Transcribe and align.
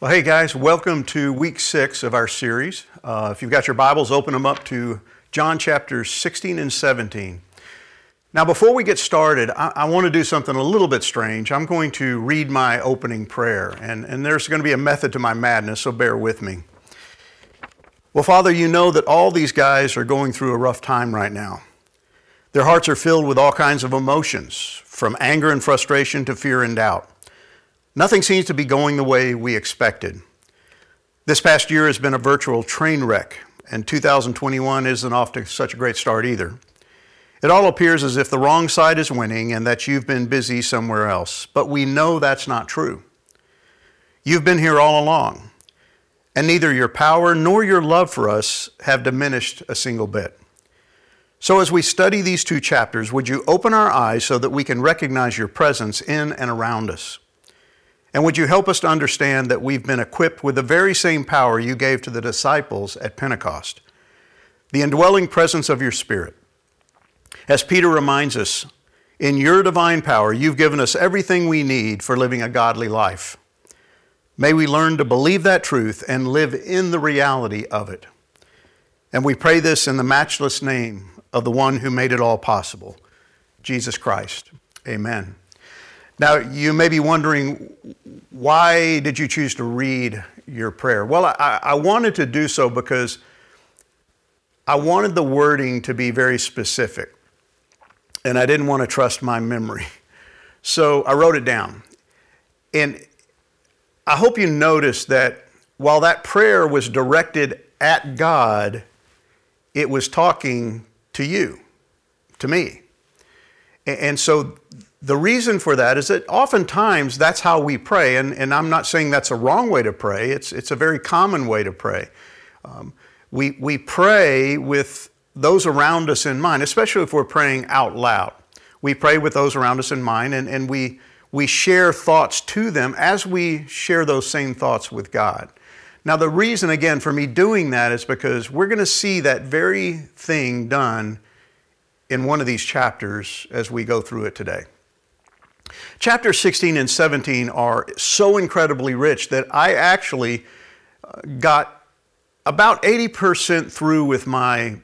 Well, 0.00 0.12
hey 0.12 0.22
guys, 0.22 0.54
welcome 0.54 1.02
to 1.06 1.32
week 1.32 1.58
six 1.58 2.04
of 2.04 2.14
our 2.14 2.28
series. 2.28 2.86
Uh, 3.02 3.30
if 3.32 3.42
you've 3.42 3.50
got 3.50 3.66
your 3.66 3.74
Bibles, 3.74 4.12
open 4.12 4.32
them 4.32 4.46
up 4.46 4.62
to 4.66 5.00
John 5.32 5.58
chapters 5.58 6.08
16 6.12 6.56
and 6.56 6.72
17. 6.72 7.42
Now, 8.32 8.44
before 8.44 8.72
we 8.76 8.84
get 8.84 9.00
started, 9.00 9.50
I, 9.50 9.72
I 9.74 9.84
want 9.86 10.04
to 10.04 10.10
do 10.10 10.22
something 10.22 10.54
a 10.54 10.62
little 10.62 10.86
bit 10.86 11.02
strange. 11.02 11.50
I'm 11.50 11.66
going 11.66 11.90
to 11.92 12.20
read 12.20 12.48
my 12.48 12.80
opening 12.80 13.26
prayer, 13.26 13.70
and, 13.80 14.04
and 14.04 14.24
there's 14.24 14.46
going 14.46 14.60
to 14.60 14.64
be 14.64 14.70
a 14.70 14.76
method 14.76 15.12
to 15.14 15.18
my 15.18 15.34
madness, 15.34 15.80
so 15.80 15.90
bear 15.90 16.16
with 16.16 16.42
me. 16.42 16.58
Well, 18.12 18.22
Father, 18.22 18.52
you 18.52 18.68
know 18.68 18.92
that 18.92 19.04
all 19.06 19.32
these 19.32 19.50
guys 19.50 19.96
are 19.96 20.04
going 20.04 20.30
through 20.30 20.52
a 20.52 20.58
rough 20.58 20.80
time 20.80 21.12
right 21.12 21.32
now. 21.32 21.62
Their 22.52 22.64
hearts 22.64 22.88
are 22.88 22.94
filled 22.94 23.26
with 23.26 23.36
all 23.36 23.50
kinds 23.50 23.82
of 23.82 23.92
emotions, 23.92 24.80
from 24.84 25.16
anger 25.18 25.50
and 25.50 25.60
frustration 25.60 26.24
to 26.26 26.36
fear 26.36 26.62
and 26.62 26.76
doubt. 26.76 27.10
Nothing 27.94 28.22
seems 28.22 28.44
to 28.46 28.54
be 28.54 28.64
going 28.64 28.96
the 28.96 29.04
way 29.04 29.34
we 29.34 29.56
expected. 29.56 30.20
This 31.26 31.40
past 31.40 31.70
year 31.70 31.86
has 31.86 31.98
been 31.98 32.14
a 32.14 32.18
virtual 32.18 32.62
train 32.62 33.04
wreck, 33.04 33.38
and 33.70 33.86
2021 33.86 34.86
isn't 34.86 35.12
off 35.12 35.32
to 35.32 35.44
such 35.44 35.74
a 35.74 35.76
great 35.76 35.96
start 35.96 36.24
either. 36.24 36.58
It 37.42 37.50
all 37.50 37.66
appears 37.66 38.02
as 38.02 38.16
if 38.16 38.30
the 38.30 38.38
wrong 38.38 38.68
side 38.68 38.98
is 38.98 39.12
winning 39.12 39.52
and 39.52 39.66
that 39.66 39.86
you've 39.86 40.06
been 40.06 40.26
busy 40.26 40.60
somewhere 40.60 41.08
else, 41.08 41.46
but 41.46 41.68
we 41.68 41.84
know 41.84 42.18
that's 42.18 42.48
not 42.48 42.68
true. 42.68 43.04
You've 44.24 44.44
been 44.44 44.58
here 44.58 44.80
all 44.80 45.02
along, 45.02 45.50
and 46.34 46.46
neither 46.46 46.72
your 46.72 46.88
power 46.88 47.34
nor 47.34 47.62
your 47.62 47.82
love 47.82 48.10
for 48.10 48.28
us 48.28 48.68
have 48.80 49.02
diminished 49.02 49.62
a 49.68 49.74
single 49.74 50.06
bit. 50.06 50.38
So, 51.40 51.60
as 51.60 51.70
we 51.70 51.82
study 51.82 52.20
these 52.20 52.42
two 52.42 52.60
chapters, 52.60 53.12
would 53.12 53.28
you 53.28 53.44
open 53.46 53.72
our 53.72 53.90
eyes 53.90 54.24
so 54.24 54.38
that 54.38 54.50
we 54.50 54.64
can 54.64 54.82
recognize 54.82 55.38
your 55.38 55.46
presence 55.46 56.00
in 56.00 56.32
and 56.32 56.50
around 56.50 56.90
us? 56.90 57.20
And 58.18 58.24
would 58.24 58.36
you 58.36 58.48
help 58.48 58.68
us 58.68 58.80
to 58.80 58.88
understand 58.88 59.48
that 59.48 59.62
we've 59.62 59.86
been 59.86 60.00
equipped 60.00 60.42
with 60.42 60.56
the 60.56 60.62
very 60.62 60.92
same 60.92 61.24
power 61.24 61.60
you 61.60 61.76
gave 61.76 62.02
to 62.02 62.10
the 62.10 62.20
disciples 62.20 62.96
at 62.96 63.16
Pentecost, 63.16 63.80
the 64.72 64.82
indwelling 64.82 65.28
presence 65.28 65.68
of 65.68 65.80
your 65.80 65.92
Spirit? 65.92 66.34
As 67.46 67.62
Peter 67.62 67.88
reminds 67.88 68.36
us, 68.36 68.66
in 69.20 69.36
your 69.36 69.62
divine 69.62 70.02
power, 70.02 70.32
you've 70.32 70.56
given 70.56 70.80
us 70.80 70.96
everything 70.96 71.46
we 71.46 71.62
need 71.62 72.02
for 72.02 72.16
living 72.16 72.42
a 72.42 72.48
godly 72.48 72.88
life. 72.88 73.36
May 74.36 74.52
we 74.52 74.66
learn 74.66 74.96
to 74.96 75.04
believe 75.04 75.44
that 75.44 75.62
truth 75.62 76.02
and 76.08 76.26
live 76.26 76.54
in 76.54 76.90
the 76.90 76.98
reality 76.98 77.66
of 77.66 77.88
it. 77.88 78.06
And 79.12 79.24
we 79.24 79.36
pray 79.36 79.60
this 79.60 79.86
in 79.86 79.96
the 79.96 80.02
matchless 80.02 80.60
name 80.60 81.22
of 81.32 81.44
the 81.44 81.52
one 81.52 81.76
who 81.76 81.88
made 81.88 82.10
it 82.10 82.20
all 82.20 82.36
possible, 82.36 82.96
Jesus 83.62 83.96
Christ. 83.96 84.50
Amen. 84.88 85.36
Now, 86.20 86.36
you 86.36 86.72
may 86.72 86.88
be 86.88 86.98
wondering, 86.98 87.72
why 88.30 88.98
did 89.00 89.18
you 89.18 89.28
choose 89.28 89.54
to 89.54 89.64
read 89.64 90.24
your 90.48 90.72
prayer? 90.72 91.06
Well, 91.06 91.26
I, 91.26 91.60
I, 91.62 91.74
wanted 91.74 92.16
to 92.16 92.26
do 92.26 92.48
so 92.48 92.68
because 92.68 93.18
I 94.66 94.74
wanted 94.74 95.14
the 95.14 95.22
wording 95.22 95.80
to 95.82 95.94
be 95.94 96.10
very 96.10 96.38
specific, 96.38 97.14
and 98.24 98.36
I 98.36 98.46
didn't 98.46 98.66
want 98.66 98.80
to 98.80 98.86
trust 98.86 99.22
my 99.22 99.40
memory. 99.40 99.86
So 100.60 101.02
I 101.04 101.14
wrote 101.14 101.36
it 101.36 101.44
down. 101.44 101.84
And 102.74 103.02
I 104.06 104.16
hope 104.16 104.36
you 104.36 104.48
noticed 104.48 105.06
that 105.08 105.46
while 105.78 106.00
that 106.00 106.24
prayer 106.24 106.66
was 106.66 106.88
directed 106.88 107.60
at 107.80 108.16
God, 108.16 108.82
it 109.72 109.88
was 109.88 110.08
talking 110.08 110.84
to 111.14 111.24
you, 111.24 111.60
to 112.40 112.48
me. 112.48 112.82
And 113.86 114.18
so 114.18 114.58
the 115.00 115.16
reason 115.16 115.58
for 115.58 115.76
that 115.76 115.96
is 115.96 116.08
that 116.08 116.28
oftentimes 116.28 117.18
that's 117.18 117.40
how 117.40 117.60
we 117.60 117.78
pray, 117.78 118.16
and, 118.16 118.32
and 118.32 118.52
I'm 118.52 118.68
not 118.68 118.86
saying 118.86 119.10
that's 119.10 119.30
a 119.30 119.36
wrong 119.36 119.70
way 119.70 119.82
to 119.82 119.92
pray, 119.92 120.30
it's, 120.30 120.52
it's 120.52 120.70
a 120.70 120.76
very 120.76 120.98
common 120.98 121.46
way 121.46 121.62
to 121.62 121.72
pray. 121.72 122.08
Um, 122.64 122.92
we, 123.30 123.52
we 123.60 123.78
pray 123.78 124.58
with 124.58 125.10
those 125.36 125.66
around 125.66 126.10
us 126.10 126.26
in 126.26 126.40
mind, 126.40 126.62
especially 126.62 127.02
if 127.02 127.12
we're 127.12 127.24
praying 127.24 127.66
out 127.66 127.94
loud. 127.94 128.32
We 128.82 128.94
pray 128.94 129.18
with 129.18 129.34
those 129.34 129.54
around 129.54 129.78
us 129.78 129.92
in 129.92 130.02
mind, 130.02 130.34
and, 130.34 130.48
and 130.48 130.68
we, 130.68 130.98
we 131.30 131.46
share 131.46 131.92
thoughts 131.92 132.40
to 132.42 132.70
them 132.72 132.94
as 132.98 133.24
we 133.24 133.66
share 133.68 134.04
those 134.04 134.28
same 134.28 134.54
thoughts 134.54 134.90
with 134.90 135.12
God. 135.12 135.50
Now, 136.04 136.16
the 136.16 136.28
reason, 136.28 136.70
again, 136.70 137.00
for 137.00 137.12
me 137.12 137.26
doing 137.26 137.70
that 137.70 137.92
is 137.92 138.04
because 138.04 138.50
we're 138.50 138.66
going 138.66 138.78
to 138.78 138.86
see 138.86 139.20
that 139.20 139.42
very 139.42 139.98
thing 140.16 140.68
done 140.68 141.20
in 142.08 142.24
one 142.24 142.40
of 142.40 142.46
these 142.46 142.64
chapters 142.64 143.46
as 143.50 143.70
we 143.70 143.84
go 143.84 144.00
through 144.00 144.24
it 144.24 144.34
today. 144.34 144.64
Chapter 145.98 146.32
16 146.32 146.76
and 146.76 146.88
17 146.88 147.48
are 147.48 147.86
so 147.96 148.36
incredibly 148.36 148.94
rich 148.94 149.28
that 149.28 149.46
I 149.54 149.74
actually 149.74 150.44
uh, 151.04 151.20
got 151.38 151.84
about 152.46 152.82
80% 152.82 153.70
through 153.70 154.04
with 154.04 154.26
my 154.26 154.78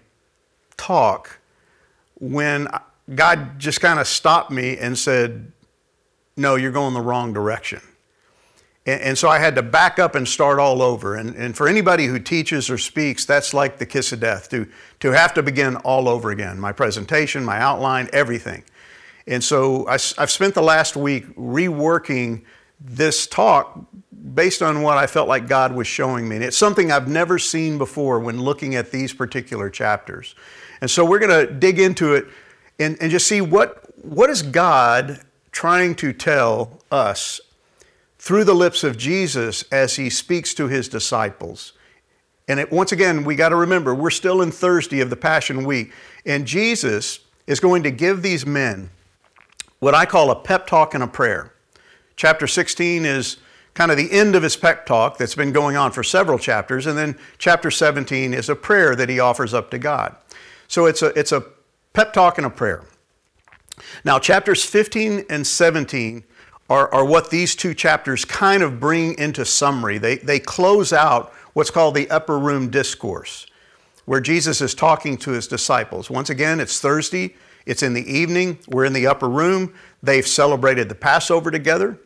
talk 0.77 1.39
when 2.21 2.69
God 3.15 3.59
just 3.59 3.81
kind 3.81 3.99
of 3.99 4.06
stopped 4.06 4.50
me 4.50 4.78
and 4.78 4.99
said, 4.99 5.53
No, 6.37 6.56
you're 6.56 6.72
going 6.72 6.95
the 6.95 7.01
wrong 7.01 7.33
direction. 7.33 7.81
And, 8.87 9.01
and, 9.01 9.19
so 9.19 9.28
I 9.28 9.39
had 9.39 9.55
to 9.55 9.62
back 9.62 9.99
up 9.99 10.15
and 10.15 10.28
start 10.28 10.59
all 10.59 10.83
over. 10.83 11.16
And, 11.16 11.34
and 11.37 11.56
for 11.56 11.69
anybody 11.69 12.06
who 12.06 12.19
teaches 12.19 12.71
or 12.71 12.78
speaks, 12.78 13.25
that's 13.25 13.55
like 13.55 13.78
the 13.78 13.87
kiss 13.87 14.12
of 14.12 14.21
death 14.21 14.51
to, 14.51 14.69
to 15.01 15.12
have 15.12 15.34
to 15.34 15.43
begin 15.43 15.77
all 15.77 16.09
over 16.09 16.31
again 16.31 16.61
my 16.61 16.72
presentation, 16.72 17.45
my 17.45 17.59
outline, 17.59 18.09
everything. 18.12 18.62
And 19.26 19.42
so 19.42 19.86
I, 19.88 19.92
have 20.18 20.30
spent 20.30 20.54
the 20.54 20.62
last 20.62 20.96
week 20.96 21.34
reworking 21.36 22.44
this 22.80 23.26
talk 23.26 23.78
based 24.34 24.62
on 24.62 24.82
what 24.82 24.98
I 24.98 25.06
felt 25.06 25.28
like 25.28 25.48
God 25.48 25.74
was 25.74 25.86
showing 25.86 26.28
me. 26.28 26.36
And 26.36 26.44
it's 26.44 26.56
something 26.56 26.90
I've 26.90 27.08
never 27.08 27.38
seen 27.38 27.78
before 27.78 28.20
when 28.20 28.40
looking 28.40 28.74
at 28.74 28.90
these 28.90 29.12
particular 29.12 29.70
chapters. 29.70 30.34
And 30.80 30.90
so 30.90 31.04
we're 31.04 31.18
going 31.18 31.46
to 31.46 31.52
dig 31.52 31.78
into 31.78 32.14
it 32.14 32.26
and, 32.78 32.96
and 33.00 33.10
just 33.10 33.26
see 33.26 33.40
what, 33.40 33.84
what 34.04 34.30
is 34.30 34.42
God 34.42 35.20
trying 35.52 35.94
to 35.96 36.12
tell 36.12 36.80
us 36.91 37.41
through 38.18 38.44
the 38.44 38.54
lips 38.54 38.82
of 38.84 38.96
Jesus 38.96 39.64
as 39.70 39.96
he 39.96 40.10
speaks 40.10 40.54
to 40.54 40.68
his 40.68 40.88
disciples. 40.88 41.74
And 42.48 42.58
it, 42.60 42.72
once 42.72 42.92
again, 42.92 43.24
we 43.24 43.36
got 43.36 43.50
to 43.50 43.56
remember, 43.56 43.94
we're 43.94 44.10
still 44.10 44.42
in 44.42 44.50
Thursday 44.50 45.00
of 45.00 45.10
the 45.10 45.16
Passion 45.16 45.64
Week. 45.64 45.92
And 46.26 46.46
Jesus 46.46 47.20
is 47.46 47.60
going 47.60 47.82
to 47.82 47.91
give 47.91 48.22
these 48.22 48.44
men 48.44 48.91
what 49.84 49.95
I 49.95 50.06
call 50.06 50.31
a 50.31 50.34
pep 50.34 50.67
talk 50.67 50.95
and 50.95 51.05
a 51.05 51.06
prayer. 51.06 51.53
Chapter 52.17 52.47
16 52.47 53.05
is 53.05 53.37
kind 53.75 53.91
of 53.91 53.99
the 53.99 54.11
end 54.11 54.34
of 54.34 54.43
his 54.43 54.56
pep 54.56 54.87
talk 54.87 55.19
that's 55.19 55.34
been 55.34 55.53
going 55.53 55.77
on 55.77 55.93
for 55.93 56.03
several 56.03 56.39
chapters, 56.39 56.87
and 56.87 56.97
then 56.97 57.19
chapter 57.37 57.71
17 57.71 58.33
is 58.33 58.49
a 58.49 58.56
prayer 58.56 58.97
that 58.97 59.11
he 59.11 59.21
offers 59.21 59.53
up 59.53 59.71
to 59.72 59.78
God. 59.78 60.17
So 60.69 60.87
it's 60.87 61.03
a, 61.03 61.09
it's 61.09 61.33
a 61.33 61.45
pep 61.93 62.15
talk 62.15 62.39
and 62.39 62.47
a 62.47 62.50
prayer. 62.50 62.84
Now, 64.06 64.19
chapters 64.19 64.65
15 64.65 65.27
and 65.28 65.47
17 65.47 66.25
are, 66.71 66.93
are 66.95 67.05
what 67.05 67.28
these 67.28 67.55
two 67.55 67.75
chapters 67.75 68.25
kind 68.25 68.62
of 68.62 68.81
bring 68.81 69.19
into 69.19 69.45
summary. 69.45 69.99
They, 69.99 70.16
they 70.16 70.39
close 70.39 70.95
out 70.95 71.34
what's 71.53 71.71
called 71.71 71.95
the 71.95 72.09
upper 72.09 72.39
room 72.39 72.71
discourse, 72.71 73.47
where 74.06 74.21
Jesus 74.21 74.62
is 74.62 74.75
talking 74.75 75.19
to 75.19 75.33
his 75.33 75.47
disciples. 75.47 76.09
Once 76.09 76.31
again, 76.31 76.59
it's 76.59 76.81
Thursday. 76.81 77.34
It's 77.66 77.82
in 77.82 77.94
the 77.94 78.10
evening. 78.10 78.58
We're 78.69 78.84
in 78.84 78.92
the 78.92 79.06
upper 79.06 79.28
room. 79.28 79.75
They've 80.02 80.26
celebrated 80.26 80.88
the 80.88 80.94
Passover 80.94 81.50
together. 81.50 81.98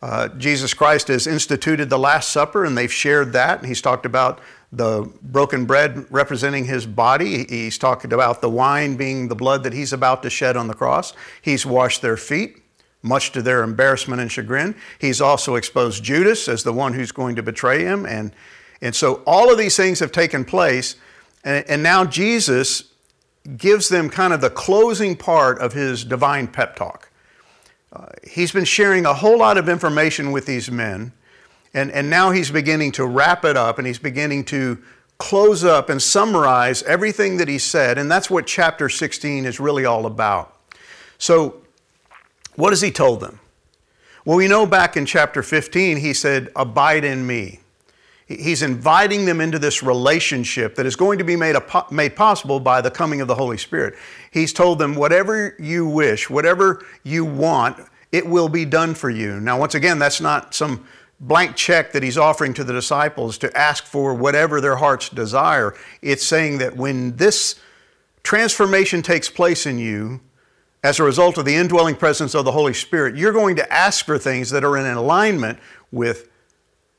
Uh, 0.00 0.28
Jesus 0.28 0.74
Christ 0.74 1.08
has 1.08 1.26
instituted 1.26 1.90
the 1.90 1.98
Last 1.98 2.28
Supper, 2.30 2.64
and 2.64 2.78
they've 2.78 2.92
shared 2.92 3.32
that. 3.32 3.64
He's 3.64 3.82
talked 3.82 4.06
about 4.06 4.40
the 4.70 5.10
broken 5.22 5.64
bread 5.64 6.06
representing 6.10 6.66
his 6.66 6.86
body. 6.86 7.46
He's 7.48 7.78
talked 7.78 8.04
about 8.04 8.40
the 8.40 8.50
wine 8.50 8.96
being 8.96 9.28
the 9.28 9.34
blood 9.34 9.62
that 9.64 9.72
he's 9.72 9.92
about 9.92 10.22
to 10.22 10.30
shed 10.30 10.56
on 10.56 10.68
the 10.68 10.74
cross. 10.74 11.14
He's 11.40 11.64
washed 11.64 12.02
their 12.02 12.16
feet, 12.16 12.62
much 13.02 13.32
to 13.32 13.42
their 13.42 13.62
embarrassment 13.62 14.20
and 14.20 14.30
chagrin. 14.30 14.74
He's 14.98 15.20
also 15.20 15.54
exposed 15.54 16.04
Judas 16.04 16.48
as 16.48 16.62
the 16.62 16.72
one 16.72 16.92
who's 16.92 17.12
going 17.12 17.36
to 17.36 17.42
betray 17.42 17.82
him. 17.82 18.04
And, 18.04 18.32
and 18.82 18.94
so 18.94 19.22
all 19.26 19.50
of 19.50 19.58
these 19.58 19.76
things 19.76 20.00
have 20.00 20.12
taken 20.12 20.44
place. 20.44 20.96
And, 21.44 21.64
and 21.68 21.82
now 21.82 22.04
Jesus 22.04 22.84
gives 23.56 23.88
them 23.88 24.10
kind 24.10 24.32
of 24.32 24.40
the 24.40 24.50
closing 24.50 25.16
part 25.16 25.58
of 25.58 25.72
his 25.72 26.04
divine 26.04 26.46
pep 26.46 26.76
talk. 26.76 27.10
Uh, 27.92 28.06
he's 28.28 28.52
been 28.52 28.64
sharing 28.64 29.06
a 29.06 29.14
whole 29.14 29.38
lot 29.38 29.56
of 29.56 29.68
information 29.68 30.32
with 30.32 30.44
these 30.46 30.70
men, 30.70 31.12
and, 31.72 31.90
and 31.92 32.10
now 32.10 32.30
he's 32.30 32.50
beginning 32.50 32.92
to 32.92 33.06
wrap 33.06 33.44
it 33.44 33.56
up 33.56 33.78
and 33.78 33.86
he's 33.86 33.98
beginning 33.98 34.44
to 34.44 34.78
close 35.18 35.64
up 35.64 35.88
and 35.88 36.00
summarize 36.00 36.82
everything 36.84 37.38
that 37.38 37.48
he 37.48 37.58
said, 37.58 37.98
and 37.98 38.10
that's 38.10 38.30
what 38.30 38.46
chapter 38.46 38.88
16 38.88 39.44
is 39.44 39.58
really 39.58 39.84
all 39.84 40.06
about. 40.06 40.54
So, 41.18 41.62
what 42.54 42.70
has 42.70 42.80
he 42.80 42.90
told 42.90 43.20
them? 43.20 43.40
Well, 44.24 44.36
we 44.36 44.48
know 44.48 44.66
back 44.66 44.96
in 44.96 45.06
chapter 45.06 45.42
15, 45.42 45.98
he 45.98 46.12
said, 46.12 46.50
Abide 46.54 47.04
in 47.04 47.26
me. 47.26 47.60
He's 48.28 48.60
inviting 48.60 49.24
them 49.24 49.40
into 49.40 49.58
this 49.58 49.82
relationship 49.82 50.74
that 50.74 50.84
is 50.84 50.96
going 50.96 51.16
to 51.16 51.24
be 51.24 51.34
made, 51.34 51.56
made 51.90 52.14
possible 52.14 52.60
by 52.60 52.82
the 52.82 52.90
coming 52.90 53.22
of 53.22 53.28
the 53.28 53.34
Holy 53.34 53.56
Spirit. 53.56 53.94
He's 54.30 54.52
told 54.52 54.78
them, 54.78 54.94
whatever 54.94 55.56
you 55.58 55.86
wish, 55.86 56.28
whatever 56.28 56.84
you 57.04 57.24
want, 57.24 57.78
it 58.12 58.26
will 58.26 58.50
be 58.50 58.66
done 58.66 58.94
for 58.94 59.08
you. 59.08 59.40
Now, 59.40 59.58
once 59.58 59.74
again, 59.74 59.98
that's 59.98 60.20
not 60.20 60.54
some 60.54 60.86
blank 61.20 61.56
check 61.56 61.92
that 61.92 62.02
he's 62.02 62.18
offering 62.18 62.52
to 62.54 62.64
the 62.64 62.72
disciples 62.72 63.38
to 63.38 63.56
ask 63.56 63.84
for 63.84 64.12
whatever 64.12 64.60
their 64.60 64.76
hearts 64.76 65.08
desire. 65.08 65.74
It's 66.02 66.24
saying 66.24 66.58
that 66.58 66.76
when 66.76 67.16
this 67.16 67.58
transformation 68.22 69.00
takes 69.00 69.30
place 69.30 69.64
in 69.64 69.78
you, 69.78 70.20
as 70.84 71.00
a 71.00 71.02
result 71.02 71.38
of 71.38 71.46
the 71.46 71.54
indwelling 71.54 71.96
presence 71.96 72.34
of 72.34 72.44
the 72.44 72.52
Holy 72.52 72.74
Spirit, 72.74 73.16
you're 73.16 73.32
going 73.32 73.56
to 73.56 73.72
ask 73.72 74.04
for 74.04 74.18
things 74.18 74.50
that 74.50 74.64
are 74.64 74.76
in 74.76 74.86
alignment 74.86 75.58
with 75.90 76.28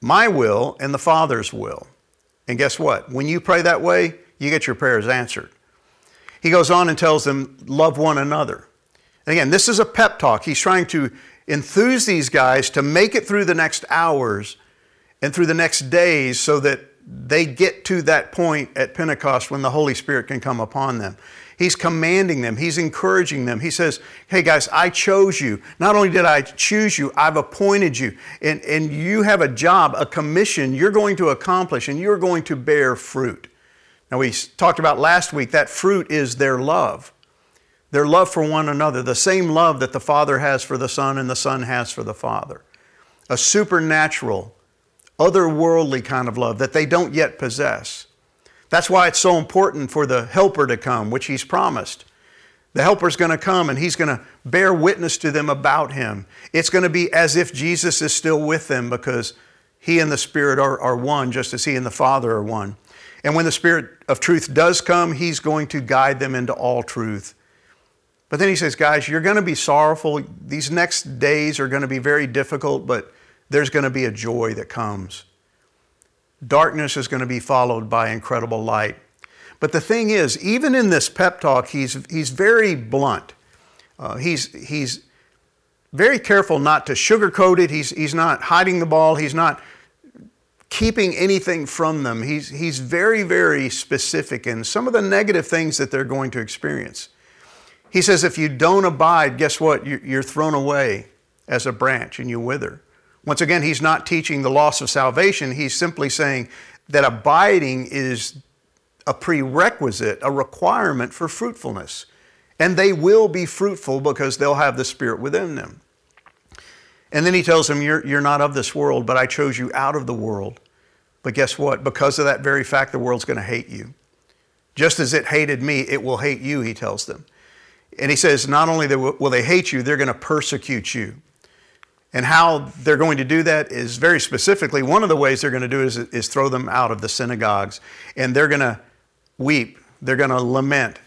my 0.01 0.28
will 0.28 0.78
and 0.80 0.94
the 0.94 1.00
Father's 1.00 1.54
will. 1.54 1.88
And 2.48 2.57
guess 2.57 2.80
what? 2.80 3.12
When 3.12 3.28
you 3.28 3.40
pray 3.40 3.62
that 3.62 3.81
way, 3.81 4.16
you 4.38 4.50
get 4.50 4.66
your 4.66 4.75
prayers 4.75 5.07
answered. 5.07 5.51
He 6.42 6.50
goes 6.50 6.72
on 6.72 6.90
and 6.90 6.98
tells 6.98 7.25
them, 7.25 7.57
love 7.66 7.98
one 7.98 8.18
another. 8.18 8.68
And 9.25 9.34
again, 9.34 9.50
this 9.50 9.68
is 9.68 9.80
a 9.80 9.86
pep 9.86 10.18
talk. 10.18 10.46
He's 10.46 10.60
trying 10.60 10.88
to 10.88 11.12
enthuse 11.48 12.06
these 12.06 12.30
guys 12.30 12.69
to 12.72 12.81
make 12.81 13.16
it 13.16 13.28
through 13.28 13.46
the 13.46 13.54
next 13.54 13.84
hours 13.90 14.57
and 15.22 15.34
through 15.34 15.48
the 15.48 15.54
next 15.54 15.90
days 15.90 16.40
so 16.40 16.60
that 16.62 16.81
they 17.06 17.46
get 17.46 17.86
to 17.86 18.01
that 18.04 18.31
point 18.31 18.69
at 18.75 18.94
Pentecost 18.94 19.51
when 19.51 19.62
the 19.62 19.72
Holy 19.72 19.94
Spirit 19.94 20.28
can 20.28 20.40
come 20.40 20.60
upon 20.60 21.00
them. 21.00 21.18
He's 21.59 21.75
commanding 21.75 22.39
them, 22.39 22.56
He's 22.56 22.77
encouraging 22.77 23.45
them. 23.45 23.59
He 23.59 23.69
says, 23.69 24.00
Hey 24.27 24.41
guys, 24.41 24.69
I 24.69 24.89
chose 24.89 25.41
you. 25.41 25.61
Not 25.77 25.97
only 25.97 26.09
did 26.09 26.23
I 26.23 26.41
choose 26.41 26.97
you, 26.97 27.11
I've 27.17 27.35
appointed 27.35 28.00
you. 28.00 28.17
And, 28.41 28.61
and 28.61 28.89
you 28.89 29.23
have 29.23 29.41
a 29.41 29.47
job, 29.50 29.94
a 29.97 30.06
commission 30.06 30.73
you're 30.73 30.89
going 30.89 31.17
to 31.17 31.29
accomplish, 31.29 31.89
and 31.89 32.00
you're 32.00 32.17
going 32.17 32.44
to 32.44 32.56
bear 32.56 32.95
fruit. 32.95 33.50
Now, 34.09 34.19
we 34.19 34.31
talked 34.31 34.79
about 34.79 35.00
last 35.00 35.33
week 35.33 35.51
that 35.51 35.69
fruit 35.69 36.09
is 36.09 36.38
their 36.38 36.59
love. 36.59 37.11
Their 37.91 38.07
love 38.07 38.29
for 38.29 38.47
one 38.47 38.69
another, 38.69 39.03
the 39.03 39.13
same 39.13 39.50
love 39.50 39.81
that 39.81 39.91
the 39.91 40.00
Father 40.00 40.39
has 40.39 40.63
for 40.63 40.77
the 40.77 40.88
Son 40.89 41.17
and 41.17 41.29
the 41.29 41.35
Son 41.35 41.63
has 41.63 41.91
for 41.91 42.03
the 42.03 42.13
Father. 42.13 42.63
A 43.29 43.38
supernatural, 43.38 44.55
otherworldly 45.19 46.05
kind 46.05 46.29
of 46.29 46.38
love 46.38 46.57
that 46.59 46.71
they 46.71 46.85
don't 46.85 47.13
yet 47.13 47.38
possess. 47.38 48.07
That's 48.69 48.89
why 48.89 49.07
it's 49.07 49.19
so 49.19 49.38
important 49.38 49.92
for 49.92 50.06
the 50.06 50.25
Helper 50.25 50.68
to 50.68 50.77
come, 50.77 51.10
which 51.10 51.25
He's 51.25 51.44
promised. 51.44 52.06
The 52.74 52.83
Helper's 52.83 53.16
going 53.16 53.31
to 53.31 53.38
come 53.38 53.69
and 53.69 53.80
He's 53.80 53.95
going 53.95 54.16
to 54.16 54.24
bear 54.45 54.74
witness 54.74 55.18
to 55.19 55.31
them 55.31 55.50
about 55.50 55.94
Him. 55.94 56.27
It's 56.54 56.69
going 56.69 56.83
to 56.83 56.89
be 56.89 57.12
as 57.12 57.36
if 57.36 57.54
Jesus 57.54 58.01
is 58.01 58.13
still 58.13 58.42
with 58.45 58.68
them 58.68 58.89
because 58.89 59.33
He 59.80 60.00
and 60.00 60.12
the 60.12 60.18
Spirit 60.18 60.60
are, 60.60 60.80
are 60.80 60.95
one, 60.95 61.31
just 61.31 61.54
as 61.54 61.66
He 61.66 61.75
and 61.75 61.86
the 61.86 61.92
Father 61.92 62.31
are 62.31 62.44
one. 62.44 62.77
And 63.24 63.36
when 63.36 63.45
the 63.45 63.51
Spirit 63.51 63.89
of 64.07 64.19
truth 64.19 64.54
does 64.54 64.81
come, 64.81 65.13
He's 65.13 65.39
going 65.39 65.68
to 65.68 65.81
guide 65.81 66.19
them 66.19 66.36
into 66.36 66.54
all 66.54 66.83
truth. 66.83 67.33
But 68.30 68.38
then 68.38 68.50
He 68.50 68.56
says, 68.56 68.75
guys, 68.75 69.07
you're 69.07 69.19
going 69.19 69.36
to 69.36 69.42
be 69.42 69.56
sorrowful. 69.56 70.22
These 70.45 70.69
next 70.69 71.18
days 71.18 71.60
are 71.60 71.68
going 71.68 71.81
to 71.81 71.88
be 71.88 71.98
very 71.98 72.27
difficult, 72.27 72.86
but 72.86 73.12
there's 73.50 73.72
going 73.72 73.83
to 73.83 73.89
be 73.89 74.06
a 74.06 74.12
joy 74.12 74.54
that 74.54 74.69
comes. 74.69 75.24
Darkness 76.45 76.97
is 76.97 77.07
going 77.07 77.21
to 77.21 77.27
be 77.27 77.39
followed 77.39 77.89
by 77.89 78.09
incredible 78.09 78.63
light. 78.63 78.95
But 79.59 79.71
the 79.71 79.81
thing 79.81 80.09
is, 80.09 80.41
even 80.44 80.74
in 80.74 80.89
this 80.89 81.09
pep 81.09 81.41
talk, 81.41 81.68
he's, 81.68 82.06
he's 82.09 82.30
very 82.30 82.75
blunt. 82.75 83.33
Uh, 83.97 84.15
he's, 84.15 84.53
he's 84.68 85.03
very 85.91 86.19
careful 86.19 86.59
not 86.59 86.86
to 86.88 86.94
sugarcoat 86.94 87.59
it. 87.59 87.69
He's, 87.69 87.89
he's 87.89 88.13
not 88.13 88.44
hiding 88.44 88.80
the 88.80 88.86
ball. 88.86 89.15
He's 89.15 89.33
not 89.33 89.62
keeping 90.69 91.15
anything 91.15 91.65
from 91.65 92.03
them. 92.03 92.24
He's, 92.24 92.50
he's 92.50 92.80
very, 92.80 93.24
very 93.24 93.69
specific 93.69 94.47
in 94.47 94.63
some 94.63 94.88
of 94.88 94.94
the 94.94 95.01
negative 95.01 95.47
things 95.47 95.77
that 95.77 95.91
they're 95.91 96.03
going 96.03 96.31
to 96.31 96.39
experience. 96.39 97.09
He 97.89 98.01
says, 98.01 98.24
if 98.24 98.38
you 98.38 98.50
don't 98.50 98.86
abide, 98.86 99.38
guess 99.38 99.59
what? 99.59 99.86
You're 99.86 100.24
thrown 100.24 100.53
away 100.53 101.07
as 101.47 101.65
a 101.65 101.74
branch 101.74 102.19
and 102.19 102.30
you 102.30 102.39
wither. 102.39 102.81
Once 103.25 103.42
again, 103.42 103.62
he's 103.62 103.81
not 103.81 104.06
teaching 104.06 104.42
the 104.42 104.50
loss 104.50 104.81
of 104.81 104.89
salvation. 104.89 105.51
He's 105.51 105.75
simply 105.75 106.10
saying 106.10 106.50
that 106.88 107.04
abiding 107.04 107.88
is 107.92 108.38
a 109.06 109.13
prerequisite, 109.13 110.19
a 110.21 110.31
requirement 110.31 111.13
for 111.13 111.27
fruitfulness. 111.27 112.06
And 112.60 112.75
they 112.75 112.94
will 112.94 113.27
be 113.27 113.45
fruitful 113.45 114.01
because 114.01 114.38
they'll 114.38 114.56
have 114.56 114.77
the 114.77 114.86
Spirit 114.86 115.19
within 115.19 115.56
them. 115.56 115.81
And 117.12 117.25
then 117.25 117.33
he 117.33 117.42
tells 117.42 117.68
them, 117.68 117.81
you're, 117.81 118.06
you're 118.06 118.21
not 118.21 118.42
of 118.42 118.54
this 118.54 118.75
world, 118.75 119.06
but 119.06 119.18
I 119.18 119.25
chose 119.25 119.57
you 119.57 119.72
out 119.74 119.95
of 119.95 120.06
the 120.06 120.13
world. 120.13 120.60
But 121.24 121.33
guess 121.33 121.57
what? 121.57 121.83
Because 121.83 122.19
of 122.19 122.25
that 122.25 122.42
very 122.42 122.63
fact, 122.63 122.92
the 122.92 123.00
world's 123.00 123.25
going 123.25 123.38
to 123.38 123.44
hate 123.44 123.69
you. 123.69 123.94
Just 124.75 125.00
as 125.00 125.13
it 125.13 125.25
hated 125.25 125.62
me, 125.62 125.81
it 125.81 126.04
will 126.04 126.18
hate 126.18 126.39
you, 126.39 126.62
he 126.62 126.74
tells 126.74 127.06
them. 127.06 127.25
And 127.98 128.10
he 128.12 128.15
says, 128.15 128.48
not 128.48 128.69
only 128.69 128.88
will 128.95 129.30
they 129.30 129.44
hate 129.44 129.74
you, 129.74 129.81
they're 129.81 129.98
going 129.98 130.07
to 130.07 130.13
persecute 130.13 130.94
you. 130.94 131.15
And 132.13 132.25
how 132.25 132.71
they're 132.79 132.97
going 132.97 133.17
to 133.17 133.23
do 133.23 133.44
that 133.44 133.71
is 133.71 133.97
very 133.97 134.19
specifically, 134.19 134.81
one 134.81 135.03
of 135.03 135.09
the 135.09 135.15
ways 135.15 135.41
they're 135.41 135.51
going 135.51 135.61
to 135.61 135.67
do 135.67 135.81
it 135.81 135.88
is, 135.88 135.97
is 135.97 136.27
throw 136.27 136.50
them 136.50 136.67
out 136.67 136.91
of 136.91 137.01
the 137.01 137.09
synagogues. 137.09 137.81
And 138.15 138.35
they're 138.35 138.47
going 138.47 138.61
to 138.61 138.79
weep, 139.38 139.77
they're 140.01 140.15
going 140.15 140.31
to 140.31 140.41
lament. 140.41 141.00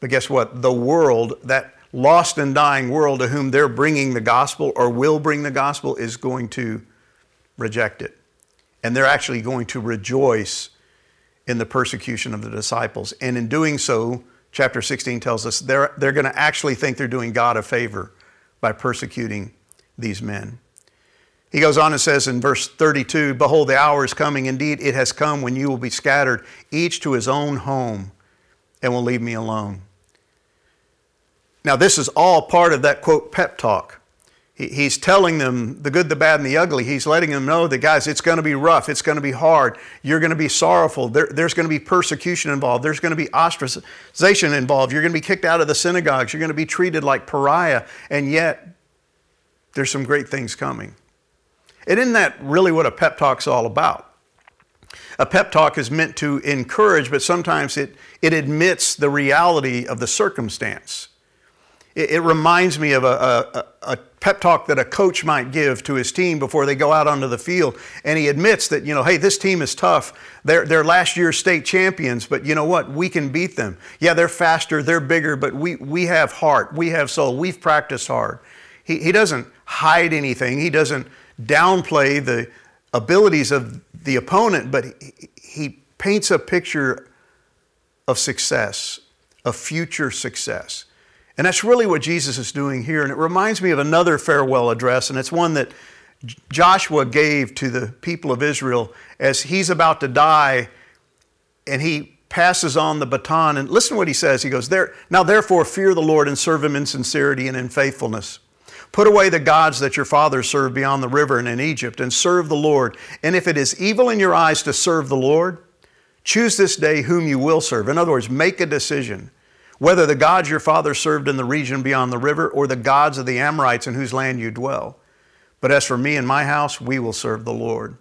But 0.00 0.10
guess 0.10 0.30
what? 0.30 0.62
The 0.62 0.72
world, 0.72 1.34
that 1.44 1.74
lost 1.92 2.38
and 2.38 2.54
dying 2.54 2.90
world 2.90 3.20
to 3.20 3.28
whom 3.28 3.50
they're 3.50 3.68
bringing 3.68 4.14
the 4.14 4.20
gospel 4.20 4.72
or 4.76 4.88
will 4.90 5.20
bring 5.20 5.42
the 5.42 5.50
gospel, 5.50 5.94
is 5.96 6.16
going 6.16 6.48
to 6.50 6.82
reject 7.58 8.02
it. 8.02 8.16
And 8.82 8.96
they're 8.96 9.06
actually 9.06 9.42
going 9.42 9.66
to 9.66 9.80
rejoice 9.80 10.70
in 11.46 11.58
the 11.58 11.66
persecution 11.66 12.32
of 12.34 12.42
the 12.42 12.50
disciples. 12.50 13.12
And 13.20 13.36
in 13.36 13.48
doing 13.48 13.76
so, 13.78 14.24
chapter 14.52 14.80
16 14.80 15.20
tells 15.20 15.44
us 15.44 15.60
they're, 15.60 15.92
they're 15.98 16.12
going 16.12 16.24
to 16.24 16.38
actually 16.38 16.74
think 16.74 16.96
they're 16.96 17.08
doing 17.08 17.32
God 17.32 17.56
a 17.56 17.62
favor 17.62 18.12
by 18.60 18.72
persecuting 18.72 19.52
these 19.98 20.22
men. 20.22 20.58
He 21.50 21.60
goes 21.60 21.78
on 21.78 21.92
and 21.92 22.00
says 22.00 22.26
in 22.26 22.40
verse 22.40 22.66
32 22.66 23.34
Behold, 23.34 23.68
the 23.68 23.78
hour 23.78 24.04
is 24.04 24.12
coming. 24.12 24.46
Indeed, 24.46 24.80
it 24.80 24.94
has 24.94 25.12
come 25.12 25.40
when 25.40 25.54
you 25.54 25.68
will 25.68 25.78
be 25.78 25.90
scattered, 25.90 26.44
each 26.72 27.00
to 27.02 27.12
his 27.12 27.28
own 27.28 27.58
home, 27.58 28.10
and 28.82 28.92
will 28.92 29.02
leave 29.02 29.22
me 29.22 29.34
alone. 29.34 29.82
Now, 31.64 31.76
this 31.76 31.96
is 31.96 32.08
all 32.08 32.42
part 32.42 32.72
of 32.72 32.82
that 32.82 33.02
quote 33.02 33.30
pep 33.30 33.56
talk. 33.56 34.00
He's 34.56 34.98
telling 34.98 35.38
them 35.38 35.82
the 35.82 35.90
good, 35.90 36.08
the 36.08 36.14
bad, 36.14 36.38
and 36.38 36.46
the 36.46 36.56
ugly. 36.56 36.84
He's 36.84 37.08
letting 37.08 37.30
them 37.30 37.44
know 37.44 37.66
that, 37.66 37.78
guys, 37.78 38.06
it's 38.06 38.20
going 38.20 38.36
to 38.36 38.42
be 38.42 38.54
rough. 38.54 38.88
It's 38.88 39.02
going 39.02 39.16
to 39.16 39.22
be 39.22 39.32
hard. 39.32 39.78
You're 40.02 40.20
going 40.20 40.30
to 40.30 40.36
be 40.36 40.48
sorrowful. 40.48 41.08
There, 41.08 41.26
there's 41.28 41.54
going 41.54 41.64
to 41.64 41.68
be 41.68 41.80
persecution 41.80 42.52
involved. 42.52 42.84
There's 42.84 43.00
going 43.00 43.10
to 43.10 43.16
be 43.16 43.26
ostracization 43.26 44.56
involved. 44.56 44.92
You're 44.92 45.02
going 45.02 45.12
to 45.12 45.18
be 45.18 45.24
kicked 45.24 45.44
out 45.44 45.60
of 45.60 45.66
the 45.66 45.74
synagogues. 45.74 46.32
You're 46.32 46.38
going 46.38 46.50
to 46.50 46.54
be 46.54 46.66
treated 46.66 47.02
like 47.02 47.26
pariah. 47.26 47.84
And 48.10 48.30
yet, 48.30 48.73
there's 49.74 49.90
some 49.90 50.04
great 50.04 50.28
things 50.28 50.54
coming. 50.54 50.94
And 51.86 51.98
isn't 51.98 52.14
that 52.14 52.36
really 52.40 52.72
what 52.72 52.86
a 52.86 52.90
pep 52.90 53.18
talk's 53.18 53.46
all 53.46 53.66
about? 53.66 54.10
A 55.18 55.26
pep 55.26 55.52
talk 55.52 55.78
is 55.78 55.90
meant 55.90 56.16
to 56.16 56.38
encourage, 56.38 57.10
but 57.10 57.22
sometimes 57.22 57.76
it, 57.76 57.94
it 58.22 58.32
admits 58.32 58.94
the 58.94 59.10
reality 59.10 59.86
of 59.86 60.00
the 60.00 60.06
circumstance. 60.06 61.08
It, 61.94 62.10
it 62.10 62.20
reminds 62.20 62.78
me 62.78 62.92
of 62.92 63.04
a, 63.04 63.46
a, 63.54 63.92
a, 63.92 63.96
pep 64.24 64.40
talk 64.40 64.66
that 64.68 64.78
a 64.78 64.84
coach 64.86 65.22
might 65.22 65.52
give 65.52 65.82
to 65.82 65.92
his 65.92 66.10
team 66.10 66.38
before 66.38 66.64
they 66.64 66.74
go 66.74 66.92
out 66.92 67.06
onto 67.06 67.28
the 67.28 67.36
field. 67.36 67.76
And 68.04 68.18
he 68.18 68.28
admits 68.28 68.68
that, 68.68 68.82
you 68.84 68.94
know, 68.94 69.02
hey, 69.02 69.18
this 69.18 69.36
team 69.36 69.60
is 69.60 69.74
tough. 69.74 70.14
They're, 70.46 70.64
they're 70.64 70.82
last 70.82 71.14
year's 71.18 71.36
state 71.36 71.66
champions, 71.66 72.24
but 72.24 72.46
you 72.46 72.54
know 72.54 72.64
what? 72.64 72.90
We 72.90 73.10
can 73.10 73.28
beat 73.28 73.54
them. 73.54 73.76
Yeah, 74.00 74.14
they're 74.14 74.28
faster, 74.28 74.82
they're 74.82 74.98
bigger, 74.98 75.36
but 75.36 75.54
we, 75.54 75.76
we 75.76 76.06
have 76.06 76.32
heart, 76.32 76.72
we 76.72 76.88
have 76.88 77.10
soul, 77.10 77.36
we've 77.36 77.60
practiced 77.60 78.08
hard. 78.08 78.38
He, 78.82 78.98
he 78.98 79.12
doesn't 79.12 79.46
hide 79.64 80.12
anything, 80.12 80.60
he 80.60 80.70
doesn't 80.70 81.06
downplay 81.42 82.24
the 82.24 82.50
abilities 82.92 83.50
of 83.50 83.80
the 84.04 84.16
opponent, 84.16 84.70
but 84.70 84.84
he, 85.42 85.80
paints 85.96 86.30
a 86.30 86.38
picture 86.38 87.08
of 88.06 88.18
success, 88.18 89.00
of 89.42 89.56
future 89.56 90.10
success. 90.10 90.84
And 91.38 91.46
that's 91.46 91.64
really 91.64 91.86
what 91.86 92.02
Jesus 92.02 92.36
is 92.36 92.52
doing 92.52 92.84
here. 92.84 93.02
And 93.02 93.10
it 93.10 93.16
reminds 93.16 93.62
me 93.62 93.70
of 93.70 93.78
another 93.78 94.18
farewell 94.18 94.68
address, 94.68 95.08
and 95.08 95.18
it's 95.18 95.32
one 95.32 95.54
that 95.54 95.70
Joshua 96.50 97.06
gave 97.06 97.54
to 97.54 97.70
the 97.70 97.88
people 98.02 98.32
of 98.32 98.42
Israel 98.42 98.92
as 99.18 99.42
he's 99.42 99.70
about 99.70 100.00
to 100.00 100.08
die 100.08 100.68
and 101.66 101.80
he 101.80 102.18
passes 102.28 102.76
on 102.76 102.98
the 102.98 103.06
baton. 103.06 103.56
And 103.56 103.70
listen 103.70 103.94
to 103.94 103.98
what 103.98 104.08
he 104.08 104.14
says. 104.14 104.42
He 104.42 104.50
goes, 104.50 104.68
there, 104.68 104.92
Now 105.08 105.22
therefore 105.22 105.64
fear 105.64 105.94
the 105.94 106.02
Lord 106.02 106.28
and 106.28 106.38
serve 106.38 106.64
him 106.64 106.76
in 106.76 106.86
sincerity 106.86 107.48
and 107.48 107.56
in 107.56 107.68
faithfulness. 107.68 108.40
Put 108.94 109.08
away 109.08 109.28
the 109.28 109.40
gods 109.40 109.80
that 109.80 109.96
your 109.96 110.04
fathers 110.04 110.48
served 110.48 110.72
beyond 110.72 111.02
the 111.02 111.08
river 111.08 111.40
and 111.40 111.48
in 111.48 111.58
Egypt, 111.58 111.98
and 111.98 112.12
serve 112.12 112.48
the 112.48 112.54
Lord. 112.54 112.96
And 113.24 113.34
if 113.34 113.48
it 113.48 113.58
is 113.58 113.80
evil 113.80 114.08
in 114.08 114.20
your 114.20 114.32
eyes 114.32 114.62
to 114.62 114.72
serve 114.72 115.08
the 115.08 115.16
Lord, 115.16 115.64
choose 116.22 116.56
this 116.56 116.76
day 116.76 117.02
whom 117.02 117.26
you 117.26 117.36
will 117.36 117.60
serve. 117.60 117.88
In 117.88 117.98
other 117.98 118.12
words, 118.12 118.30
make 118.30 118.60
a 118.60 118.66
decision 118.66 119.32
whether 119.78 120.06
the 120.06 120.14
gods 120.14 120.48
your 120.48 120.60
fathers 120.60 121.00
served 121.00 121.26
in 121.26 121.36
the 121.36 121.44
region 121.44 121.82
beyond 121.82 122.12
the 122.12 122.18
river 122.18 122.48
or 122.48 122.68
the 122.68 122.76
gods 122.76 123.18
of 123.18 123.26
the 123.26 123.40
Amorites 123.40 123.88
in 123.88 123.94
whose 123.94 124.12
land 124.12 124.38
you 124.38 124.52
dwell. 124.52 124.96
But 125.60 125.72
as 125.72 125.84
for 125.84 125.98
me 125.98 126.14
and 126.16 126.24
my 126.24 126.44
house, 126.44 126.80
we 126.80 127.00
will 127.00 127.12
serve 127.12 127.44
the 127.44 127.52
Lord. 127.52 127.98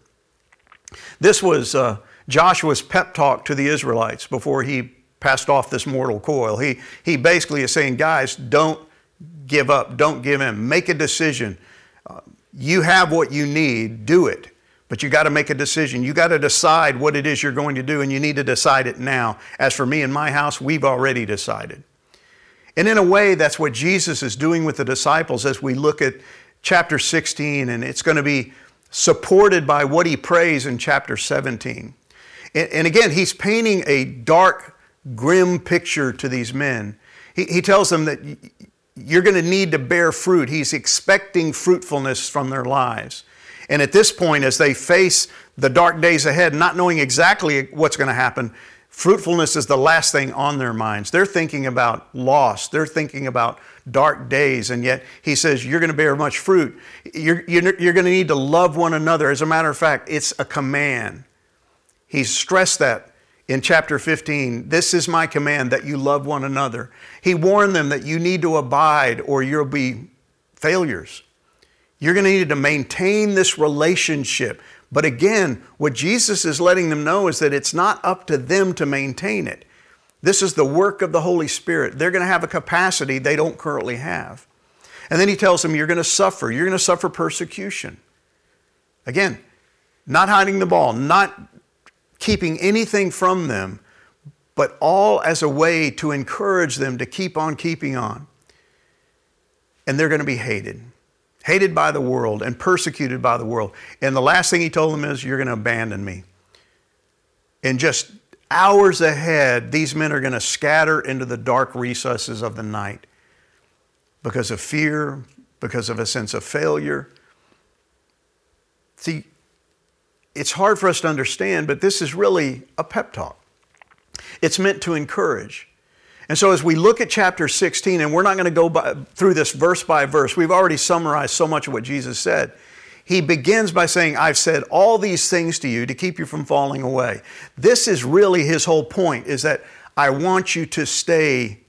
This 1.20 1.42
was 1.42 1.74
uh, 1.74 1.98
Joshua's 2.30 2.84
pep 2.84 3.16
talk 3.16 3.46
to 3.46 3.56
the 3.56 3.66
Israelites 3.66 4.28
before 4.28 4.62
he 4.62 4.92
passed 5.20 5.50
off 5.50 5.72
this 5.72 5.88
mortal 5.88 6.20
coil. 6.20 6.58
He, 6.58 6.82
he 7.02 7.18
basically 7.18 7.64
is 7.64 7.74
saying, 7.74 7.96
guys, 7.96 8.36
don't 8.36 8.80
give 9.48 9.70
up. 9.70 9.98
Don't 9.98 10.22
give 10.22 10.42
in. 10.42 10.68
Make 10.68 10.90
a 10.90 10.94
decision. 10.94 11.58
Uh, 12.06 12.22
You 12.54 12.82
have 12.82 13.12
what 13.12 13.32
you 13.32 13.46
need, 13.46 14.06
do 14.06 14.28
it. 14.28 14.50
But 14.90 15.02
you 15.02 15.10
got 15.10 15.24
to 15.24 15.32
make 15.32 15.50
a 15.50 15.56
decision. 15.56 16.04
You 16.04 16.14
got 16.14 16.28
to 16.28 16.38
decide 16.38 17.00
what 17.00 17.16
it 17.16 17.26
is 17.26 17.42
you're 17.42 17.52
going 17.52 17.76
to 17.76 17.84
do, 17.84 18.02
and 18.02 18.12
you 18.12 18.20
need 18.20 18.36
to 18.36 18.44
decide 18.44 18.86
it 18.86 19.00
now. 19.00 19.40
As 19.58 19.74
for 19.74 19.86
me 19.86 20.04
and 20.04 20.14
my 20.14 20.30
house, 20.30 20.62
we've 20.62 20.84
already 20.84 21.26
decided. 21.26 21.84
And 22.78 22.88
in 22.88 22.98
a 22.98 23.04
way, 23.04 23.36
that's 23.36 23.58
what 23.58 23.74
Jesus 23.74 24.22
is 24.22 24.36
doing 24.36 24.66
with 24.66 24.78
the 24.78 24.86
disciples 24.86 25.46
as 25.46 25.62
we 25.62 25.74
look 25.74 26.02
at 26.02 26.16
chapter 26.62 27.00
16, 27.00 27.70
and 27.70 27.84
it's 27.84 28.02
going 28.02 28.18
to 28.18 28.24
be 28.24 28.54
supported 28.92 29.66
by 29.66 29.84
what 29.84 30.06
he 30.06 30.16
prays 30.16 30.66
in 30.66 30.78
chapter 30.78 31.18
17. 31.18 31.94
And, 32.54 32.86
again, 32.86 33.10
he's 33.10 33.34
painting 33.34 33.84
a 33.88 34.06
dark, 34.06 34.78
grim 35.16 35.60
picture 35.60 36.14
to 36.14 36.30
these 36.30 36.54
men. 36.54 37.00
He, 37.36 37.46
he 37.46 37.62
tells 37.62 37.90
them 37.90 38.06
that 38.06 38.20
you're 38.96 39.22
going 39.22 39.42
to 39.42 39.48
need 39.50 39.72
to 39.72 39.80
bear 39.80 40.12
fruit. 40.12 40.50
He's 40.50 40.74
expecting 40.74 41.54
fruitfulness 41.54 42.30
from 42.30 42.50
their 42.50 42.66
lives. 42.66 43.24
And 43.70 43.82
at 43.82 43.92
this 43.92 44.12
point, 44.12 44.44
as 44.44 44.58
they 44.58 44.74
face 44.74 45.28
the 45.58 45.70
dark 45.70 46.02
days 46.02 46.26
ahead, 46.26 46.54
not 46.54 46.76
knowing 46.76 47.00
exactly 47.00 47.64
what's 47.72 47.98
going 47.98 48.08
to 48.08 48.14
happen, 48.14 48.54
fruitfulness 48.90 49.56
is 49.56 49.66
the 49.66 49.78
last 49.78 50.12
thing 50.12 50.32
on 50.34 50.60
their 50.60 50.74
minds. 50.74 51.12
They're 51.12 51.26
thinking 51.26 51.66
about 51.66 52.14
loss, 52.14 52.68
they're 52.68 52.86
thinking 52.86 53.26
about 53.26 53.60
dark 53.90 54.30
days, 54.30 54.70
and 54.70 54.84
yet 54.84 55.04
he 55.22 55.36
says, 55.36 55.66
You're 55.66 55.80
going 55.80 55.92
to 55.92 55.98
bear 55.98 56.16
much 56.16 56.40
fruit. 56.40 56.78
You're, 57.14 57.44
you're, 57.48 57.80
you're 57.80 57.94
going 57.94 58.06
to 58.06 58.12
need 58.12 58.28
to 58.28 58.36
love 58.36 58.78
one 58.78 58.94
another. 58.94 59.30
As 59.30 59.42
a 59.42 59.46
matter 59.46 59.70
of 59.70 59.78
fact, 59.78 60.10
it's 60.10 60.34
a 60.38 60.46
command. 60.46 61.24
He's 62.06 62.30
stressed 62.30 62.80
that 62.80 63.13
in 63.54 63.62
chapter 63.62 64.00
15. 64.00 64.70
This 64.70 64.96
is 64.96 65.08
my 65.08 65.28
command 65.28 65.70
that 65.70 65.86
you 65.86 65.96
love 65.96 66.26
one 66.26 66.44
another. 66.44 66.90
He 67.22 67.36
warned 67.36 67.76
them 67.76 67.90
that 67.90 68.04
you 68.04 68.18
need 68.18 68.42
to 68.42 68.58
abide 68.58 69.22
or 69.22 69.44
you'll 69.44 69.66
be 69.66 70.10
failures. 70.56 71.22
You're 72.00 72.16
going 72.16 72.24
to 72.24 72.32
need 72.32 72.50
to 72.50 72.56
maintain 72.56 73.36
this 73.36 73.60
relationship. 73.60 74.60
But 74.92 75.06
again, 75.06 75.62
what 75.78 75.94
Jesus 75.94 76.46
is 76.46 76.60
letting 76.60 76.90
them 76.90 77.04
know 77.04 77.28
is 77.28 77.38
that 77.40 77.54
it's 77.54 77.76
not 77.76 78.04
up 78.04 78.26
to 78.26 78.40
them 78.40 78.74
to 78.74 78.88
maintain 78.88 79.46
it. 79.46 79.66
This 80.24 80.42
is 80.42 80.56
the 80.56 80.66
work 80.66 81.04
of 81.04 81.12
the 81.12 81.22
Holy 81.22 81.48
Spirit. 81.48 82.00
They're 82.00 82.10
going 82.10 82.24
to 82.24 82.28
have 82.28 82.44
a 82.44 82.48
capacity 82.48 83.20
they 83.20 83.36
don't 83.36 83.60
currently 83.60 83.98
have. 83.98 84.48
And 85.12 85.22
then 85.22 85.28
he 85.28 85.36
tells 85.36 85.62
them, 85.62 85.76
You're 85.76 85.86
going 85.86 85.98
to 85.98 86.04
suffer. 86.04 86.52
You're 86.52 86.66
going 86.66 86.78
to 86.78 86.84
suffer 86.84 87.08
persecution. 87.08 87.98
Again, 89.06 89.38
not 90.08 90.28
hiding 90.28 90.58
the 90.58 90.66
ball, 90.66 90.94
not 90.94 91.53
keeping 92.24 92.58
anything 92.62 93.12
from 93.12 93.50
them, 93.50 93.82
but 94.56 94.78
all 94.80 95.20
as 95.24 95.44
a 95.44 95.50
way 95.50 95.92
to 95.92 96.12
encourage 96.12 96.78
them 96.78 96.98
to 96.98 97.06
keep 97.06 97.38
on 97.38 97.54
keeping 97.54 97.98
on. 97.98 98.26
And 99.86 100.00
they're 100.00 100.08
going 100.08 100.22
to 100.22 100.26
be 100.26 100.38
hated, 100.38 100.82
hated 101.44 101.76
by 101.76 101.92
the 101.92 102.00
world 102.00 102.42
and 102.42 102.58
persecuted 102.58 103.22
by 103.22 103.36
the 103.36 103.44
world. 103.44 103.74
And 104.02 104.16
the 104.16 104.22
last 104.22 104.50
thing 104.50 104.62
he 104.62 104.70
told 104.70 104.94
them 104.94 105.04
is, 105.04 105.22
You're 105.22 105.36
going 105.36 105.48
to 105.48 105.54
abandon 105.54 106.06
me. 106.06 106.24
And 107.62 107.78
just 107.78 108.12
hours 108.50 109.02
ahead, 109.02 109.74
these 109.74 109.94
men 109.94 110.14
are 110.14 110.22
going 110.22 110.32
to 110.32 110.40
scatter 110.40 111.02
into 111.02 111.26
the 111.26 111.36
dark 111.36 111.76
recesses 111.76 112.42
of 112.42 112.56
the 112.56 112.64
night 112.64 113.06
because 114.24 114.50
of 114.50 114.62
fear, 114.62 115.26
because 115.60 115.90
of 115.90 116.00
a 116.00 116.06
sense 116.06 116.34
of 116.34 116.46
failure. 116.46 117.10
See, 118.96 119.26
it's 120.36 120.54
hard 120.54 120.80
for 120.80 120.90
us 120.90 121.02
to 121.02 121.08
understand, 121.08 121.68
but 121.68 121.82
this 121.82 122.02
is 122.02 122.16
really 122.16 122.64
a 122.78 122.84
pep 122.84 123.14
talk. 123.14 123.40
It's 124.42 124.60
meant 124.60 124.82
to 124.84 124.94
encourage. 124.94 125.68
And 126.30 126.38
so, 126.38 126.52
as 126.52 126.64
we 126.64 126.76
look 126.76 127.02
at 127.02 127.10
chapter 127.10 127.48
16, 127.48 128.02
and 128.02 128.14
we're 128.14 128.24
not 128.24 128.36
going 128.36 128.46
to 128.46 128.52
go 128.52 128.70
by, 128.70 128.94
through 129.14 129.34
this 129.34 129.52
verse 129.52 129.84
by 129.84 130.06
verse, 130.06 130.38
we've 130.38 130.52
already 130.52 130.78
summarized 130.78 131.34
so 131.34 131.48
much 131.48 131.68
of 131.68 131.74
what 131.74 131.84
Jesus 131.84 132.18
said. 132.18 132.54
He 133.06 133.20
begins 133.20 133.72
by 133.72 133.86
saying, 133.86 134.16
I've 134.16 134.38
said 134.38 134.64
all 134.64 134.98
these 134.98 135.30
things 135.30 135.60
to 135.60 135.68
you 135.68 135.86
to 135.86 135.94
keep 135.94 136.18
you 136.18 136.26
from 136.26 136.46
falling 136.46 136.82
away. 136.82 137.22
This 137.58 137.88
is 137.88 138.06
really 138.06 138.44
his 138.44 138.64
whole 138.64 138.86
point, 138.86 139.28
is 139.28 139.42
that 139.42 139.64
I 139.98 140.10
want 140.10 140.56
you 140.56 140.66
to 140.68 140.86
stay 140.86 141.60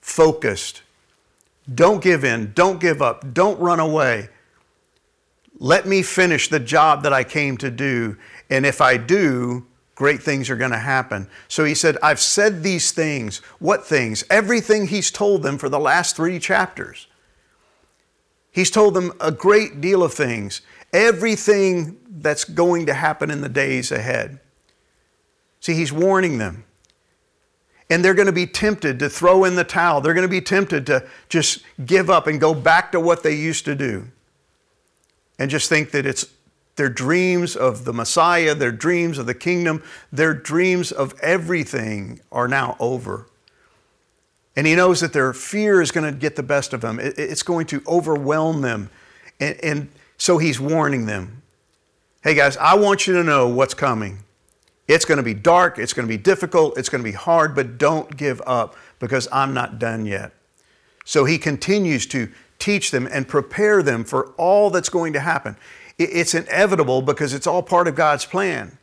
focused. 0.00 0.82
Don't 1.72 2.02
give 2.02 2.24
in, 2.24 2.52
don't 2.54 2.80
give 2.80 3.00
up, 3.00 3.32
don't 3.32 3.58
run 3.60 3.78
away. 3.78 4.28
Let 5.62 5.86
me 5.86 6.02
finish 6.02 6.48
the 6.48 6.58
job 6.58 7.04
that 7.04 7.12
I 7.12 7.22
came 7.22 7.56
to 7.58 7.70
do. 7.70 8.16
And 8.50 8.66
if 8.66 8.80
I 8.80 8.96
do, 8.96 9.64
great 9.94 10.20
things 10.20 10.50
are 10.50 10.56
going 10.56 10.72
to 10.72 10.76
happen. 10.76 11.28
So 11.46 11.62
he 11.62 11.76
said, 11.76 11.96
I've 12.02 12.18
said 12.18 12.64
these 12.64 12.90
things. 12.90 13.38
What 13.60 13.86
things? 13.86 14.24
Everything 14.28 14.88
he's 14.88 15.12
told 15.12 15.44
them 15.44 15.58
for 15.58 15.68
the 15.68 15.78
last 15.78 16.16
three 16.16 16.40
chapters. 16.40 17.06
He's 18.50 18.72
told 18.72 18.94
them 18.94 19.12
a 19.20 19.30
great 19.30 19.80
deal 19.80 20.02
of 20.02 20.12
things, 20.12 20.62
everything 20.92 21.96
that's 22.10 22.44
going 22.44 22.86
to 22.86 22.94
happen 22.94 23.30
in 23.30 23.40
the 23.40 23.48
days 23.48 23.92
ahead. 23.92 24.40
See, 25.60 25.74
he's 25.74 25.92
warning 25.92 26.38
them. 26.38 26.64
And 27.88 28.04
they're 28.04 28.14
going 28.14 28.26
to 28.26 28.32
be 28.32 28.48
tempted 28.48 28.98
to 28.98 29.08
throw 29.08 29.44
in 29.44 29.54
the 29.54 29.62
towel. 29.62 30.00
They're 30.00 30.12
going 30.12 30.26
to 30.26 30.28
be 30.28 30.40
tempted 30.40 30.86
to 30.86 31.06
just 31.28 31.60
give 31.86 32.10
up 32.10 32.26
and 32.26 32.40
go 32.40 32.52
back 32.52 32.90
to 32.92 32.98
what 33.00 33.22
they 33.22 33.36
used 33.36 33.64
to 33.66 33.76
do 33.76 34.10
and 35.42 35.50
just 35.50 35.68
think 35.68 35.90
that 35.90 36.06
it's 36.06 36.24
their 36.76 36.88
dreams 36.88 37.56
of 37.56 37.84
the 37.84 37.92
Messiah, 37.92 38.54
their 38.54 38.70
dreams 38.70 39.18
of 39.18 39.26
the 39.26 39.34
kingdom, 39.34 39.82
their 40.12 40.34
dreams 40.34 40.92
of 40.92 41.18
everything 41.18 42.20
are 42.30 42.46
now 42.46 42.76
over. 42.78 43.26
And 44.54 44.68
he 44.68 44.76
knows 44.76 45.00
that 45.00 45.12
their 45.12 45.32
fear 45.32 45.82
is 45.82 45.90
going 45.90 46.08
to 46.08 46.16
get 46.16 46.36
the 46.36 46.44
best 46.44 46.72
of 46.72 46.80
them. 46.80 47.00
It's 47.02 47.42
going 47.42 47.66
to 47.66 47.82
overwhelm 47.88 48.60
them. 48.60 48.88
And, 49.40 49.58
and 49.64 49.88
so 50.16 50.38
he's 50.38 50.60
warning 50.60 51.06
them 51.06 51.42
hey, 52.22 52.36
guys, 52.36 52.56
I 52.56 52.76
want 52.76 53.08
you 53.08 53.14
to 53.14 53.24
know 53.24 53.48
what's 53.48 53.74
coming. 53.74 54.18
It's 54.86 55.04
going 55.04 55.16
to 55.16 55.24
be 55.24 55.34
dark, 55.34 55.76
it's 55.76 55.92
going 55.92 56.06
to 56.06 56.08
be 56.08 56.22
difficult, 56.22 56.78
it's 56.78 56.88
going 56.88 57.02
to 57.02 57.10
be 57.10 57.16
hard, 57.16 57.56
but 57.56 57.78
don't 57.78 58.16
give 58.16 58.40
up 58.46 58.76
because 59.00 59.26
I'm 59.32 59.54
not 59.54 59.80
done 59.80 60.06
yet. 60.06 60.32
So 61.04 61.24
he 61.24 61.36
continues 61.36 62.06
to 62.06 62.30
teach 62.62 62.92
them 62.92 63.08
and 63.10 63.26
prepare 63.26 63.82
them 63.82 64.04
for 64.04 64.28
all 64.36 64.70
that's 64.70 64.88
going 64.88 65.12
to 65.14 65.20
happen. 65.20 65.56
It's 65.98 66.34
inevitable 66.34 67.02
because 67.02 67.34
it's 67.34 67.46
all 67.46 67.62
part 67.62 67.88
of 67.88 67.96
God's 67.96 68.24
plan. 68.24 68.78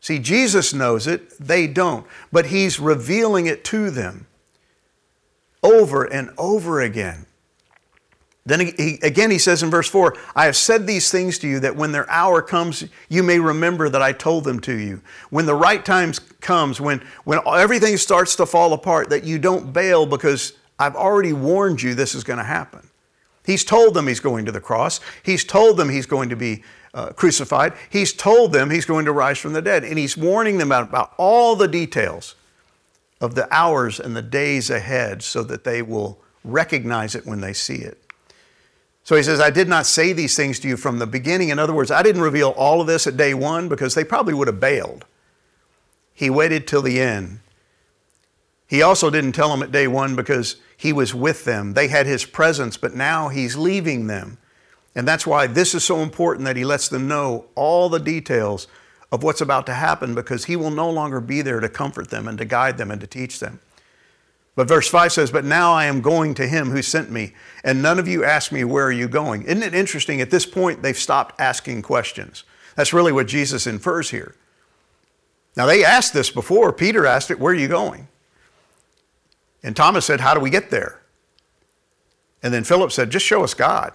See, 0.00 0.18
Jesus 0.18 0.72
knows 0.72 1.06
it, 1.06 1.30
they 1.38 1.66
don't, 1.66 2.06
but 2.30 2.46
He's 2.46 2.80
revealing 2.80 3.46
it 3.46 3.64
to 3.66 3.90
them 3.90 4.26
over 5.62 6.04
and 6.04 6.30
over 6.38 6.80
again. 6.80 7.26
Then 8.44 8.74
he, 8.76 8.98
again, 9.02 9.30
he 9.30 9.38
says 9.38 9.62
in 9.62 9.70
verse 9.70 9.88
4 9.88 10.16
I 10.34 10.46
have 10.46 10.56
said 10.56 10.86
these 10.86 11.12
things 11.12 11.38
to 11.38 11.48
you 11.48 11.60
that 11.60 11.76
when 11.76 11.92
their 11.92 12.10
hour 12.10 12.42
comes, 12.42 12.84
you 13.08 13.22
may 13.22 13.38
remember 13.38 13.88
that 13.88 14.02
I 14.02 14.12
told 14.12 14.42
them 14.42 14.58
to 14.60 14.74
you. 14.76 15.00
When 15.30 15.46
the 15.46 15.54
right 15.54 15.84
time 15.84 16.12
comes, 16.40 16.80
when, 16.80 17.00
when 17.22 17.38
everything 17.46 17.96
starts 17.96 18.34
to 18.36 18.46
fall 18.46 18.72
apart, 18.72 19.10
that 19.10 19.22
you 19.22 19.38
don't 19.38 19.72
bail 19.72 20.06
because 20.06 20.54
I've 20.78 20.96
already 20.96 21.32
warned 21.32 21.82
you 21.82 21.94
this 21.94 22.14
is 22.14 22.24
going 22.24 22.38
to 22.38 22.44
happen. 22.44 22.88
He's 23.44 23.64
told 23.64 23.94
them 23.94 24.06
he's 24.06 24.20
going 24.20 24.46
to 24.46 24.52
the 24.52 24.60
cross. 24.60 25.00
He's 25.22 25.44
told 25.44 25.76
them 25.76 25.88
he's 25.88 26.06
going 26.06 26.28
to 26.28 26.36
be 26.36 26.62
uh, 26.94 27.10
crucified. 27.10 27.72
He's 27.90 28.12
told 28.12 28.52
them 28.52 28.70
he's 28.70 28.84
going 28.84 29.04
to 29.06 29.12
rise 29.12 29.38
from 29.38 29.52
the 29.52 29.62
dead. 29.62 29.84
And 29.84 29.98
he's 29.98 30.16
warning 30.16 30.58
them 30.58 30.68
about, 30.68 30.88
about 30.88 31.14
all 31.16 31.56
the 31.56 31.68
details 31.68 32.36
of 33.20 33.34
the 33.34 33.52
hours 33.54 33.98
and 33.98 34.14
the 34.14 34.22
days 34.22 34.70
ahead 34.70 35.22
so 35.22 35.42
that 35.44 35.64
they 35.64 35.82
will 35.82 36.20
recognize 36.44 37.14
it 37.14 37.26
when 37.26 37.40
they 37.40 37.52
see 37.52 37.76
it. 37.76 37.98
So 39.04 39.16
he 39.16 39.22
says, 39.22 39.40
I 39.40 39.50
did 39.50 39.68
not 39.68 39.86
say 39.86 40.12
these 40.12 40.36
things 40.36 40.60
to 40.60 40.68
you 40.68 40.76
from 40.76 40.98
the 40.98 41.06
beginning. 41.06 41.48
In 41.48 41.58
other 41.58 41.72
words, 41.72 41.90
I 41.90 42.02
didn't 42.02 42.22
reveal 42.22 42.50
all 42.50 42.80
of 42.80 42.86
this 42.86 43.06
at 43.06 43.16
day 43.16 43.34
one 43.34 43.68
because 43.68 43.94
they 43.94 44.04
probably 44.04 44.34
would 44.34 44.46
have 44.46 44.60
bailed. 44.60 45.04
He 46.14 46.30
waited 46.30 46.68
till 46.68 46.82
the 46.82 47.00
end 47.00 47.40
he 48.72 48.80
also 48.80 49.10
didn't 49.10 49.32
tell 49.32 49.50
them 49.50 49.62
at 49.62 49.70
day 49.70 49.86
one 49.86 50.16
because 50.16 50.56
he 50.78 50.94
was 50.94 51.14
with 51.14 51.44
them. 51.44 51.74
They 51.74 51.88
had 51.88 52.06
his 52.06 52.24
presence, 52.24 52.78
but 52.78 52.94
now 52.94 53.28
he's 53.28 53.54
leaving 53.54 54.06
them. 54.06 54.38
And 54.94 55.06
that's 55.06 55.26
why 55.26 55.46
this 55.46 55.74
is 55.74 55.84
so 55.84 55.98
important 55.98 56.46
that 56.46 56.56
he 56.56 56.64
lets 56.64 56.88
them 56.88 57.06
know 57.06 57.44
all 57.54 57.90
the 57.90 58.00
details 58.00 58.68
of 59.12 59.22
what's 59.22 59.42
about 59.42 59.66
to 59.66 59.74
happen 59.74 60.14
because 60.14 60.46
he 60.46 60.56
will 60.56 60.70
no 60.70 60.88
longer 60.88 61.20
be 61.20 61.42
there 61.42 61.60
to 61.60 61.68
comfort 61.68 62.08
them 62.08 62.26
and 62.26 62.38
to 62.38 62.46
guide 62.46 62.78
them 62.78 62.90
and 62.90 62.98
to 63.02 63.06
teach 63.06 63.40
them. 63.40 63.60
But 64.56 64.68
verse 64.68 64.88
5 64.88 65.12
says, 65.12 65.30
But 65.30 65.44
now 65.44 65.74
I 65.74 65.84
am 65.84 66.00
going 66.00 66.32
to 66.36 66.46
him 66.46 66.70
who 66.70 66.80
sent 66.80 67.10
me, 67.10 67.34
and 67.62 67.82
none 67.82 67.98
of 67.98 68.08
you 68.08 68.24
ask 68.24 68.52
me, 68.52 68.64
Where 68.64 68.86
are 68.86 68.90
you 68.90 69.06
going? 69.06 69.42
Isn't 69.42 69.62
it 69.62 69.74
interesting? 69.74 70.22
At 70.22 70.30
this 70.30 70.46
point, 70.46 70.80
they've 70.80 70.96
stopped 70.96 71.38
asking 71.38 71.82
questions. 71.82 72.44
That's 72.74 72.94
really 72.94 73.12
what 73.12 73.26
Jesus 73.26 73.66
infers 73.66 74.08
here. 74.08 74.34
Now, 75.58 75.66
they 75.66 75.84
asked 75.84 76.14
this 76.14 76.30
before. 76.30 76.72
Peter 76.72 77.04
asked 77.04 77.30
it, 77.30 77.38
Where 77.38 77.52
are 77.52 77.54
you 77.54 77.68
going? 77.68 78.08
And 79.62 79.76
Thomas 79.76 80.04
said, 80.04 80.20
How 80.20 80.34
do 80.34 80.40
we 80.40 80.50
get 80.50 80.70
there? 80.70 81.00
And 82.42 82.52
then 82.52 82.64
Philip 82.64 82.92
said, 82.92 83.10
Just 83.10 83.26
show 83.26 83.44
us 83.44 83.54
God. 83.54 83.92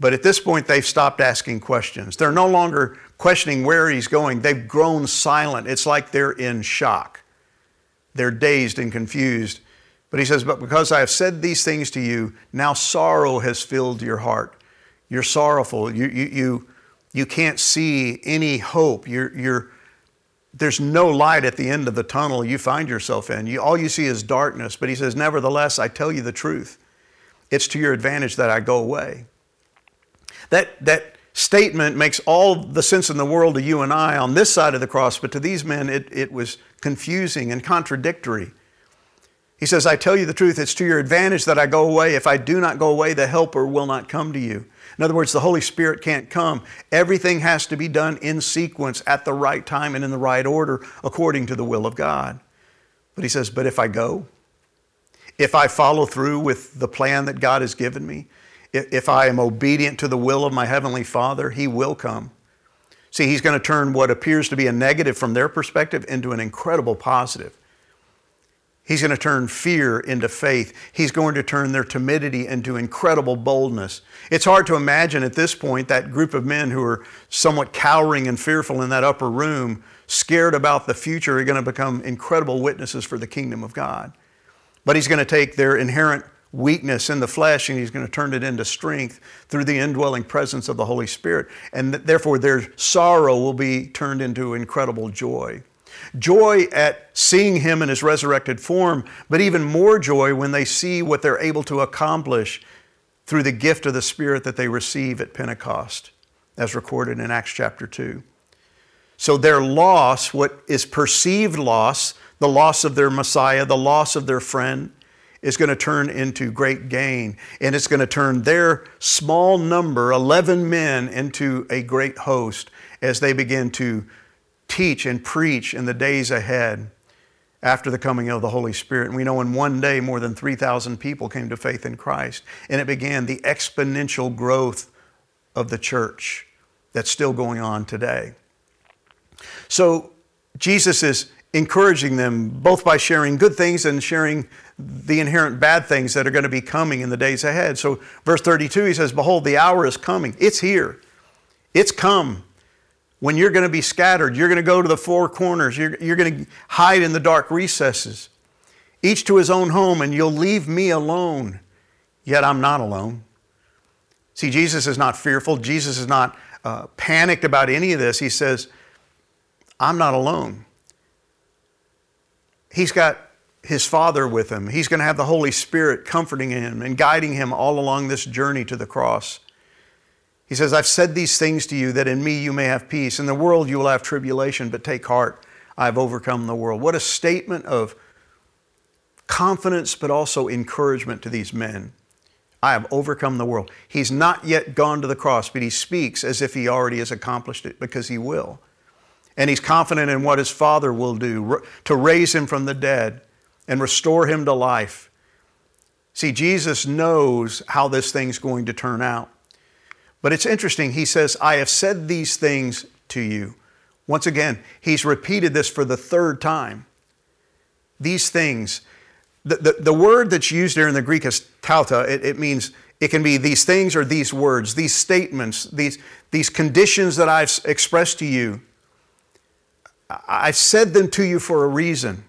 But 0.00 0.12
at 0.12 0.22
this 0.22 0.40
point, 0.40 0.66
they've 0.66 0.84
stopped 0.84 1.20
asking 1.20 1.60
questions. 1.60 2.16
They're 2.16 2.32
no 2.32 2.48
longer 2.48 2.98
questioning 3.16 3.64
where 3.64 3.88
he's 3.88 4.08
going. 4.08 4.40
They've 4.40 4.66
grown 4.66 5.06
silent. 5.06 5.68
It's 5.68 5.86
like 5.86 6.10
they're 6.10 6.32
in 6.32 6.62
shock. 6.62 7.22
They're 8.14 8.30
dazed 8.30 8.78
and 8.78 8.92
confused 8.92 9.60
But 10.10 10.20
he 10.20 10.26
says, 10.26 10.44
But 10.44 10.60
because 10.60 10.92
I 10.92 11.00
have 11.00 11.10
said 11.10 11.42
these 11.42 11.64
things 11.64 11.90
to 11.92 12.00
you, 12.00 12.34
now 12.52 12.72
sorrow 12.72 13.38
has 13.40 13.62
filled 13.62 14.02
your 14.02 14.18
heart. 14.18 14.60
You're 15.08 15.22
sorrowful. 15.22 15.94
You, 15.94 16.06
you, 16.06 16.24
you, 16.24 16.68
you 17.12 17.26
can't 17.26 17.60
see 17.60 18.20
any 18.24 18.58
hope. 18.58 19.06
You're, 19.08 19.36
you're, 19.36 19.70
there's 20.56 20.78
no 20.78 21.08
light 21.08 21.44
at 21.44 21.56
the 21.56 21.68
end 21.68 21.88
of 21.88 21.96
the 21.96 22.04
tunnel 22.04 22.44
you 22.44 22.58
find 22.58 22.88
yourself 22.88 23.28
in. 23.28 23.46
You, 23.46 23.60
all 23.60 23.76
you 23.76 23.88
see 23.88 24.06
is 24.06 24.22
darkness. 24.22 24.76
But 24.76 24.88
he 24.88 24.94
says, 24.94 25.16
Nevertheless, 25.16 25.78
I 25.78 25.88
tell 25.88 26.12
you 26.12 26.22
the 26.22 26.32
truth. 26.32 26.78
It's 27.50 27.66
to 27.68 27.78
your 27.78 27.92
advantage 27.92 28.36
that 28.36 28.50
I 28.50 28.60
go 28.60 28.78
away. 28.78 29.26
That, 30.50 30.82
that 30.84 31.16
statement 31.32 31.96
makes 31.96 32.20
all 32.20 32.54
the 32.54 32.82
sense 32.82 33.10
in 33.10 33.16
the 33.16 33.24
world 33.24 33.56
to 33.56 33.62
you 33.62 33.82
and 33.82 33.92
I 33.92 34.16
on 34.16 34.34
this 34.34 34.52
side 34.52 34.74
of 34.74 34.80
the 34.80 34.86
cross, 34.86 35.18
but 35.18 35.32
to 35.32 35.40
these 35.40 35.64
men, 35.64 35.88
it, 35.88 36.08
it 36.12 36.32
was 36.32 36.58
confusing 36.80 37.50
and 37.50 37.62
contradictory. 37.62 38.52
He 39.58 39.66
says, 39.66 39.86
I 39.86 39.96
tell 39.96 40.16
you 40.16 40.26
the 40.26 40.34
truth, 40.34 40.58
it's 40.58 40.74
to 40.74 40.84
your 40.84 40.98
advantage 40.98 41.44
that 41.46 41.58
I 41.58 41.66
go 41.66 41.88
away. 41.88 42.14
If 42.14 42.26
I 42.26 42.36
do 42.36 42.60
not 42.60 42.78
go 42.78 42.90
away, 42.90 43.14
the 43.14 43.26
Helper 43.26 43.66
will 43.66 43.86
not 43.86 44.08
come 44.08 44.32
to 44.32 44.38
you. 44.38 44.66
In 44.98 45.04
other 45.04 45.14
words, 45.14 45.32
the 45.32 45.40
Holy 45.40 45.60
Spirit 45.60 46.02
can't 46.02 46.30
come. 46.30 46.62
Everything 46.92 47.40
has 47.40 47.66
to 47.66 47.76
be 47.76 47.88
done 47.88 48.16
in 48.18 48.40
sequence 48.40 49.02
at 49.06 49.24
the 49.24 49.32
right 49.32 49.64
time 49.64 49.94
and 49.94 50.04
in 50.04 50.10
the 50.10 50.18
right 50.18 50.46
order 50.46 50.84
according 51.02 51.46
to 51.46 51.56
the 51.56 51.64
will 51.64 51.86
of 51.86 51.94
God. 51.94 52.40
But 53.14 53.24
he 53.24 53.28
says, 53.28 53.50
But 53.50 53.66
if 53.66 53.78
I 53.78 53.88
go, 53.88 54.26
if 55.38 55.54
I 55.54 55.66
follow 55.66 56.06
through 56.06 56.40
with 56.40 56.78
the 56.78 56.88
plan 56.88 57.24
that 57.24 57.40
God 57.40 57.62
has 57.62 57.74
given 57.74 58.06
me, 58.06 58.28
if 58.72 59.08
I 59.08 59.26
am 59.26 59.38
obedient 59.38 59.98
to 60.00 60.08
the 60.08 60.18
will 60.18 60.44
of 60.44 60.52
my 60.52 60.66
Heavenly 60.66 61.04
Father, 61.04 61.50
He 61.50 61.66
will 61.66 61.94
come. 61.94 62.30
See, 63.10 63.26
He's 63.26 63.40
going 63.40 63.58
to 63.58 63.64
turn 63.64 63.92
what 63.92 64.10
appears 64.10 64.48
to 64.48 64.56
be 64.56 64.66
a 64.66 64.72
negative 64.72 65.16
from 65.16 65.34
their 65.34 65.48
perspective 65.48 66.04
into 66.08 66.32
an 66.32 66.40
incredible 66.40 66.96
positive. 66.96 67.56
He's 68.86 69.00
going 69.00 69.12
to 69.12 69.16
turn 69.16 69.48
fear 69.48 69.98
into 70.00 70.28
faith. 70.28 70.74
He's 70.92 71.10
going 71.10 71.34
to 71.36 71.42
turn 71.42 71.72
their 71.72 71.84
timidity 71.84 72.46
into 72.46 72.76
incredible 72.76 73.34
boldness. 73.34 74.02
It's 74.30 74.44
hard 74.44 74.66
to 74.66 74.74
imagine 74.74 75.22
at 75.22 75.32
this 75.32 75.54
point 75.54 75.88
that 75.88 76.10
group 76.10 76.34
of 76.34 76.44
men 76.44 76.70
who 76.70 76.82
are 76.82 77.02
somewhat 77.30 77.72
cowering 77.72 78.28
and 78.28 78.38
fearful 78.38 78.82
in 78.82 78.90
that 78.90 79.02
upper 79.02 79.30
room, 79.30 79.82
scared 80.06 80.54
about 80.54 80.86
the 80.86 80.92
future, 80.92 81.38
are 81.38 81.44
going 81.44 81.56
to 81.56 81.62
become 81.62 82.02
incredible 82.02 82.60
witnesses 82.60 83.06
for 83.06 83.16
the 83.16 83.26
kingdom 83.26 83.64
of 83.64 83.72
God. 83.72 84.12
But 84.84 84.96
He's 84.96 85.08
going 85.08 85.18
to 85.18 85.24
take 85.24 85.56
their 85.56 85.76
inherent 85.76 86.26
weakness 86.52 87.08
in 87.08 87.20
the 87.20 87.26
flesh 87.26 87.70
and 87.70 87.78
He's 87.78 87.90
going 87.90 88.04
to 88.04 88.12
turn 88.12 88.34
it 88.34 88.44
into 88.44 88.66
strength 88.66 89.18
through 89.48 89.64
the 89.64 89.78
indwelling 89.78 90.24
presence 90.24 90.68
of 90.68 90.76
the 90.76 90.84
Holy 90.84 91.06
Spirit. 91.06 91.46
And 91.72 91.94
therefore, 91.94 92.38
their 92.38 92.70
sorrow 92.76 93.38
will 93.38 93.54
be 93.54 93.86
turned 93.86 94.20
into 94.20 94.52
incredible 94.52 95.08
joy. 95.08 95.62
Joy 96.18 96.64
at 96.72 97.10
seeing 97.12 97.60
him 97.60 97.82
in 97.82 97.88
his 97.88 98.02
resurrected 98.02 98.60
form, 98.60 99.04
but 99.28 99.40
even 99.40 99.62
more 99.62 99.98
joy 99.98 100.34
when 100.34 100.52
they 100.52 100.64
see 100.64 101.02
what 101.02 101.22
they're 101.22 101.40
able 101.40 101.62
to 101.64 101.80
accomplish 101.80 102.62
through 103.26 103.42
the 103.42 103.52
gift 103.52 103.86
of 103.86 103.94
the 103.94 104.02
Spirit 104.02 104.44
that 104.44 104.56
they 104.56 104.68
receive 104.68 105.20
at 105.20 105.34
Pentecost, 105.34 106.10
as 106.56 106.74
recorded 106.74 107.18
in 107.18 107.30
Acts 107.30 107.52
chapter 107.52 107.86
2. 107.86 108.22
So 109.16 109.36
their 109.36 109.60
loss, 109.60 110.34
what 110.34 110.62
is 110.68 110.84
perceived 110.84 111.58
loss, 111.58 112.14
the 112.38 112.48
loss 112.48 112.84
of 112.84 112.94
their 112.94 113.10
Messiah, 113.10 113.64
the 113.64 113.76
loss 113.76 114.16
of 114.16 114.26
their 114.26 114.40
friend, 114.40 114.92
is 115.40 115.56
going 115.56 115.68
to 115.68 115.76
turn 115.76 116.08
into 116.08 116.50
great 116.50 116.88
gain. 116.88 117.36
And 117.60 117.74
it's 117.74 117.86
going 117.86 118.00
to 118.00 118.06
turn 118.06 118.42
their 118.42 118.84
small 118.98 119.58
number, 119.58 120.10
11 120.10 120.68
men, 120.68 121.08
into 121.08 121.66
a 121.70 121.82
great 121.82 122.18
host 122.18 122.70
as 123.02 123.20
they 123.20 123.32
begin 123.32 123.70
to 123.72 124.06
teach 124.74 125.06
and 125.06 125.22
preach 125.22 125.72
in 125.72 125.84
the 125.84 125.94
days 125.94 126.32
ahead 126.32 126.90
after 127.62 127.90
the 127.90 127.98
coming 127.98 128.28
of 128.28 128.42
the 128.42 128.50
Holy 128.50 128.72
Spirit. 128.72 129.06
And 129.06 129.16
we 129.16 129.22
know 129.22 129.40
in 129.40 129.54
one 129.54 129.80
day 129.80 130.00
more 130.00 130.18
than 130.18 130.34
3,000 130.34 130.98
people 130.98 131.28
came 131.28 131.48
to 131.48 131.56
faith 131.56 131.86
in 131.86 131.96
Christ. 131.96 132.42
And 132.68 132.80
it 132.80 132.86
began 132.88 133.26
the 133.26 133.38
exponential 133.44 134.34
growth 134.34 134.90
of 135.54 135.70
the 135.70 135.78
church 135.78 136.48
that's 136.92 137.08
still 137.08 137.32
going 137.32 137.60
on 137.60 137.84
today. 137.84 138.34
So 139.68 140.10
Jesus 140.58 141.04
is 141.04 141.30
encouraging 141.52 142.16
them 142.16 142.48
both 142.48 142.84
by 142.84 142.96
sharing 142.96 143.36
good 143.36 143.54
things 143.54 143.84
and 143.84 144.02
sharing 144.02 144.48
the 144.76 145.20
inherent 145.20 145.60
bad 145.60 145.86
things 145.86 146.14
that 146.14 146.26
are 146.26 146.32
going 146.32 146.42
to 146.42 146.48
be 146.48 146.60
coming 146.60 147.00
in 147.00 147.10
the 147.10 147.16
days 147.16 147.44
ahead. 147.44 147.78
So, 147.78 148.00
verse 148.24 148.40
32, 148.40 148.86
he 148.86 148.94
says, 148.94 149.12
Behold, 149.12 149.44
the 149.44 149.56
hour 149.56 149.86
is 149.86 149.96
coming. 149.96 150.34
It's 150.40 150.58
here. 150.58 151.00
It's 151.74 151.92
come 151.92 152.42
when 153.24 153.38
you're 153.38 153.48
going 153.48 153.62
to 153.62 153.70
be 153.70 153.80
scattered. 153.80 154.36
You're 154.36 154.48
going 154.48 154.56
to 154.56 154.62
go 154.62 154.82
to 154.82 154.86
the 154.86 154.98
four 154.98 155.30
corners. 155.30 155.78
You're, 155.78 155.96
you're 155.98 156.14
going 156.14 156.44
to 156.44 156.50
hide 156.68 157.00
in 157.00 157.14
the 157.14 157.20
dark 157.20 157.50
recesses, 157.50 158.28
each 159.02 159.24
to 159.24 159.36
his 159.36 159.48
own 159.48 159.70
home, 159.70 160.02
and 160.02 160.12
you'll 160.12 160.30
leave 160.30 160.68
me 160.68 160.90
alone. 160.90 161.60
Yet 162.24 162.44
I'm 162.44 162.60
not 162.60 162.82
alone. 162.82 163.24
See, 164.34 164.50
Jesus 164.50 164.86
is 164.86 164.98
not 164.98 165.16
fearful. 165.16 165.56
Jesus 165.56 165.96
is 165.96 166.06
not 166.06 166.36
uh, 166.64 166.88
panicked 166.98 167.44
about 167.44 167.70
any 167.70 167.94
of 167.94 167.98
this. 167.98 168.18
He 168.18 168.28
says, 168.28 168.68
I'm 169.80 169.96
not 169.96 170.12
alone. 170.12 170.66
He's 172.74 172.92
got 172.92 173.16
his 173.62 173.86
Father 173.86 174.28
with 174.28 174.50
him. 174.52 174.68
He's 174.68 174.86
going 174.86 175.00
to 175.00 175.06
have 175.06 175.16
the 175.16 175.24
Holy 175.24 175.50
Spirit 175.50 176.04
comforting 176.04 176.50
him 176.50 176.82
and 176.82 176.94
guiding 176.94 177.32
him 177.32 177.54
all 177.54 177.78
along 177.78 178.08
this 178.08 178.26
journey 178.26 178.66
to 178.66 178.76
the 178.76 178.84
cross. 178.84 179.40
He 180.46 180.54
says, 180.54 180.72
I've 180.72 180.86
said 180.86 181.14
these 181.14 181.38
things 181.38 181.66
to 181.66 181.76
you 181.76 181.92
that 181.92 182.06
in 182.06 182.22
me 182.22 182.38
you 182.38 182.52
may 182.52 182.64
have 182.64 182.88
peace. 182.88 183.18
In 183.18 183.26
the 183.26 183.34
world 183.34 183.68
you 183.68 183.78
will 183.78 183.88
have 183.88 184.02
tribulation, 184.02 184.68
but 184.68 184.84
take 184.84 185.06
heart, 185.06 185.42
I've 185.76 185.98
overcome 185.98 186.46
the 186.46 186.54
world. 186.54 186.80
What 186.80 186.94
a 186.94 187.00
statement 187.00 187.64
of 187.64 187.94
confidence, 189.26 189.94
but 189.94 190.10
also 190.10 190.48
encouragement 190.48 191.22
to 191.22 191.30
these 191.30 191.52
men. 191.52 191.92
I 192.62 192.72
have 192.72 192.86
overcome 192.90 193.36
the 193.36 193.44
world. 193.44 193.70
He's 193.86 194.10
not 194.10 194.44
yet 194.44 194.74
gone 194.74 195.02
to 195.02 195.06
the 195.06 195.16
cross, 195.16 195.50
but 195.50 195.62
he 195.62 195.70
speaks 195.70 196.24
as 196.24 196.40
if 196.40 196.54
he 196.54 196.68
already 196.68 196.98
has 196.98 197.10
accomplished 197.10 197.66
it 197.66 197.78
because 197.78 198.08
he 198.08 198.16
will. 198.16 198.58
And 199.36 199.50
he's 199.50 199.60
confident 199.60 200.10
in 200.10 200.22
what 200.22 200.38
his 200.38 200.50
Father 200.50 200.92
will 200.92 201.14
do 201.16 201.62
to 201.84 201.96
raise 201.96 202.34
him 202.34 202.46
from 202.46 202.64
the 202.64 202.74
dead 202.74 203.20
and 203.66 203.80
restore 203.80 204.26
him 204.26 204.44
to 204.44 204.52
life. 204.52 205.10
See, 206.12 206.32
Jesus 206.32 206.86
knows 206.86 207.62
how 207.68 207.88
this 207.88 208.12
thing's 208.12 208.38
going 208.38 208.66
to 208.66 208.72
turn 208.72 209.02
out. 209.02 209.30
But 210.24 210.32
it's 210.32 210.46
interesting, 210.46 210.92
he 210.92 211.04
says, 211.04 211.36
I 211.38 211.56
have 211.56 211.68
said 211.68 212.08
these 212.08 212.38
things 212.38 212.86
to 213.08 213.20
you. 213.20 213.56
Once 214.06 214.26
again, 214.26 214.58
he's 214.80 215.04
repeated 215.04 215.52
this 215.52 215.68
for 215.68 215.84
the 215.84 215.98
third 215.98 216.40
time. 216.40 216.86
These 218.00 218.30
things. 218.30 218.80
The, 219.44 219.56
the, 219.56 219.72
the 219.80 219.92
word 219.92 220.30
that's 220.30 220.50
used 220.50 220.78
there 220.78 220.88
in 220.88 220.94
the 220.94 221.02
Greek 221.02 221.26
is 221.26 221.46
tauta. 221.60 222.08
It, 222.08 222.24
it 222.24 222.38
means 222.38 222.70
it 223.00 223.08
can 223.08 223.22
be 223.22 223.36
these 223.36 223.66
things 223.66 223.94
or 223.94 224.02
these 224.02 224.32
words, 224.32 224.74
these 224.74 224.94
statements, 224.94 225.64
these, 225.64 225.98
these 226.30 226.48
conditions 226.48 227.16
that 227.16 227.28
I've 227.28 227.60
expressed 227.66 228.18
to 228.20 228.24
you. 228.24 228.62
I've 230.08 230.56
said 230.56 230.94
them 230.94 231.10
to 231.10 231.22
you 231.22 231.38
for 231.38 231.64
a 231.64 231.68
reason. 231.68 232.24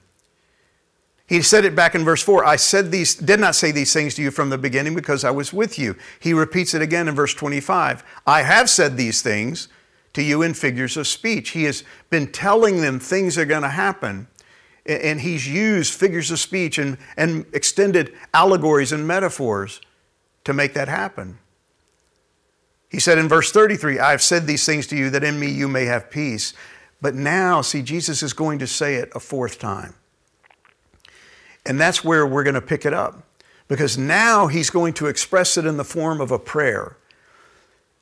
He 1.28 1.42
said 1.42 1.66
it 1.66 1.76
back 1.76 1.96
in 1.96 2.06
verse 2.06 2.22
4 2.22 2.46
I 2.46 2.56
said 2.56 2.92
these, 2.92 3.16
did 3.16 3.40
not 3.40 3.56
say 3.56 3.72
these 3.72 3.92
things 3.92 4.16
to 4.16 4.22
you 4.22 4.32
from 4.32 4.50
the 4.50 4.58
beginning 4.58 4.94
because 4.94 5.24
I 5.24 5.32
was 5.32 5.52
with 5.52 5.80
you. 5.80 5.96
He 6.20 6.34
repeats 6.34 6.74
it 6.74 6.82
again 6.82 7.08
in 7.08 7.16
verse 7.16 7.34
25 7.34 8.04
I 8.28 8.44
have 8.44 8.70
said 8.70 8.98
these 8.98 9.22
things 9.22 9.68
to 10.14 10.22
you 10.22 10.42
in 10.42 10.54
figures 10.54 10.98
of 10.98 11.08
speech. 11.08 11.50
He 11.50 11.64
has 11.64 11.84
been 12.10 12.32
telling 12.32 12.82
them 12.82 13.00
things 13.00 13.38
are 13.38 13.46
going 13.46 13.64
to 13.64 13.70
happen. 13.70 14.28
And 14.86 15.20
he's 15.20 15.48
used 15.48 15.94
figures 15.94 16.30
of 16.30 16.40
speech 16.40 16.78
and, 16.78 16.98
and 17.18 17.46
extended 17.54 18.14
allegories 18.34 18.92
and 18.92 19.08
metaphors 19.08 19.82
to 20.44 20.54
make 20.54 20.76
that 20.76 20.88
happen. 20.88 21.40
He 22.88 23.00
said 23.00 23.18
in 23.18 23.28
verse 23.28 23.52
33, 23.52 24.00
I 24.00 24.12
have 24.12 24.22
said 24.22 24.46
these 24.46 24.66
things 24.66 24.86
to 24.88 24.96
you 24.96 25.10
that 25.10 25.24
in 25.24 25.40
me 25.40 25.50
you 25.50 25.68
may 25.68 25.86
have 25.86 26.12
peace. 26.12 26.54
But 27.02 27.16
now, 27.16 27.62
see, 27.62 27.82
Jesus 27.82 28.24
is 28.24 28.32
going 28.32 28.60
to 28.60 28.68
say 28.68 28.96
it 28.96 29.12
a 29.16 29.20
fourth 29.20 29.60
time. 29.60 29.96
And 31.66 31.80
that's 31.80 32.04
where 32.04 32.26
we're 32.26 32.44
going 32.44 32.56
to 32.56 32.62
pick 32.62 32.86
it 32.86 32.94
up. 32.94 33.24
Because 33.68 33.98
now 33.98 34.48
he's 34.48 34.70
going 34.70 34.94
to 34.94 35.08
express 35.08 35.58
it 35.58 35.66
in 35.66 35.78
the 35.78 35.84
form 35.84 36.22
of 36.22 36.32
a 36.32 36.38
prayer. 36.38 36.98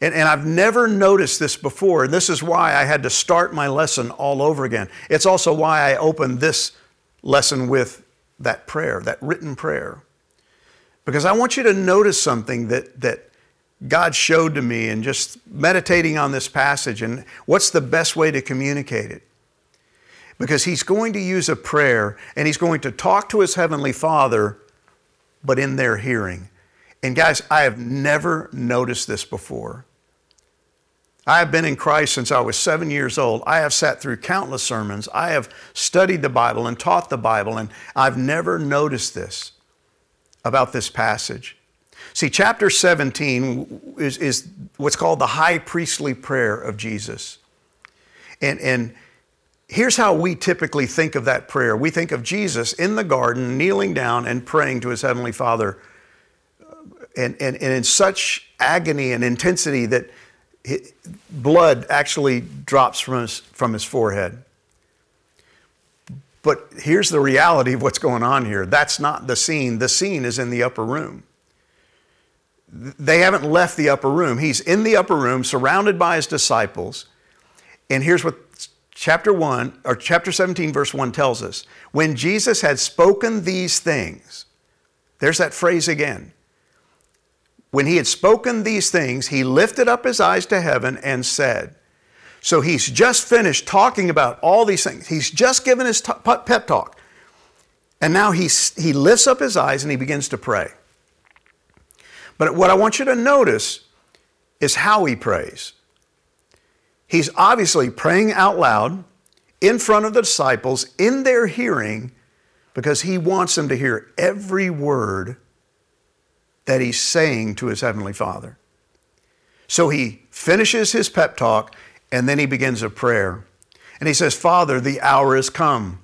And, 0.01 0.13
and, 0.13 0.27
I've 0.27 0.45
never 0.45 0.89
noticed 0.89 1.39
this 1.39 1.55
before, 1.55 2.03
and 2.03 2.13
this 2.13 2.29
is 2.29 2.43
why 2.43 2.75
I 2.75 2.83
had 2.83 3.03
to 3.03 3.09
start 3.09 3.53
my 3.53 3.69
lesson 3.69 4.11
all 4.11 4.41
over 4.41 4.65
again. 4.65 4.89
It's 5.09 5.25
also 5.25 5.53
why 5.53 5.93
I 5.93 5.95
opened 5.95 6.41
this 6.41 6.73
lesson 7.21 7.69
with 7.69 8.03
that 8.39 8.67
prayer, 8.67 8.99
that 9.05 9.17
written 9.21 9.55
prayer. 9.55 10.03
Because 11.05 11.23
I 11.23 11.31
want 11.31 11.55
you 11.55 11.63
to 11.63 11.73
notice 11.73 12.21
something 12.21 12.67
that, 12.67 12.99
that 12.99 13.29
God 13.87 14.13
showed 14.13 14.55
to 14.55 14.61
me 14.61 14.89
and 14.89 15.03
just 15.03 15.37
meditating 15.47 16.17
on 16.17 16.33
this 16.33 16.49
passage 16.49 17.01
and 17.01 17.23
what's 17.45 17.69
the 17.69 17.81
best 17.81 18.17
way 18.17 18.29
to 18.31 18.41
communicate 18.41 19.09
it 19.09 19.23
because 20.37 20.63
he's 20.63 20.83
going 20.83 21.13
to 21.13 21.19
use 21.19 21.49
a 21.49 21.55
prayer 21.55 22.17
and 22.35 22.47
he's 22.47 22.57
going 22.57 22.81
to 22.81 22.91
talk 22.91 23.29
to 23.29 23.39
his 23.39 23.55
heavenly 23.55 23.91
Father, 23.91 24.57
but 25.43 25.59
in 25.59 25.75
their 25.75 25.97
hearing. 25.97 26.49
And 27.01 27.15
guys, 27.15 27.41
I 27.51 27.61
have 27.61 27.77
never 27.77 28.49
noticed 28.53 29.07
this 29.07 29.25
before. 29.25 29.85
I 31.25 31.39
have 31.39 31.51
been 31.51 31.65
in 31.65 31.75
Christ 31.77 32.13
since 32.13 32.31
I 32.31 32.41
was 32.41 32.57
seven 32.57 32.91
years 32.91 33.17
old. 33.17 33.43
I 33.45 33.57
have 33.59 33.73
sat 33.73 34.01
through 34.01 34.17
countless 34.17 34.63
sermons. 34.63 35.07
I 35.13 35.29
have 35.29 35.49
studied 35.73 36.21
the 36.21 36.29
Bible 36.29 36.67
and 36.67 36.77
taught 36.77 37.09
the 37.09 37.17
Bible, 37.17 37.57
and 37.57 37.69
I've 37.95 38.17
never 38.17 38.59
noticed 38.59 39.15
this. 39.15 39.51
about 40.45 40.73
this 40.73 40.89
passage. 40.89 41.57
See, 42.13 42.29
chapter 42.29 42.69
17 42.69 43.95
is, 43.97 44.17
is 44.17 44.49
what's 44.77 44.95
called 44.95 45.19
the 45.19 45.27
high 45.27 45.57
priestly 45.57 46.13
prayer 46.13 46.55
of 46.55 46.77
Jesus. 46.77 47.37
And, 48.41 48.59
and 48.59 48.93
here's 49.73 49.97
how 49.97 50.13
we 50.13 50.35
typically 50.35 50.85
think 50.85 51.15
of 51.15 51.25
that 51.25 51.47
prayer 51.47 51.75
we 51.75 51.89
think 51.89 52.11
of 52.11 52.21
Jesus 52.21 52.73
in 52.73 52.95
the 52.95 53.03
garden, 53.03 53.57
kneeling 53.57 53.93
down 53.93 54.27
and 54.27 54.45
praying 54.45 54.81
to 54.81 54.89
his 54.89 55.01
heavenly 55.01 55.31
Father, 55.31 55.79
uh, 56.61 56.75
and, 57.17 57.35
and, 57.41 57.55
and 57.55 57.73
in 57.73 57.83
such 57.83 58.49
agony 58.59 59.11
and 59.13 59.23
intensity 59.23 59.87
that 59.87 60.09
blood 61.31 61.87
actually 61.89 62.41
drops 62.41 62.99
from 62.99 63.21
his, 63.21 63.39
from 63.39 63.73
his 63.73 63.83
forehead. 63.83 64.43
But 66.43 66.67
here's 66.77 67.09
the 67.09 67.19
reality 67.19 67.73
of 67.73 67.81
what's 67.81 67.99
going 67.99 68.21
on 68.21 68.45
here. 68.45 68.65
That's 68.65 68.99
not 68.99 69.27
the 69.27 69.35
scene. 69.35 69.79
The 69.79 69.89
scene 69.89 70.23
is 70.23 70.37
in 70.37 70.51
the 70.51 70.61
upper 70.61 70.85
room. 70.85 71.23
They 72.71 73.19
haven't 73.19 73.43
left 73.43 73.75
the 73.77 73.89
upper 73.89 74.09
room. 74.09 74.37
He's 74.37 74.59
in 74.59 74.83
the 74.83 74.95
upper 74.95 75.15
room, 75.15 75.43
surrounded 75.43 75.97
by 75.97 76.17
his 76.17 76.27
disciples. 76.27 77.05
And 77.89 78.03
here's 78.03 78.23
what 78.23 78.52
chapter 79.03 79.33
1 79.33 79.81
or 79.83 79.97
chapter 79.97 80.31
17 80.31 80.71
verse 80.71 80.93
1 80.93 81.11
tells 81.11 81.43
us. 81.43 81.65
When 81.91 82.15
Jesus 82.15 82.61
had 82.61 82.79
spoken 82.79 83.43
these 83.43 83.81
things, 83.81 84.45
there's 85.19 85.39
that 85.39 85.53
phrase 85.53 85.89
again. 85.89 86.31
When 87.71 87.85
he 87.85 87.97
had 87.97 88.07
spoken 88.07 88.63
these 88.63 88.91
things, 88.91 89.27
he 89.27 89.43
lifted 89.43 89.89
up 89.89 90.05
his 90.05 90.21
eyes 90.21 90.45
to 90.45 90.61
heaven 90.61 90.95
and 91.03 91.25
said, 91.25 91.75
So 92.39 92.61
he's 92.61 92.89
just 92.89 93.27
finished 93.27 93.67
talking 93.67 94.09
about 94.09 94.39
all 94.39 94.63
these 94.63 94.85
things. 94.85 95.07
He's 95.07 95.29
just 95.29 95.65
given 95.65 95.85
his 95.85 95.99
t- 95.99 96.13
pep 96.23 96.65
talk. 96.65 96.97
And 97.99 98.13
now 98.13 98.31
he's, 98.31 98.73
he 98.81 98.93
lifts 98.93 99.27
up 99.27 99.41
his 99.41 99.57
eyes 99.57 99.83
and 99.83 99.91
he 99.91 99.97
begins 99.97 100.29
to 100.29 100.37
pray. 100.37 100.71
But 102.37 102.55
what 102.55 102.69
I 102.69 102.73
want 102.75 102.99
you 102.99 103.05
to 103.05 103.15
notice 103.15 103.81
is 104.61 104.75
how 104.75 105.03
he 105.03 105.17
prays. 105.17 105.73
He's 107.13 107.29
obviously 107.35 107.91
praying 107.91 108.31
out 108.31 108.57
loud 108.57 109.03
in 109.61 109.77
front 109.77 110.05
of 110.05 110.15
the 110.15 110.23
disciples 110.23 110.87
in 110.97 111.21
their 111.21 111.45
hearing 111.45 112.11
because 112.73 113.03
he 113.03 113.19
wants 113.19 113.53
them 113.53 113.69
to 113.69 113.77
hear 113.77 114.11
every 114.17 114.71
word 114.71 115.37
that 116.65 116.81
he's 116.81 116.99
saying 116.99 117.53
to 117.53 117.67
his 117.67 117.81
Heavenly 117.81 118.13
Father. 118.13 118.57
So 119.67 119.89
he 119.89 120.23
finishes 120.31 120.93
his 120.93 121.07
pep 121.07 121.37
talk 121.37 121.75
and 122.11 122.27
then 122.27 122.39
he 122.39 122.47
begins 122.47 122.81
a 122.81 122.89
prayer. 122.89 123.45
And 123.99 124.07
he 124.07 124.15
says, 124.15 124.33
Father, 124.33 124.79
the 124.81 124.99
hour 124.99 125.35
has 125.35 125.51
come. 125.51 125.99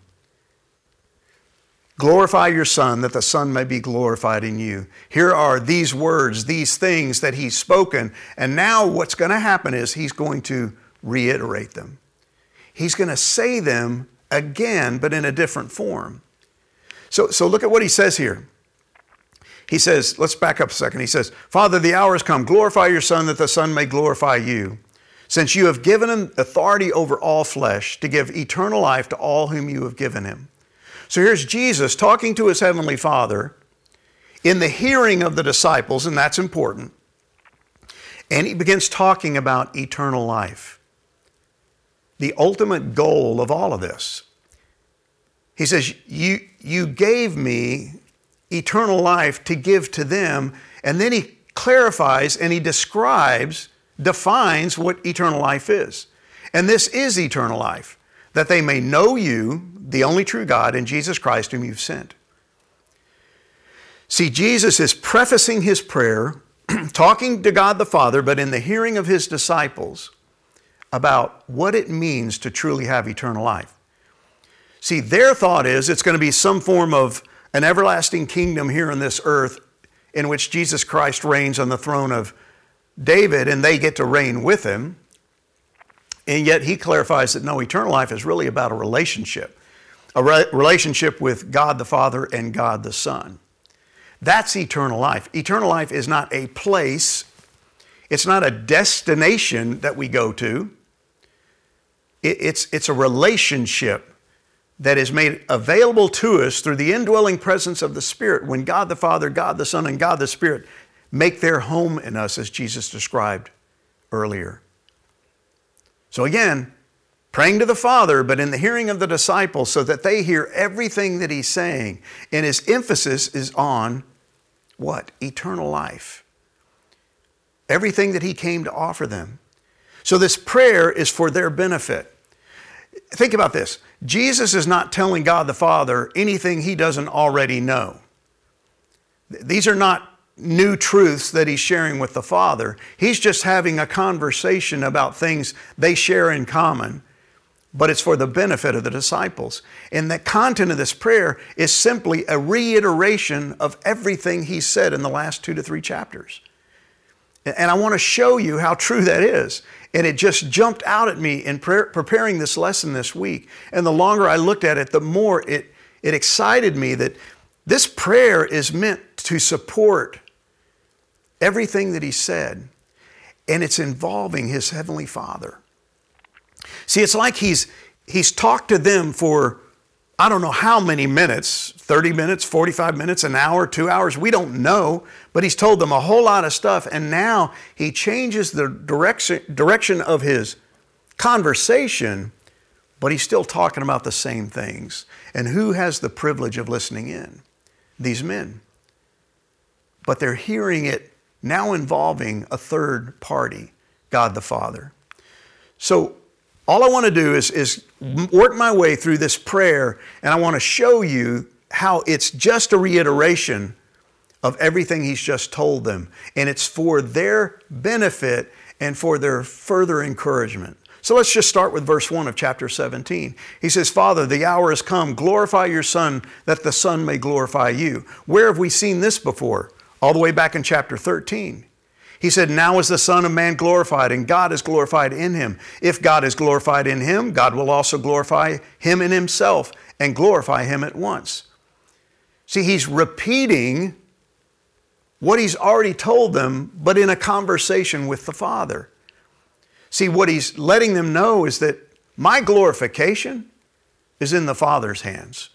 Glorify 1.97 2.49
your 2.49 2.65
Son, 2.65 3.01
that 3.01 3.13
the 3.13 3.23
Son 3.23 3.51
may 3.51 3.63
be 3.63 3.79
glorified 3.79 4.43
in 4.43 4.59
you. 4.59 4.85
Here 5.09 5.33
are 5.33 5.59
these 5.59 5.91
words, 5.91 6.45
these 6.45 6.77
things 6.77 7.21
that 7.21 7.33
He's 7.33 7.57
spoken. 7.57 8.13
And 8.37 8.55
now 8.55 8.85
what's 8.85 9.15
going 9.15 9.31
to 9.31 9.39
happen 9.39 9.73
is 9.73 9.95
He's 9.95 10.11
going 10.11 10.43
to 10.43 10.77
reiterate 11.01 11.71
them. 11.71 11.99
He's 12.73 12.95
going 12.95 13.09
to 13.09 13.17
say 13.17 13.59
them 13.59 14.07
again, 14.31 14.97
but 14.97 15.13
in 15.13 15.25
a 15.25 15.31
different 15.31 15.71
form. 15.71 16.21
So, 17.09 17.29
so 17.29 17.47
look 17.47 17.63
at 17.63 17.71
what 17.71 17.81
He 17.81 17.87
says 17.87 18.17
here. 18.17 18.47
He 19.69 19.77
says, 19.77 20.17
let's 20.17 20.33
back 20.33 20.59
up 20.59 20.71
a 20.71 20.73
second. 20.73 20.99
He 20.99 21.07
says, 21.07 21.31
Father, 21.49 21.77
the 21.77 21.93
hour 21.93 22.13
has 22.13 22.23
come. 22.23 22.43
Glorify 22.43 22.87
your 22.87 23.01
Son 23.01 23.27
that 23.27 23.37
the 23.37 23.47
Son 23.47 23.71
may 23.71 23.85
glorify 23.85 24.35
you. 24.35 24.79
Since 25.27 25.53
you 25.53 25.67
have 25.67 25.83
given 25.83 26.09
him 26.09 26.31
authority 26.37 26.91
over 26.91 27.19
all 27.19 27.43
flesh 27.43 27.99
to 27.99 28.07
give 28.07 28.35
eternal 28.35 28.81
life 28.81 29.07
to 29.09 29.15
all 29.15 29.47
whom 29.47 29.69
you 29.69 29.83
have 29.83 29.95
given 29.95 30.25
him. 30.25 30.47
So 31.07 31.21
here's 31.21 31.45
Jesus 31.45 31.95
talking 31.95 32.33
to 32.35 32.47
his 32.47 32.61
heavenly 32.61 32.95
Father 32.95 33.55
in 34.43 34.57
the 34.57 34.69
hearing 34.69 35.21
of 35.21 35.35
the 35.35 35.43
disciples, 35.43 36.07
and 36.07 36.17
that's 36.17 36.39
important. 36.39 36.91
And 38.31 38.47
he 38.47 38.55
begins 38.55 38.89
talking 38.89 39.37
about 39.37 39.75
eternal 39.75 40.25
life, 40.25 40.78
the 42.19 42.33
ultimate 42.37 42.93
goal 42.93 43.41
of 43.41 43.49
all 43.49 43.73
of 43.73 43.81
this. 43.81 44.23
He 45.55 45.65
says, 45.65 45.93
You, 46.05 46.39
you 46.59 46.85
gave 46.87 47.35
me 47.35 47.93
eternal 48.51 48.99
life 49.01 49.43
to 49.45 49.55
give 49.55 49.91
to 49.91 50.03
them. 50.03 50.53
And 50.83 50.99
then 51.01 51.11
he 51.11 51.37
clarifies 51.53 52.37
and 52.37 52.53
he 52.53 52.59
describes, 52.59 53.69
defines 54.01 54.77
what 54.77 55.05
eternal 55.05 55.41
life 55.41 55.69
is. 55.69 56.07
And 56.53 56.67
this 56.67 56.87
is 56.87 57.19
eternal 57.19 57.59
life, 57.59 57.97
that 58.33 58.47
they 58.47 58.61
may 58.61 58.79
know 58.79 59.15
you, 59.15 59.69
the 59.77 60.03
only 60.03 60.23
true 60.23 60.45
God, 60.45 60.75
and 60.75 60.87
Jesus 60.87 61.19
Christ, 61.19 61.51
whom 61.51 61.63
you've 61.63 61.79
sent. 61.79 62.15
See, 64.07 64.29
Jesus 64.29 64.79
is 64.79 64.93
prefacing 64.93 65.61
his 65.61 65.81
prayer, 65.81 66.41
talking 66.93 67.43
to 67.43 67.51
God 67.51 67.77
the 67.77 67.85
Father, 67.85 68.21
but 68.21 68.39
in 68.39 68.49
the 68.49 68.59
hearing 68.59 68.97
of 68.97 69.05
his 69.05 69.27
disciples 69.27 70.11
about 70.91 71.43
what 71.47 71.75
it 71.75 71.89
means 71.89 72.37
to 72.39 72.49
truly 72.49 72.85
have 72.85 73.07
eternal 73.07 73.43
life. 73.43 73.73
See, 74.81 74.99
their 74.99 75.35
thought 75.35 75.65
is 75.65 75.89
it's 75.89 76.01
going 76.01 76.15
to 76.15 76.19
be 76.19 76.31
some 76.31 76.61
form 76.61 76.93
of 76.93 77.21
an 77.53 77.63
everlasting 77.63 78.27
kingdom 78.27 78.69
here 78.69 78.91
on 78.91 78.99
this 78.99 79.19
earth 79.25 79.59
in 80.13 80.27
which 80.27 80.49
Jesus 80.49 80.83
Christ 80.83 81.23
reigns 81.23 81.59
on 81.59 81.69
the 81.69 81.77
throne 81.77 82.11
of 82.11 82.33
David 83.01 83.47
and 83.47 83.63
they 83.63 83.77
get 83.77 83.95
to 83.97 84.05
reign 84.05 84.43
with 84.43 84.63
him. 84.63 84.97
And 86.27 86.45
yet 86.45 86.63
he 86.63 86.77
clarifies 86.77 87.33
that 87.33 87.43
no, 87.43 87.59
eternal 87.59 87.91
life 87.91 88.11
is 88.11 88.23
really 88.23 88.47
about 88.47 88.71
a 88.71 88.75
relationship, 88.75 89.57
a 90.15 90.23
re- 90.23 90.45
relationship 90.53 91.19
with 91.19 91.51
God 91.51 91.77
the 91.77 91.85
Father 91.85 92.25
and 92.25 92.53
God 92.53 92.83
the 92.83 92.93
Son. 92.93 93.39
That's 94.21 94.55
eternal 94.55 94.99
life. 94.99 95.29
Eternal 95.33 95.69
life 95.69 95.91
is 95.91 96.07
not 96.07 96.31
a 96.33 96.47
place, 96.47 97.25
it's 98.09 98.25
not 98.25 98.45
a 98.45 98.51
destination 98.51 99.79
that 99.79 99.95
we 99.95 100.07
go 100.07 100.31
to, 100.33 100.71
it, 102.21 102.37
it's, 102.39 102.67
it's 102.71 102.89
a 102.89 102.93
relationship 102.93 104.15
that 104.79 104.97
is 104.97 105.11
made 105.11 105.43
available 105.49 106.07
to 106.07 106.41
us 106.41 106.61
through 106.61 106.77
the 106.77 106.93
indwelling 106.93 107.37
presence 107.37 107.81
of 107.81 107.93
the 107.93 108.01
Spirit 108.01 108.47
when 108.47 108.63
God 108.63 108.87
the 108.87 108.95
Father, 108.95 109.29
God 109.29 109.57
the 109.57 109.65
Son, 109.65 109.85
and 109.85 109.99
God 109.99 110.19
the 110.19 110.27
Spirit 110.27 110.65
make 111.11 111.41
their 111.41 111.59
home 111.59 111.99
in 111.99 112.15
us, 112.15 112.37
as 112.37 112.49
Jesus 112.49 112.89
described 112.89 113.49
earlier. 114.11 114.61
So 116.09 116.23
again, 116.25 116.73
praying 117.31 117.59
to 117.59 117.65
the 117.65 117.75
Father, 117.75 118.23
but 118.23 118.39
in 118.39 118.51
the 118.51 118.57
hearing 118.57 118.89
of 118.89 118.99
the 118.99 119.07
disciples 119.07 119.69
so 119.69 119.83
that 119.83 120.03
they 120.03 120.23
hear 120.23 120.49
everything 120.53 121.19
that 121.19 121.31
He's 121.31 121.47
saying. 121.47 122.01
And 122.31 122.45
His 122.45 122.67
emphasis 122.67 123.27
is 123.29 123.53
on 123.55 124.03
what? 124.77 125.11
Eternal 125.21 125.69
life. 125.69 126.23
Everything 127.67 128.13
that 128.13 128.23
He 128.23 128.33
came 128.33 128.63
to 128.63 128.71
offer 128.71 129.05
them. 129.05 129.39
So 130.09 130.17
this 130.17 130.37
prayer 130.37 130.91
is 130.91 131.07
for 131.07 131.29
their 131.29 131.51
benefit. 131.51 132.11
Think 133.11 133.35
about 133.35 133.53
this 133.53 133.77
Jesus 134.03 134.55
is 134.55 134.65
not 134.65 134.91
telling 134.91 135.21
God 135.21 135.45
the 135.45 135.53
Father 135.53 136.09
anything 136.15 136.63
he 136.63 136.73
doesn't 136.73 137.09
already 137.09 137.59
know. 137.59 137.99
These 139.29 139.67
are 139.67 139.75
not 139.75 140.17
new 140.35 140.75
truths 140.75 141.29
that 141.29 141.47
he's 141.47 141.59
sharing 141.59 141.99
with 141.99 142.15
the 142.15 142.23
Father. 142.23 142.75
He's 142.97 143.19
just 143.19 143.43
having 143.43 143.77
a 143.77 143.85
conversation 143.85 144.81
about 144.81 145.15
things 145.15 145.53
they 145.77 145.93
share 145.93 146.31
in 146.31 146.47
common, 146.47 147.03
but 147.71 147.91
it's 147.91 148.01
for 148.01 148.15
the 148.17 148.25
benefit 148.25 148.73
of 148.73 148.83
the 148.83 148.89
disciples. 148.89 149.61
And 149.91 150.09
the 150.09 150.17
content 150.17 150.71
of 150.71 150.79
this 150.79 150.91
prayer 150.91 151.39
is 151.55 151.71
simply 151.71 152.25
a 152.27 152.39
reiteration 152.39 153.55
of 153.59 153.77
everything 153.85 154.45
he 154.45 154.59
said 154.59 154.91
in 154.91 155.03
the 155.03 155.07
last 155.07 155.43
two 155.43 155.53
to 155.53 155.61
three 155.61 155.81
chapters. 155.81 156.41
And 157.45 157.71
I 157.71 157.73
want 157.73 157.93
to 157.93 157.99
show 157.99 158.37
you 158.37 158.57
how 158.57 158.75
true 158.75 159.01
that 159.03 159.23
is. 159.23 159.61
And 159.93 160.05
it 160.05 160.17
just 160.17 160.49
jumped 160.49 160.83
out 160.85 161.07
at 161.07 161.17
me 161.17 161.43
in 161.43 161.59
preparing 161.59 162.37
this 162.37 162.57
lesson 162.57 162.93
this 162.93 163.15
week. 163.15 163.49
And 163.71 163.85
the 163.85 163.91
longer 163.91 164.27
I 164.27 164.35
looked 164.35 164.63
at 164.63 164.77
it, 164.77 164.91
the 164.91 165.01
more 165.01 165.47
it, 165.49 165.73
it 166.03 166.13
excited 166.13 166.75
me 166.75 166.95
that 166.95 167.15
this 167.65 167.87
prayer 167.87 168.45
is 168.45 168.73
meant 168.73 169.01
to 169.17 169.39
support 169.39 170.19
everything 171.41 171.93
that 171.93 172.03
he 172.03 172.11
said. 172.11 172.69
And 173.47 173.63
it's 173.63 173.79
involving 173.79 174.47
his 174.47 174.69
heavenly 174.69 175.07
Father. 175.07 175.59
See, 176.85 177.01
it's 177.01 177.15
like 177.15 177.37
he's, 177.37 177.67
he's 178.05 178.31
talked 178.31 178.69
to 178.69 178.77
them 178.77 179.11
for 179.13 179.61
I 180.19 180.27
don't 180.27 180.41
know 180.41 180.51
how 180.51 180.81
many 180.81 181.07
minutes 181.07 181.73
30 181.89 182.13
minutes, 182.13 182.45
45 182.45 182.95
minutes, 182.95 183.23
an 183.23 183.35
hour, 183.35 183.65
two 183.65 183.89
hours, 183.89 184.15
we 184.15 184.29
don't 184.29 184.61
know. 184.61 185.03
But 185.33 185.41
he's 185.41 185.55
told 185.55 185.79
them 185.79 185.91
a 185.91 185.99
whole 185.99 186.25
lot 186.25 186.45
of 186.45 186.53
stuff. 186.53 186.87
And 186.91 187.09
now 187.09 187.51
he 187.73 187.91
changes 187.91 188.51
the 188.51 188.69
direction, 188.69 189.41
direction 189.51 189.99
of 189.99 190.21
his 190.21 190.55
conversation, 191.17 192.31
but 192.99 193.11
he's 193.11 193.23
still 193.23 193.43
talking 193.43 193.81
about 193.81 194.03
the 194.03 194.11
same 194.11 194.49
things. 194.49 195.07
And 195.33 195.47
who 195.47 195.71
has 195.71 195.99
the 195.99 196.11
privilege 196.11 196.59
of 196.59 196.69
listening 196.69 197.09
in? 197.09 197.41
These 197.99 198.23
men. 198.23 198.61
But 200.05 200.19
they're 200.19 200.35
hearing 200.35 200.85
it 200.85 201.11
now 201.41 201.73
involving 201.73 202.45
a 202.51 202.57
third 202.59 203.19
party, 203.19 203.71
God 204.11 204.35
the 204.35 204.41
Father. 204.41 204.93
So 205.79 206.17
all 206.67 206.83
I 206.83 206.87
want 206.87 207.07
to 207.07 207.11
do 207.11 207.33
is, 207.33 207.49
is 207.49 207.83
work 208.31 208.55
my 208.55 208.71
way 208.71 208.95
through 208.95 209.17
this 209.17 209.39
prayer, 209.39 209.97
and 210.21 210.31
I 210.31 210.35
want 210.35 210.53
to 210.53 210.59
show 210.59 211.01
you 211.01 211.47
how 211.71 212.01
it's 212.07 212.31
just 212.31 212.73
a 212.73 212.77
reiteration 212.77 213.75
of 214.41 214.55
everything 214.57 215.03
he's 215.03 215.21
just 215.21 215.51
told 215.51 215.83
them. 215.83 216.09
And 216.35 216.49
it's 216.49 216.65
for 216.65 217.01
their 217.01 217.61
benefit 217.69 218.51
and 218.79 218.97
for 218.97 219.17
their 219.17 219.43
further 219.43 220.01
encouragement. 220.01 220.77
So 221.01 221.15
let's 221.15 221.33
just 221.33 221.49
start 221.49 221.73
with 221.73 221.85
verse 221.85 222.11
1 222.11 222.27
of 222.27 222.35
chapter 222.35 222.67
17. 222.67 223.35
He 223.61 223.69
says, 223.69 223.89
Father, 223.89 224.25
the 224.25 224.45
hour 224.45 224.69
has 224.69 224.81
come. 224.81 225.15
Glorify 225.15 225.65
your 225.65 225.83
Son, 225.83 226.21
that 226.45 226.63
the 226.63 226.71
Son 226.71 227.05
may 227.05 227.17
glorify 227.17 227.69
you. 227.69 228.05
Where 228.25 228.47
have 228.47 228.57
we 228.57 228.69
seen 228.69 228.99
this 228.99 229.17
before? 229.17 229.71
All 230.01 230.13
the 230.13 230.19
way 230.19 230.31
back 230.31 230.55
in 230.55 230.63
chapter 230.63 230.97
13. 230.97 231.65
He 232.19 232.29
said, 232.29 232.49
Now 232.49 232.79
is 232.79 232.89
the 232.89 232.97
Son 232.97 233.23
of 233.23 233.31
Man 233.31 233.55
glorified, 233.55 234.11
and 234.11 234.27
God 234.27 234.51
is 234.51 234.61
glorified 234.61 235.13
in 235.13 235.33
him. 235.33 235.57
If 235.81 236.01
God 236.01 236.25
is 236.25 236.35
glorified 236.35 236.85
in 236.85 236.99
him, 236.99 237.31
God 237.31 237.55
will 237.55 237.69
also 237.69 237.97
glorify 237.97 238.57
him 238.77 239.01
in 239.01 239.11
himself 239.11 239.71
and 239.99 240.15
glorify 240.15 240.65
him 240.65 240.83
at 240.83 240.95
once. 240.95 241.48
See, 242.49 242.63
he's 242.63 242.87
repeating 242.87 243.95
what 245.19 245.37
he's 245.37 245.55
already 245.55 245.93
told 245.93 246.33
them, 246.33 246.71
but 246.73 246.97
in 246.97 247.07
a 247.07 247.15
conversation 247.15 248.07
with 248.07 248.25
the 248.25 248.31
Father. 248.31 248.89
See, 249.91 250.09
what 250.09 250.29
he's 250.29 250.57
letting 250.57 250.95
them 250.95 251.13
know 251.13 251.45
is 251.45 251.59
that 251.59 251.77
my 252.17 252.41
glorification 252.41 253.51
is 254.19 254.33
in 254.33 254.47
the 254.47 254.55
Father's 254.55 255.01
hands. 255.01 255.51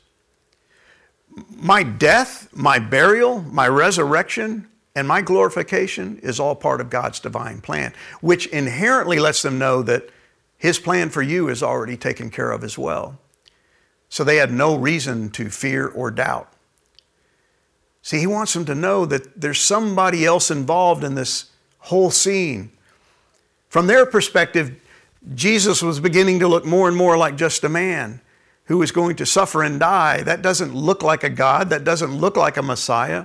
My 1.57 1.83
death, 1.83 2.49
my 2.55 2.79
burial, 2.79 3.43
my 3.43 3.67
resurrection, 3.67 4.69
and 4.95 5.09
my 5.09 5.21
glorification 5.21 6.21
is 6.23 6.39
all 6.39 6.55
part 6.55 6.81
of 6.81 6.91
God's 6.91 7.19
divine 7.19 7.61
plan, 7.61 7.93
which 8.21 8.47
inherently 8.47 9.19
lets 9.19 9.43
them 9.43 9.59
know 9.59 9.83
that 9.83 10.11
His 10.59 10.79
plan 10.79 11.11
for 11.11 11.23
you 11.23 11.49
is 11.49 11.61
already 11.61 11.97
taken 11.97 12.31
care 12.31 12.53
of 12.53 12.63
as 12.63 12.79
well. 12.79 13.19
So 14.09 14.23
they 14.23 14.37
had 14.37 14.53
no 14.53 14.77
reason 14.77 15.31
to 15.31 15.51
fear 15.51 15.89
or 15.89 16.13
doubt. 16.13 16.54
See, 18.05 18.21
He 18.21 18.27
wants 18.27 18.53
them 18.53 18.67
to 18.67 18.75
know 18.75 19.07
that 19.07 19.41
there's 19.41 19.61
somebody 19.61 20.27
else 20.27 20.51
involved 20.51 21.03
in 21.03 21.15
this 21.15 21.47
whole 21.79 22.11
scene. 22.11 22.71
From 23.71 23.87
their 23.87 24.05
perspective, 24.05 24.79
Jesus 25.35 25.81
was 25.81 26.01
beginning 26.01 26.39
to 26.41 26.47
look 26.47 26.67
more 26.67 26.87
and 26.87 26.97
more 26.97 27.17
like 27.17 27.37
just 27.37 27.65
a 27.65 27.69
man 27.71 28.21
who 28.67 28.77
was 28.77 28.93
going 28.93 29.17
to 29.17 29.25
suffer 29.25 29.63
and 29.63 29.81
die. 29.81 30.23
That 30.23 30.43
doesn't 30.43 30.75
look 30.75 31.03
like 31.03 31.25
a 31.25 31.31
God, 31.31 31.71
that 31.71 31.85
doesn't 31.85 32.15
look 32.15 32.37
like 32.37 32.59
a 32.59 32.63
Messiah. 32.63 33.25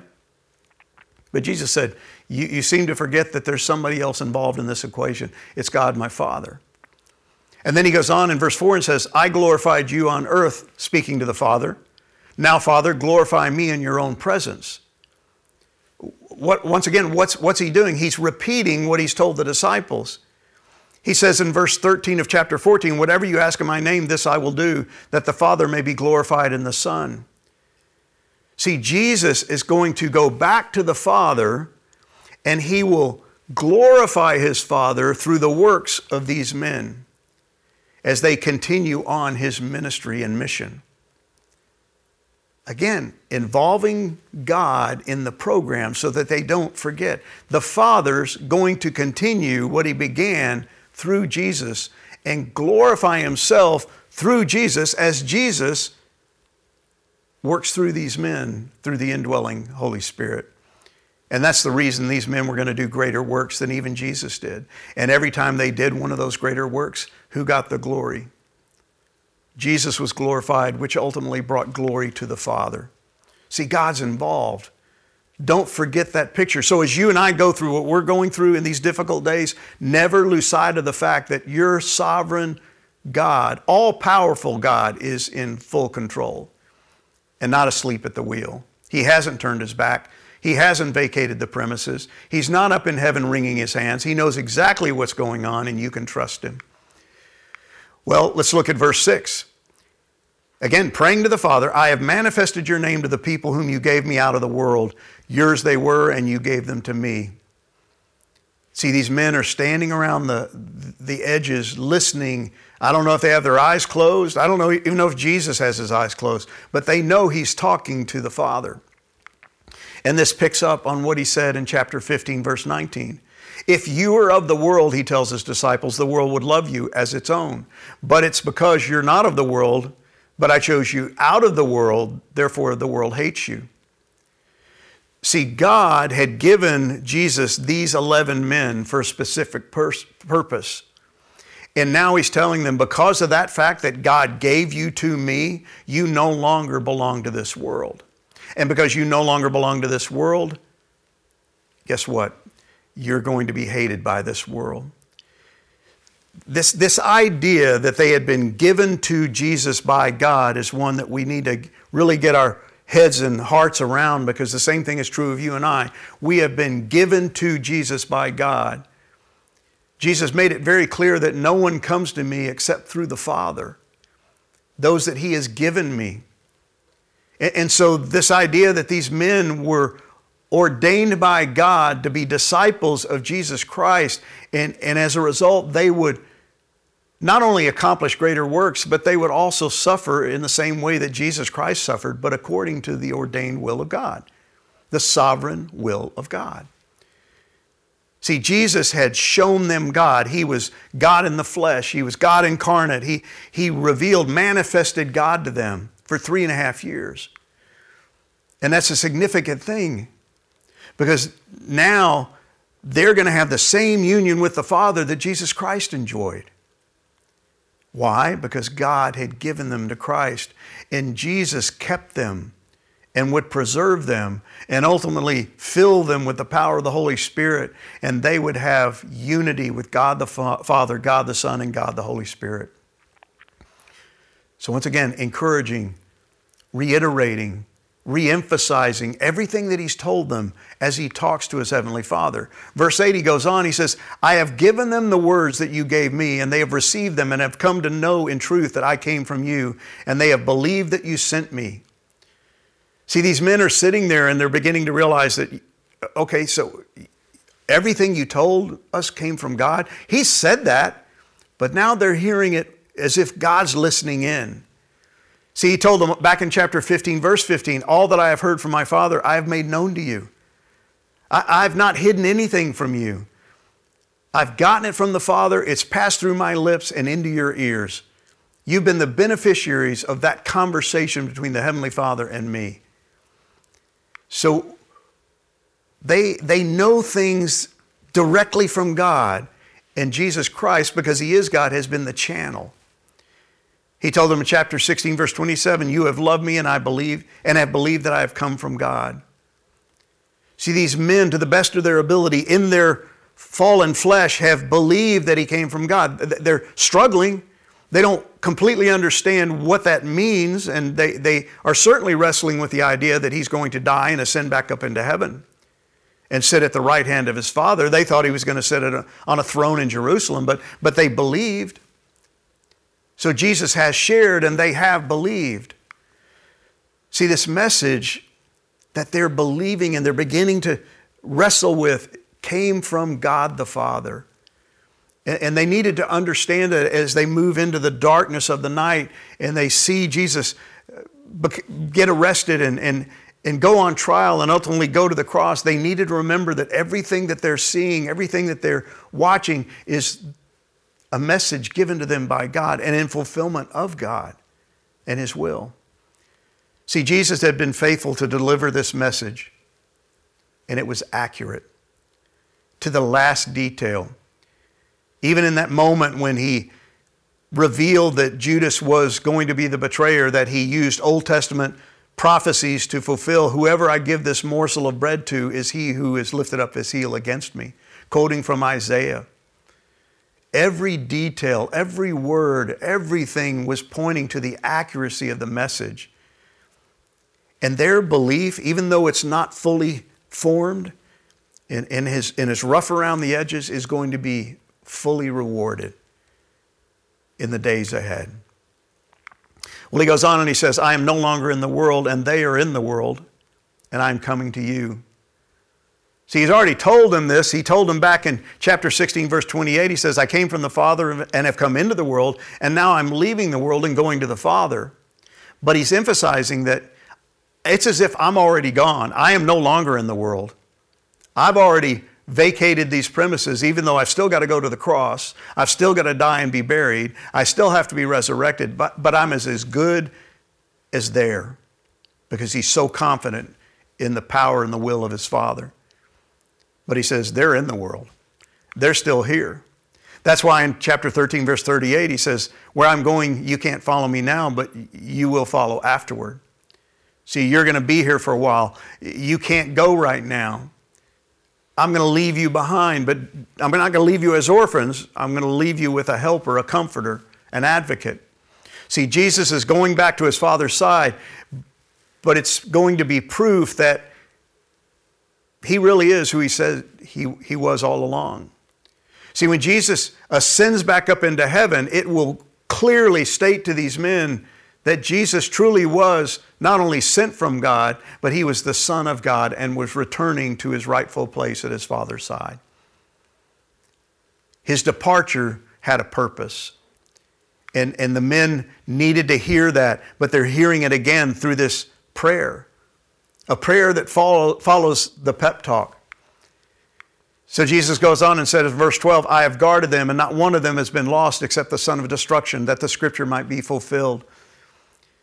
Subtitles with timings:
[1.34, 1.98] But Jesus said,
[2.30, 5.30] you, you seem to forget that there's somebody else involved in this equation.
[5.58, 6.62] It's God, my Father.
[7.66, 10.72] And then he goes on in verse 4 and says, I glorified you on earth,
[10.78, 11.78] speaking to the Father.
[12.40, 14.80] Now, Father, glorify me in your own presence.
[15.98, 17.98] What, once again, what's, what's he doing?
[17.98, 20.20] He's repeating what he's told the disciples.
[21.04, 24.26] He says in verse 13 of chapter 14, Whatever you ask in my name, this
[24.26, 27.26] I will do, that the Father may be glorified in the Son.
[28.56, 31.70] See, Jesus is going to go back to the Father
[32.46, 33.22] and he will
[33.54, 37.06] glorify his Father through the works of these men
[38.02, 40.84] as they continue on his ministry and mission.
[42.70, 47.20] Again, involving God in the program so that they don't forget.
[47.50, 51.90] The Father's going to continue what he began through Jesus
[52.24, 55.96] and glorify himself through Jesus as Jesus
[57.42, 60.46] works through these men through the indwelling Holy Spirit.
[61.32, 64.38] And that's the reason these men were going to do greater works than even Jesus
[64.38, 64.66] did.
[64.96, 68.28] And every time they did one of those greater works, who got the glory?
[69.60, 72.90] Jesus was glorified, which ultimately brought glory to the Father.
[73.50, 74.70] See, God's involved.
[75.44, 76.62] Don't forget that picture.
[76.62, 79.56] So, as you and I go through what we're going through in these difficult days,
[79.80, 82.60] never lose sight of the fact that your sovereign
[83.12, 86.52] God, all powerful God, is in full control
[87.42, 88.64] and not asleep at the wheel.
[88.90, 90.10] He hasn't turned his back.
[90.42, 92.08] He hasn't vacated the premises.
[92.30, 94.04] He's not up in heaven wringing his hands.
[94.04, 96.60] He knows exactly what's going on, and you can trust him.
[98.10, 99.46] Well, let's look at verse 6.
[100.62, 103.80] Again, praying to the Father, I have manifested your name to the people whom you
[103.80, 104.96] gave me out of the world.
[105.28, 107.30] Yours they were, and you gave them to me.
[108.74, 110.50] See, these men are standing around the,
[111.00, 114.40] the edges, listening I don't know if they have their eyes closed.
[114.40, 117.54] I don't know even know if Jesus has his eyes closed, but they know he's
[117.54, 118.82] talking to the Father.
[120.04, 123.20] And this picks up on what he said in chapter 15, verse 19.
[123.68, 126.90] If you were of the world, he tells his disciples, the world would love you
[126.94, 127.66] as its own.
[128.02, 129.92] But it's because you're not of the world,
[130.38, 133.68] but I chose you out of the world, therefore the world hates you.
[135.22, 140.84] See, God had given Jesus these 11 men for a specific purpose.
[141.76, 145.66] And now he's telling them, because of that fact that God gave you to me,
[145.86, 148.04] you no longer belong to this world.
[148.56, 150.58] And because you no longer belong to this world,
[151.86, 152.38] guess what?
[153.00, 154.92] You're going to be hated by this world.
[156.46, 161.10] This, this idea that they had been given to Jesus by God is one that
[161.10, 165.08] we need to really get our heads and hearts around because the same thing is
[165.08, 165.92] true of you and I.
[166.20, 168.86] We have been given to Jesus by God.
[169.98, 173.78] Jesus made it very clear that no one comes to me except through the Father,
[174.78, 176.22] those that He has given me.
[177.40, 179.98] And so, this idea that these men were
[180.52, 185.92] ordained by God to be disciples of Jesus Christ, and, and as a result, they
[185.92, 186.20] would
[187.22, 191.12] not only accomplish greater works, but they would also suffer in the same way that
[191.12, 194.24] Jesus Christ suffered, but according to the ordained will of God,
[194.90, 196.66] the sovereign will of God.
[198.22, 200.28] See, Jesus had shown them God.
[200.28, 201.94] He was God in the flesh.
[201.94, 203.04] He was God incarnate.
[203.04, 207.30] He, he revealed, manifested God to them for three and a half years.
[208.62, 210.10] And that's a significant thing
[211.00, 211.34] because
[211.66, 212.30] now
[212.84, 216.52] they're going to have the same union with the Father that Jesus Christ enjoyed.
[217.94, 218.36] Why?
[218.36, 220.54] Because God had given them to Christ
[220.92, 222.54] and Jesus kept them
[223.16, 227.74] and would preserve them and ultimately fill them with the power of the Holy Spirit,
[228.02, 232.04] and they would have unity with God the Father, God the Son, and God the
[232.04, 232.70] Holy Spirit.
[234.60, 235.96] So, once again, encouraging,
[236.72, 237.66] reiterating,
[238.10, 242.50] re-emphasizing everything that he's told them as he talks to his heavenly father.
[242.76, 245.86] Verse 8 he goes on he says i have given them the words that you
[245.86, 248.84] gave me and they have received them and have come to know in truth that
[248.84, 251.84] i came from you and they have believed that you sent me.
[253.06, 255.62] See these men are sitting there and they're beginning to realize that
[256.16, 256.84] okay so
[257.68, 259.88] everything you told us came from god.
[260.08, 261.06] He said that
[261.60, 264.64] but now they're hearing it as if god's listening in
[265.60, 268.62] See, he told them back in chapter 15, verse 15, All that I have heard
[268.62, 270.30] from my Father, I have made known to you.
[271.30, 273.28] I, have not hidden anything from you.
[274.34, 278.04] I've gotten it from the Father, it's passed through my lips and into your ears.
[278.64, 282.80] You've been the beneficiaries of that conversation between the Heavenly Father and me.
[284.30, 284.78] So
[286.02, 287.68] they, they know things
[288.14, 289.46] directly from God,
[289.98, 292.74] and Jesus Christ, because He is God, has been the channel.
[294.00, 297.26] He told them in chapter 16, verse 27, You have loved me and I believe,
[297.44, 299.22] and have believed that I have come from God.
[300.56, 305.26] See, these men, to the best of their ability, in their fallen flesh, have believed
[305.28, 306.20] that he came from God.
[306.20, 307.44] They're struggling.
[307.92, 312.82] They don't completely understand what that means, and they, they are certainly wrestling with the
[312.82, 315.44] idea that he's going to die and ascend back up into heaven
[316.30, 317.90] and sit at the right hand of his Father.
[317.90, 320.96] They thought he was going to sit a, on a throne in Jerusalem, but, but
[320.96, 321.80] they believed.
[323.20, 325.74] So Jesus has shared and they have believed.
[327.10, 328.26] See, this message
[328.94, 330.80] that they're believing and they're beginning to
[331.22, 334.26] wrestle with came from God the Father.
[335.26, 339.12] And they needed to understand it as they move into the darkness of the night
[339.38, 340.56] and they see Jesus
[340.90, 341.50] uh,
[341.92, 343.06] get arrested and, and,
[343.44, 345.62] and go on trial and ultimately go to the cross.
[345.62, 350.24] They needed to remember that everything that they're seeing, everything that they're watching is
[351.12, 354.36] a message given to them by God and in fulfillment of God
[355.08, 355.74] and His will.
[356.86, 359.52] See, Jesus had been faithful to deliver this message,
[360.68, 361.70] and it was accurate
[362.80, 364.10] to the last detail.
[365.22, 366.72] Even in that moment when he
[367.52, 371.76] revealed that Judas was going to be the betrayer, that he used Old Testament
[372.16, 376.34] prophecies to fulfill whoever I give this morsel of bread to is he who has
[376.34, 377.74] lifted up his heel against me,
[378.10, 379.26] quoting from Isaiah.
[380.54, 386.12] Every detail, every word, everything was pointing to the accuracy of the message.
[387.62, 390.94] And their belief, even though it's not fully formed
[391.70, 395.94] and, and, his, and is rough around the edges, is going to be fully rewarded
[397.38, 398.32] in the days ahead.
[399.92, 402.26] Well, he goes on and he says, I am no longer in the world, and
[402.26, 403.24] they are in the world,
[403.92, 405.04] and I am coming to you.
[406.30, 407.52] See, he's already told them this.
[407.52, 410.70] He told them back in chapter 16, verse 28, he says, I came from the
[410.70, 414.20] Father and have come into the world, and now I'm leaving the world and going
[414.20, 414.94] to the Father.
[415.64, 416.84] But he's emphasizing that
[417.66, 419.12] it's as if I'm already gone.
[419.14, 420.54] I am no longer in the world.
[421.36, 425.34] I've already vacated these premises, even though I've still got to go to the cross.
[425.58, 427.16] I've still got to die and be buried.
[427.34, 430.12] I still have to be resurrected, but, but I'm as, as good
[430.94, 431.58] as there
[432.30, 433.56] because he's so confident
[433.98, 435.74] in the power and the will of his Father.
[436.90, 438.08] But he says, they're in the world,
[438.76, 439.64] they're still here.
[440.24, 444.08] That's why in chapter 13, verse 38, he says, Where I'm going, you can't follow
[444.08, 446.40] me now, but you will follow afterward.
[447.26, 448.76] See, you're going to be here for a while.
[449.00, 450.72] You can't go right now.
[451.78, 453.18] I'm going to leave you behind, but
[453.62, 455.08] I'm not going to leave you as orphans.
[455.16, 457.22] I'm going to leave you with a helper, a comforter,
[457.54, 458.22] an advocate.
[458.90, 461.14] See, Jesus is going back to his Father's side,
[462.24, 464.09] but it's going to be proof that
[465.64, 468.50] he really is who he said he, he was all along.
[469.34, 474.46] See, when Jesus ascends back up into heaven, it will clearly state to these men
[474.84, 479.22] that Jesus truly was not only sent from God, but he was the Son of
[479.22, 482.60] God and was returning to his rightful place at his Father's side.
[484.64, 486.74] His departure had a purpose.
[487.76, 491.88] And, and the men needed to hear that, but they're hearing it again through this
[492.14, 492.69] prayer
[493.50, 495.98] a prayer that follow, follows the pep talk.
[497.48, 500.36] So Jesus goes on and said in verse 12, I have guarded them, and not
[500.36, 503.50] one of them has been lost except the son of destruction, that the scripture might
[503.50, 504.24] be fulfilled.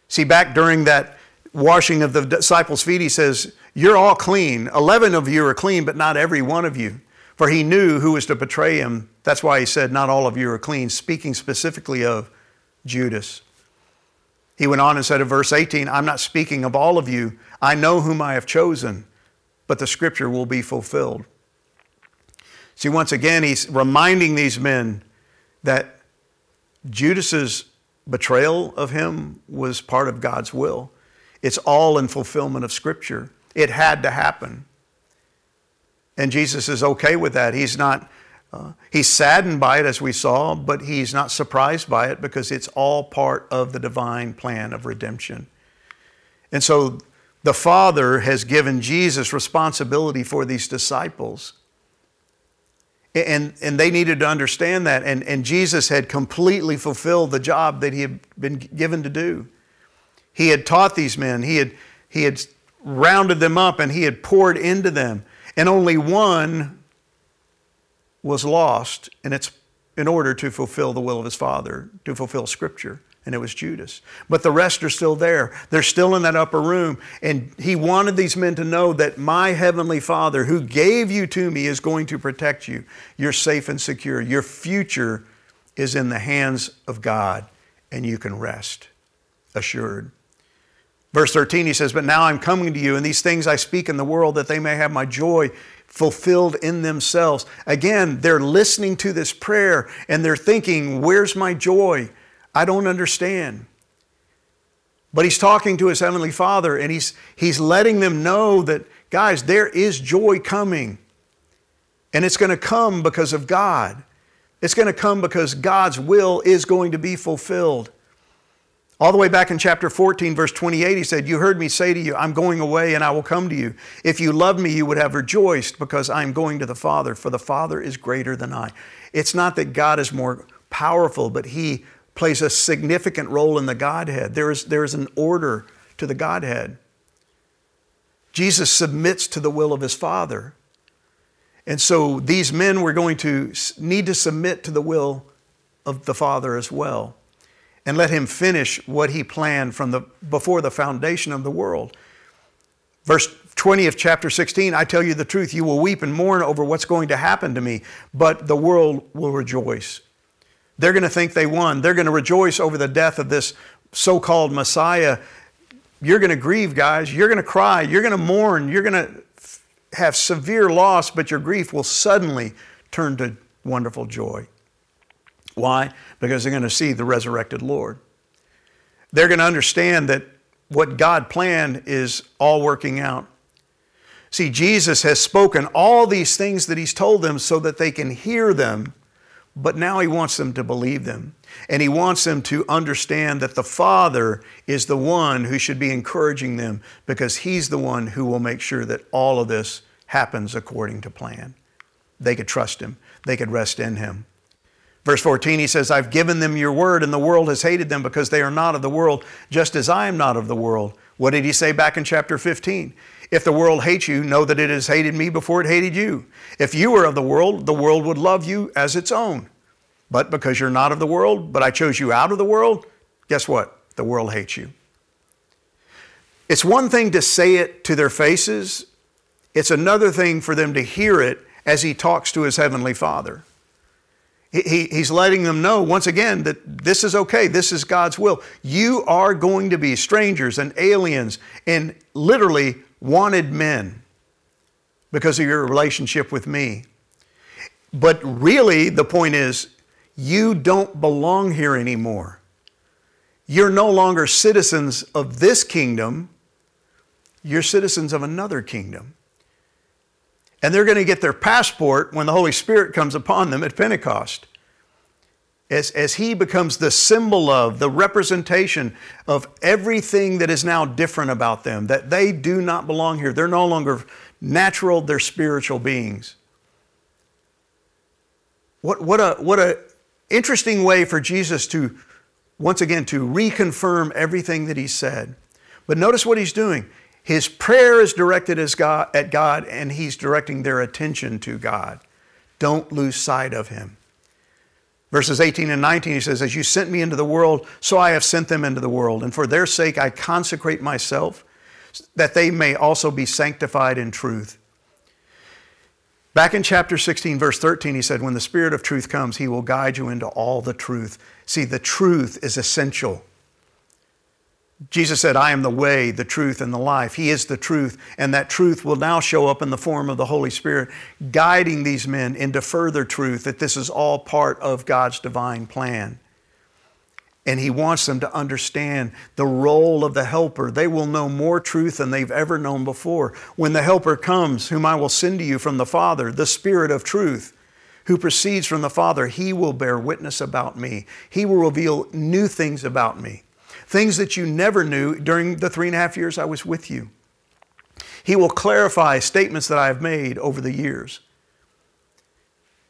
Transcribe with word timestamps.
See, 0.09 0.24
back 0.24 0.53
during 0.53 0.85
that 0.85 1.18
washing 1.53 2.03
of 2.03 2.12
the 2.12 2.27
disciples' 2.27 2.83
feet, 2.83 3.01
he 3.01 3.09
says, 3.09 3.55
You're 3.74 3.97
all 3.97 4.16
clean. 4.16 4.68
Eleven 4.74 5.14
of 5.14 5.29
you 5.29 5.47
are 5.47 5.55
clean, 5.55 5.85
but 5.85 5.97
not 5.97 6.16
every 6.16 6.43
one 6.43 6.64
of 6.64 6.77
you. 6.77 7.01
For 7.37 7.49
he 7.49 7.62
knew 7.62 8.01
who 8.01 8.12
was 8.12 8.27
to 8.27 8.35
betray 8.35 8.79
him. 8.79 9.09
That's 9.22 9.45
why 9.45 9.61
he 9.61 9.66
said, 9.66 9.93
Not 9.93 10.11
all 10.11 10.27
of 10.27 10.37
you 10.37 10.51
are 10.51 10.59
clean, 10.59 10.91
speaking 10.91 11.33
specifically 11.33 12.05
of 12.05 12.29
Judas. 12.85 13.43
He 14.57 14.67
went 14.67 14.81
on 14.81 14.97
and 14.97 15.05
said 15.05 15.21
in 15.21 15.29
verse 15.29 15.53
18, 15.53 15.89
I'm 15.89 16.07
not 16.07 16.21
speaking 16.21 16.65
of 16.65 16.75
all 16.75 16.99
of 16.99 17.09
you. 17.09 17.39
I 17.61 17.75
know 17.75 18.01
whom 18.01 18.23
I 18.23 18.35
have 18.35 18.47
chosen, 18.47 19.07
but 19.67 19.79
the 19.79 19.87
scripture 19.87 20.31
will 20.31 20.47
be 20.47 20.63
fulfilled. 20.63 21.25
See, 22.75 22.89
once 22.89 23.13
again, 23.13 23.43
he's 23.43 23.69
reminding 23.69 24.35
these 24.35 24.59
men 24.59 25.03
that 25.63 25.99
Judas's 26.89 27.65
betrayal 28.09 28.75
of 28.77 28.91
him 28.91 29.41
was 29.49 29.81
part 29.81 30.09
of 30.09 30.21
God's 30.21 30.55
will. 30.55 30.91
It's 31.43 31.59
all 31.59 31.99
in 31.99 32.09
fulfillment 32.09 32.65
of 32.65 32.73
Scripture. 32.73 33.31
It 33.55 33.71
had 33.71 34.03
to 34.03 34.11
happen. 34.11 34.65
And 36.17 36.31
Jesus 36.31 36.69
is 36.69 36.83
okay 36.83 37.17
with 37.17 37.35
that. 37.35 37.55
He's 37.55 37.77
not, 37.77 38.11
uh, 38.53 38.72
he's 38.90 39.09
saddened 39.09 39.61
by 39.61 39.80
it 39.80 39.86
as 39.86 40.01
we 40.01 40.12
saw, 40.12 40.55
but 40.55 40.82
he's 40.82 41.12
not 41.12 41.30
surprised 41.30 41.90
by 41.90 42.09
it 42.09 42.20
because 42.20 42.51
it's 42.51 42.68
all 42.68 43.05
part 43.05 43.47
of 43.51 43.72
the 43.72 43.80
divine 43.80 44.32
plan 44.32 44.72
of 44.72 44.86
redemption. 44.86 45.47
And 46.53 46.62
so 46.62 46.99
the 47.42 47.55
Father 47.55 48.20
has 48.20 48.44
given 48.44 48.80
Jesus 48.80 49.32
responsibility 49.32 50.22
for 50.22 50.44
these 50.44 50.68
disciples. 50.68 51.55
And, 53.14 53.55
and 53.62 53.80
they 53.80 53.90
needed 53.90 54.20
to 54.20 54.28
understand 54.28 54.86
that. 54.86 55.03
And, 55.03 55.22
and 55.24 55.44
Jesus 55.44 55.88
had 55.88 56.09
completely 56.09 56.76
fulfilled 56.76 57.30
the 57.30 57.40
job 57.40 57.80
that 57.80 57.92
he 57.92 58.03
had 58.03 58.20
been 58.38 58.57
given 58.57 59.03
to 59.03 59.09
do. 59.09 59.49
He 60.32 60.49
had 60.49 60.66
taught 60.66 60.97
these 60.97 61.16
men, 61.16 61.42
he 61.42 61.57
had, 61.57 61.72
he 62.09 62.24
had 62.24 62.42
rounded 62.84 63.40
them 63.40 63.57
up, 63.57 63.80
and 63.80 63.90
he 63.90 64.03
had 64.03 64.22
poured 64.22 64.59
into 64.59 64.90
them. 64.90 65.24
And 65.57 65.68
only 65.68 65.97
one 65.97 66.78
was 68.27 68.45
lost, 68.45 69.09
and 69.24 69.33
it's 69.33 69.51
in 69.97 70.07
order 70.09 70.35
to 70.35 70.51
fulfill 70.51 70.93
the 70.93 71.01
will 71.01 71.18
of 71.18 71.24
his 71.24 71.35
Father, 71.35 71.89
to 72.05 72.14
fulfill 72.14 72.47
Scripture 72.47 73.01
and 73.27 73.35
it 73.35 73.39
was 73.39 73.53
Judas. 73.53 74.01
But 74.31 74.45
the 74.45 74.53
rest 74.53 74.85
are 74.85 74.89
still 74.89 75.16
there. 75.16 75.53
They're 75.70 75.83
still 75.83 76.14
in 76.14 76.22
that 76.22 76.37
upper 76.37 76.62
room. 76.62 76.99
And 77.20 77.53
he 77.59 77.74
wanted 77.74 78.16
these 78.16 78.37
men 78.37 78.55
to 78.55 78.64
know 78.64 78.93
that 78.93 79.18
my 79.18 79.49
heavenly 79.49 79.99
Father, 79.99 80.45
who 80.45 80.62
gave 80.62 81.11
you 81.11 81.27
to 81.27 81.51
me, 81.51 81.66
is 81.66 81.81
going 81.81 82.07
to 82.07 82.20
protect 82.20 82.68
you. 82.68 82.85
You're 83.16 83.33
safe 83.33 83.68
and 83.68 83.81
secure. 83.81 84.20
Your 84.20 84.43
future 84.43 85.24
is 85.74 85.97
in 85.97 86.09
the 86.09 86.20
hands 86.20 86.70
of 86.87 87.03
God, 87.03 87.47
and 87.91 88.07
you 88.07 88.16
can 88.16 88.39
rest 88.39 88.89
assured. 89.57 90.12
Verse 91.12 91.33
13, 91.33 91.66
he 91.66 91.72
says, 91.72 91.93
But 91.93 92.05
now 92.05 92.22
I'm 92.22 92.39
coming 92.39 92.72
to 92.74 92.81
you, 92.81 92.95
and 92.95 93.05
these 93.05 93.22
things 93.22 93.47
I 93.47 93.57
speak 93.57 93.89
in 93.89 93.97
the 93.97 94.05
world 94.05 94.37
that 94.37 94.47
they 94.47 94.59
may 94.61 94.77
have 94.77 94.93
my 94.93 95.05
joy 95.05 95.51
fulfilled 95.87 96.57
in 96.57 96.82
themselves. 96.82 97.47
Again, 97.66 98.20
they're 98.20 98.41
listening 98.41 98.97
to 98.97 99.12
this 99.12 99.32
prayer 99.32 99.89
and 100.09 100.24
they're 100.24 100.37
thinking, 100.37 101.01
Where's 101.01 101.34
my 101.34 101.55
joy? 101.55 102.11
I 102.55 102.64
don't 102.64 102.87
understand. 102.87 103.66
But 105.12 105.24
he's 105.24 105.39
talking 105.39 105.76
to 105.78 105.87
his 105.87 106.01
heavenly 106.01 106.30
father 106.30 106.76
and 106.76 106.93
he's, 106.93 107.14
he's 107.37 107.59
letting 107.59 108.01
them 108.01 108.22
know 108.22 108.62
that, 108.62 108.84
guys, 109.09 109.45
there 109.45 109.68
is 109.68 109.99
joy 109.99 110.39
coming. 110.39 110.99
And 112.12 112.24
it's 112.24 112.37
going 112.37 112.51
to 112.51 112.57
come 112.57 113.03
because 113.03 113.32
of 113.32 113.47
God. 113.47 114.03
It's 114.61 114.74
going 114.74 114.87
to 114.87 114.93
come 114.93 115.20
because 115.20 115.55
God's 115.55 115.99
will 115.99 116.43
is 116.45 116.64
going 116.64 116.93
to 116.93 116.99
be 116.99 117.16
fulfilled. 117.16 117.91
All 118.99 119.12
the 119.12 119.18
way 119.18 119.28
back 119.28 119.51
in 119.51 119.59
chapter 119.59 119.90
14, 119.90 120.34
verse 120.34 120.53
28, 120.53 120.97
he 120.97 121.05
said, 121.05 121.28
You 121.28 121.38
heard 121.38 121.59
me 121.59 121.68
say 121.68 121.92
to 121.92 122.01
you, 122.01 122.14
I'm 122.16 122.32
going 122.32 122.61
away 122.61 122.94
and 122.94 123.05
I 123.05 123.11
will 123.11 123.22
come 123.22 123.51
to 123.51 123.55
you. 123.55 123.74
If 124.05 124.20
you 124.20 124.32
loved 124.32 124.59
me, 124.59 124.72
you 124.72 124.86
would 124.86 124.97
have 124.97 125.14
rejoiced 125.14 125.78
because 125.78 126.09
I'm 126.09 126.32
going 126.32 126.59
to 126.61 126.66
the 126.66 126.74
Father, 126.74 127.14
for 127.14 127.28
the 127.28 127.38
Father 127.38 127.78
is 127.78 127.99
greater 127.99 128.36
than 128.36 128.55
I. 128.55 128.70
It's 129.12 129.34
not 129.34 129.55
that 129.57 129.74
God 129.74 130.01
is 130.01 130.14
more 130.14 130.47
powerful, 130.70 131.28
but 131.28 131.47
He 131.47 131.84
plays 132.14 132.40
a 132.40 132.49
significant 132.49 133.28
role 133.28 133.59
in 133.59 133.66
the 133.66 133.74
Godhead. 133.74 134.34
There 134.34 134.51
is, 134.51 134.64
there 134.64 134.84
is 134.84 134.94
an 134.94 135.09
order 135.14 135.66
to 135.99 136.07
the 136.07 136.14
Godhead. 136.14 136.78
Jesus 138.32 138.72
submits 138.72 139.26
to 139.28 139.40
the 139.40 139.51
will 139.51 139.74
of 139.74 139.82
his 139.82 139.94
Father. 139.94 140.55
And 141.66 141.80
so 141.80 142.20
these 142.20 142.53
men 142.53 142.80
were 142.80 142.92
going 142.92 143.16
to 143.18 143.53
need 143.78 144.07
to 144.07 144.14
submit 144.14 144.64
to 144.64 144.70
the 144.70 144.82
will 144.82 145.26
of 145.84 146.07
the 146.07 146.14
Father 146.14 146.57
as 146.57 146.72
well 146.72 147.16
and 147.87 147.97
let 147.97 148.11
him 148.11 148.26
finish 148.26 148.87
what 148.87 149.11
he 149.11 149.22
planned 149.24 149.74
from 149.74 149.93
the 149.93 150.01
before 150.28 150.61
the 150.61 150.70
foundation 150.70 151.32
of 151.32 151.45
the 151.45 151.51
world. 151.51 151.97
Verse 153.05 153.32
20 153.55 153.87
of 153.87 153.97
chapter 153.97 154.28
16, 154.28 154.74
I 154.74 154.84
tell 154.84 155.03
you 155.03 155.14
the 155.14 155.24
truth, 155.24 155.55
you 155.55 155.64
will 155.64 155.78
weep 155.78 156.03
and 156.03 156.12
mourn 156.12 156.43
over 156.43 156.64
what's 156.64 156.84
going 156.84 157.09
to 157.09 157.16
happen 157.16 157.55
to 157.55 157.61
me, 157.61 157.82
but 158.12 158.49
the 158.49 158.57
world 158.57 159.09
will 159.14 159.30
rejoice. 159.30 160.01
They're 160.78 160.93
going 160.93 161.05
to 161.05 161.09
think 161.09 161.32
they 161.32 161.47
won. 161.47 161.80
They're 161.80 161.95
going 161.95 162.07
to 162.07 162.12
rejoice 162.12 162.61
over 162.61 162.76
the 162.76 162.89
death 162.89 163.18
of 163.18 163.28
this 163.30 163.55
so 163.93 164.20
called 164.20 164.53
Messiah. 164.53 165.18
You're 166.03 166.18
going 166.18 166.30
to 166.30 166.37
grieve, 166.37 166.74
guys. 166.74 167.14
You're 167.14 167.28
going 167.28 167.39
to 167.39 167.43
cry. 167.43 167.82
You're 167.82 168.03
going 168.03 168.12
to 168.12 168.18
mourn. 168.18 168.68
You're 168.68 168.82
going 168.82 168.93
to 168.93 169.22
have 169.95 170.16
severe 170.16 170.68
loss, 170.68 171.11
but 171.11 171.30
your 171.30 171.41
grief 171.41 171.72
will 171.72 171.84
suddenly 171.84 172.53
turn 172.91 173.16
to 173.18 173.37
wonderful 173.64 174.05
joy. 174.05 174.47
Why? 175.57 175.91
Because 176.21 176.45
they're 176.45 176.53
going 176.53 176.63
to 176.63 176.71
see 176.71 176.93
the 176.93 177.05
resurrected 177.05 177.61
Lord. 177.61 177.99
They're 179.13 179.29
going 179.29 179.41
to 179.41 179.45
understand 179.45 180.09
that 180.09 180.25
what 180.69 180.97
God 180.97 181.29
planned 181.29 181.83
is 181.87 182.23
all 182.39 182.63
working 182.63 183.01
out. 183.01 183.27
See, 184.31 184.51
Jesus 184.51 185.03
has 185.03 185.21
spoken 185.21 185.67
all 185.75 186.07
these 186.07 186.37
things 186.37 186.67
that 186.67 186.79
He's 186.79 186.95
told 186.95 187.23
them 187.23 187.39
so 187.39 187.59
that 187.59 187.79
they 187.79 187.91
can 187.91 188.11
hear 188.11 188.55
them 188.55 188.95
but 189.59 189.75
now 189.75 190.01
he 190.01 190.07
wants 190.07 190.37
them 190.37 190.53
to 190.53 190.63
believe 190.63 191.05
them. 191.05 191.35
And 191.71 191.81
he 191.81 191.89
wants 191.89 192.25
them 192.25 192.43
to 192.43 192.67
understand 192.69 193.41
that 193.41 193.55
the 193.55 193.65
Father 193.65 194.43
is 194.67 194.85
the 194.85 194.99
one 194.99 195.45
who 195.45 195.59
should 195.59 195.79
be 195.79 195.91
encouraging 195.91 196.59
them 196.59 196.83
because 197.07 197.39
he's 197.39 197.71
the 197.71 197.79
one 197.79 198.09
who 198.09 198.27
will 198.27 198.39
make 198.39 198.61
sure 198.61 198.85
that 198.85 199.07
all 199.11 199.41
of 199.41 199.49
this 199.49 199.81
happens 200.09 200.55
according 200.55 201.01
to 201.01 201.11
plan. 201.11 201.55
They 202.21 202.37
could 202.37 202.47
trust 202.47 202.81
him, 202.81 202.99
they 203.25 203.37
could 203.37 203.51
rest 203.51 203.81
in 203.81 203.97
him. 203.97 204.27
Verse 205.07 205.23
14, 205.23 205.61
he 205.61 205.69
says, 205.69 205.93
I've 205.93 206.11
given 206.11 206.41
them 206.41 206.57
your 206.57 206.73
word, 206.73 207.05
and 207.05 207.13
the 207.13 207.19
world 207.21 207.49
has 207.49 207.63
hated 207.63 207.89
them 207.89 208.03
because 208.03 208.29
they 208.29 208.43
are 208.43 208.51
not 208.51 208.75
of 208.75 208.83
the 208.83 208.91
world, 208.91 209.25
just 209.51 209.77
as 209.77 209.89
I 209.89 210.09
am 210.09 210.17
not 210.17 210.37
of 210.37 210.49
the 210.49 210.57
world. 210.57 210.95
What 211.17 211.31
did 211.31 211.45
he 211.45 211.53
say 211.53 211.71
back 211.71 211.97
in 211.97 212.03
chapter 212.03 212.39
15? 212.39 212.93
If 213.31 213.45
the 213.45 213.53
world 213.53 213.85
hates 213.85 214.09
you, 214.09 214.25
know 214.25 214.45
that 214.45 214.59
it 214.59 214.69
has 214.69 214.89
hated 214.89 215.15
me 215.15 215.29
before 215.29 215.61
it 215.61 215.69
hated 215.69 215.95
you. 215.95 216.27
If 216.59 216.75
you 216.75 216.91
were 216.91 217.05
of 217.05 217.15
the 217.15 217.23
world, 217.23 217.67
the 217.67 217.73
world 217.73 218.05
would 218.05 218.19
love 218.19 218.45
you 218.47 218.73
as 218.75 218.97
its 218.97 219.13
own. 219.13 219.49
But 220.11 220.33
because 220.33 220.59
you're 220.59 220.71
not 220.71 220.91
of 220.91 220.99
the 220.99 221.07
world, 221.07 221.53
but 221.53 221.63
I 221.63 221.71
chose 221.71 222.01
you 222.01 222.13
out 222.13 222.33
of 222.33 222.39
the 222.39 222.45
world, 222.45 222.85
guess 223.29 223.47
what? 223.47 223.79
The 223.95 224.03
world 224.03 224.33
hates 224.33 224.57
you. 224.57 224.71
It's 226.49 226.65
one 226.65 226.89
thing 226.89 227.13
to 227.13 227.23
say 227.23 227.59
it 227.59 227.85
to 227.85 227.95
their 227.95 228.11
faces, 228.11 228.87
it's 229.55 229.71
another 229.71 230.11
thing 230.11 230.41
for 230.41 230.57
them 230.57 230.75
to 230.75 230.83
hear 230.83 231.23
it 231.23 231.39
as 231.65 231.83
he 231.83 231.95
talks 231.95 232.33
to 232.33 232.43
his 232.43 232.57
heavenly 232.57 232.93
Father. 232.93 233.45
He, 234.53 234.86
he's 234.90 235.11
letting 235.11 235.42
them 235.42 235.61
know 235.61 235.82
once 235.82 236.07
again 236.07 236.44
that 236.44 236.84
this 236.84 237.05
is 237.05 237.14
okay, 237.14 237.47
this 237.47 237.72
is 237.72 237.84
God's 237.84 238.18
will. 238.18 238.42
You 238.62 239.05
are 239.07 239.34
going 239.34 239.70
to 239.70 239.78
be 239.78 239.97
strangers 239.97 240.59
and 240.59 240.72
aliens 240.78 241.38
and 241.66 241.94
literally 242.14 242.76
wanted 243.01 243.53
men 243.53 244.03
because 245.12 245.38
of 245.38 245.47
your 245.47 245.66
relationship 245.66 246.32
with 246.32 246.47
me. 246.47 246.84
But 247.92 248.20
really, 248.22 248.88
the 248.88 249.05
point 249.05 249.34
is, 249.34 249.68
you 250.16 250.55
don't 250.55 251.01
belong 251.01 251.53
here 251.53 251.76
anymore. 251.76 252.40
You're 253.47 253.70
no 253.70 253.90
longer 253.90 254.26
citizens 254.26 255.03
of 255.14 255.40
this 255.40 255.62
kingdom, 255.62 256.30
you're 257.42 257.62
citizens 257.62 258.12
of 258.12 258.22
another 258.22 258.61
kingdom. 258.62 259.16
And 260.67 260.75
they're 260.75 260.85
going 260.85 260.97
to 260.97 261.05
get 261.05 261.21
their 261.21 261.33
passport 261.33 262.12
when 262.12 262.27
the 262.27 262.33
Holy 262.33 262.51
Spirit 262.51 262.93
comes 262.93 263.14
upon 263.14 263.51
them 263.51 263.62
at 263.62 263.77
Pentecost. 263.77 264.49
As, 265.71 265.93
as 265.93 266.14
He 266.14 266.35
becomes 266.35 266.79
the 266.79 266.91
symbol 266.91 267.49
of, 267.49 267.79
the 267.79 267.89
representation 267.89 268.97
of 269.29 269.47
everything 269.62 270.39
that 270.39 270.51
is 270.51 270.64
now 270.64 270.85
different 270.85 271.31
about 271.31 271.62
them, 271.62 271.87
that 271.87 272.11
they 272.11 272.33
do 272.33 272.61
not 272.61 272.89
belong 272.89 273.21
here. 273.21 273.33
They're 273.33 273.47
no 273.47 273.64
longer 273.64 274.05
natural, 274.41 275.01
they're 275.03 275.21
spiritual 275.21 275.79
beings. 275.79 276.35
What, 278.81 279.01
what, 279.03 279.21
a, 279.21 279.37
what 279.39 279.61
a 279.61 279.79
interesting 280.31 280.83
way 280.83 281.05
for 281.05 281.21
Jesus 281.21 281.69
to, 281.69 281.97
once 282.59 282.81
again, 282.81 283.05
to 283.05 283.25
reconfirm 283.25 284.11
everything 284.14 284.64
that 284.64 284.77
he 284.77 284.89
said. 284.89 285.37
But 285.87 285.97
notice 285.97 286.27
what 286.27 286.39
he's 286.39 286.53
doing. 286.53 286.87
His 287.27 287.49
prayer 287.49 288.01
is 288.01 288.12
directed 288.12 288.61
God, 288.77 289.09
at 289.12 289.33
God, 289.33 289.64
and 289.64 289.91
he's 289.91 290.16
directing 290.16 290.62
their 290.62 290.81
attention 290.81 291.41
to 291.41 291.59
God. 291.59 291.99
Don't 292.61 292.93
lose 292.93 293.16
sight 293.16 293.53
of 293.53 293.66
him. 293.66 293.97
Verses 295.11 295.41
18 295.41 295.68
and 295.68 295.83
19, 295.83 296.12
he 296.12 296.20
says, 296.20 296.41
As 296.41 296.55
you 296.55 296.62
sent 296.62 296.89
me 296.89 297.03
into 297.03 297.16
the 297.16 297.24
world, 297.24 297.66
so 297.81 297.99
I 297.99 298.11
have 298.11 298.22
sent 298.22 298.47
them 298.47 298.64
into 298.64 298.81
the 298.81 298.89
world. 298.89 299.24
And 299.24 299.35
for 299.35 299.45
their 299.45 299.66
sake 299.66 299.99
I 299.99 300.09
consecrate 300.09 300.81
myself, 300.81 301.45
that 302.14 302.35
they 302.35 302.53
may 302.53 302.77
also 302.77 303.11
be 303.11 303.27
sanctified 303.27 303.99
in 303.99 304.12
truth. 304.12 304.57
Back 306.33 306.55
in 306.55 306.62
chapter 306.62 306.97
16, 306.97 307.41
verse 307.41 307.59
13, 307.59 307.97
he 307.97 308.03
said, 308.03 308.22
When 308.22 308.35
the 308.35 308.41
Spirit 308.41 308.72
of 308.72 308.85
truth 308.85 309.09
comes, 309.09 309.39
he 309.39 309.49
will 309.49 309.62
guide 309.62 309.99
you 309.99 310.09
into 310.11 310.29
all 310.29 310.62
the 310.62 310.74
truth. 310.74 311.18
See, 311.45 311.64
the 311.64 311.81
truth 311.81 312.39
is 312.45 312.57
essential. 312.57 313.24
Jesus 314.91 315.22
said, 315.22 315.37
I 315.37 315.53
am 315.53 315.62
the 315.62 315.70
way, 315.70 316.11
the 316.11 316.24
truth, 316.24 316.61
and 316.61 316.72
the 316.72 316.79
life. 316.79 317.14
He 317.14 317.31
is 317.31 317.47
the 317.47 317.57
truth, 317.57 317.97
and 318.18 318.35
that 318.35 318.51
truth 318.51 318.85
will 318.85 318.97
now 318.97 319.20
show 319.20 319.47
up 319.47 319.62
in 319.62 319.70
the 319.70 319.79
form 319.79 320.11
of 320.11 320.18
the 320.18 320.27
Holy 320.27 320.51
Spirit, 320.51 320.91
guiding 321.31 321.83
these 321.83 322.07
men 322.07 322.37
into 322.37 322.61
further 322.61 323.05
truth 323.05 323.45
that 323.45 323.59
this 323.59 323.77
is 323.77 323.89
all 323.89 324.18
part 324.18 324.61
of 324.61 324.85
God's 324.85 325.18
divine 325.18 325.66
plan. 325.66 326.20
And 327.47 327.59
He 327.59 327.70
wants 327.70 328.05
them 328.05 328.20
to 328.20 328.35
understand 328.35 329.12
the 329.37 329.47
role 329.47 330.05
of 330.05 330.12
the 330.12 330.24
Helper. 330.24 330.70
They 330.70 330.89
will 330.89 331.07
know 331.07 331.29
more 331.29 331.59
truth 331.59 331.97
than 331.97 332.11
they've 332.11 332.31
ever 332.31 332.59
known 332.59 332.85
before. 332.85 333.33
When 333.55 333.72
the 333.72 333.83
Helper 333.83 334.16
comes, 334.16 334.68
whom 334.68 334.85
I 334.85 334.95
will 334.97 335.09
send 335.09 335.39
to 335.39 335.45
you 335.45 335.59
from 335.59 335.79
the 335.79 335.87
Father, 335.87 336.31
the 336.31 336.45
Spirit 336.45 336.91
of 336.91 337.03
truth, 337.03 337.57
who 338.07 338.18
proceeds 338.18 338.66
from 338.66 338.83
the 338.83 338.91
Father, 338.91 339.29
He 339.29 339.55
will 339.55 339.72
bear 339.72 339.99
witness 339.99 340.43
about 340.43 340.77
me. 340.77 341.07
He 341.31 341.47
will 341.47 341.57
reveal 341.57 342.09
new 342.12 342.47
things 342.47 342.85
about 342.85 343.18
me 343.18 343.45
things 343.87 344.16
that 344.16 344.37
you 344.37 344.47
never 344.47 344.84
knew 344.84 345.18
during 345.18 345.57
the 345.57 345.70
three 345.70 345.87
and 345.87 345.95
a 345.95 345.99
half 345.99 346.16
years 346.16 346.39
I 346.39 346.45
was 346.45 346.66
with 346.66 346.91
you. 346.91 347.11
He 348.24 348.34
will 348.34 348.51
clarify 348.51 349.20
statements 349.20 349.68
that 349.68 349.78
I 349.78 349.87
have 349.87 350.03
made 350.03 350.39
over 350.39 350.61
the 350.61 350.72
years. 350.72 351.20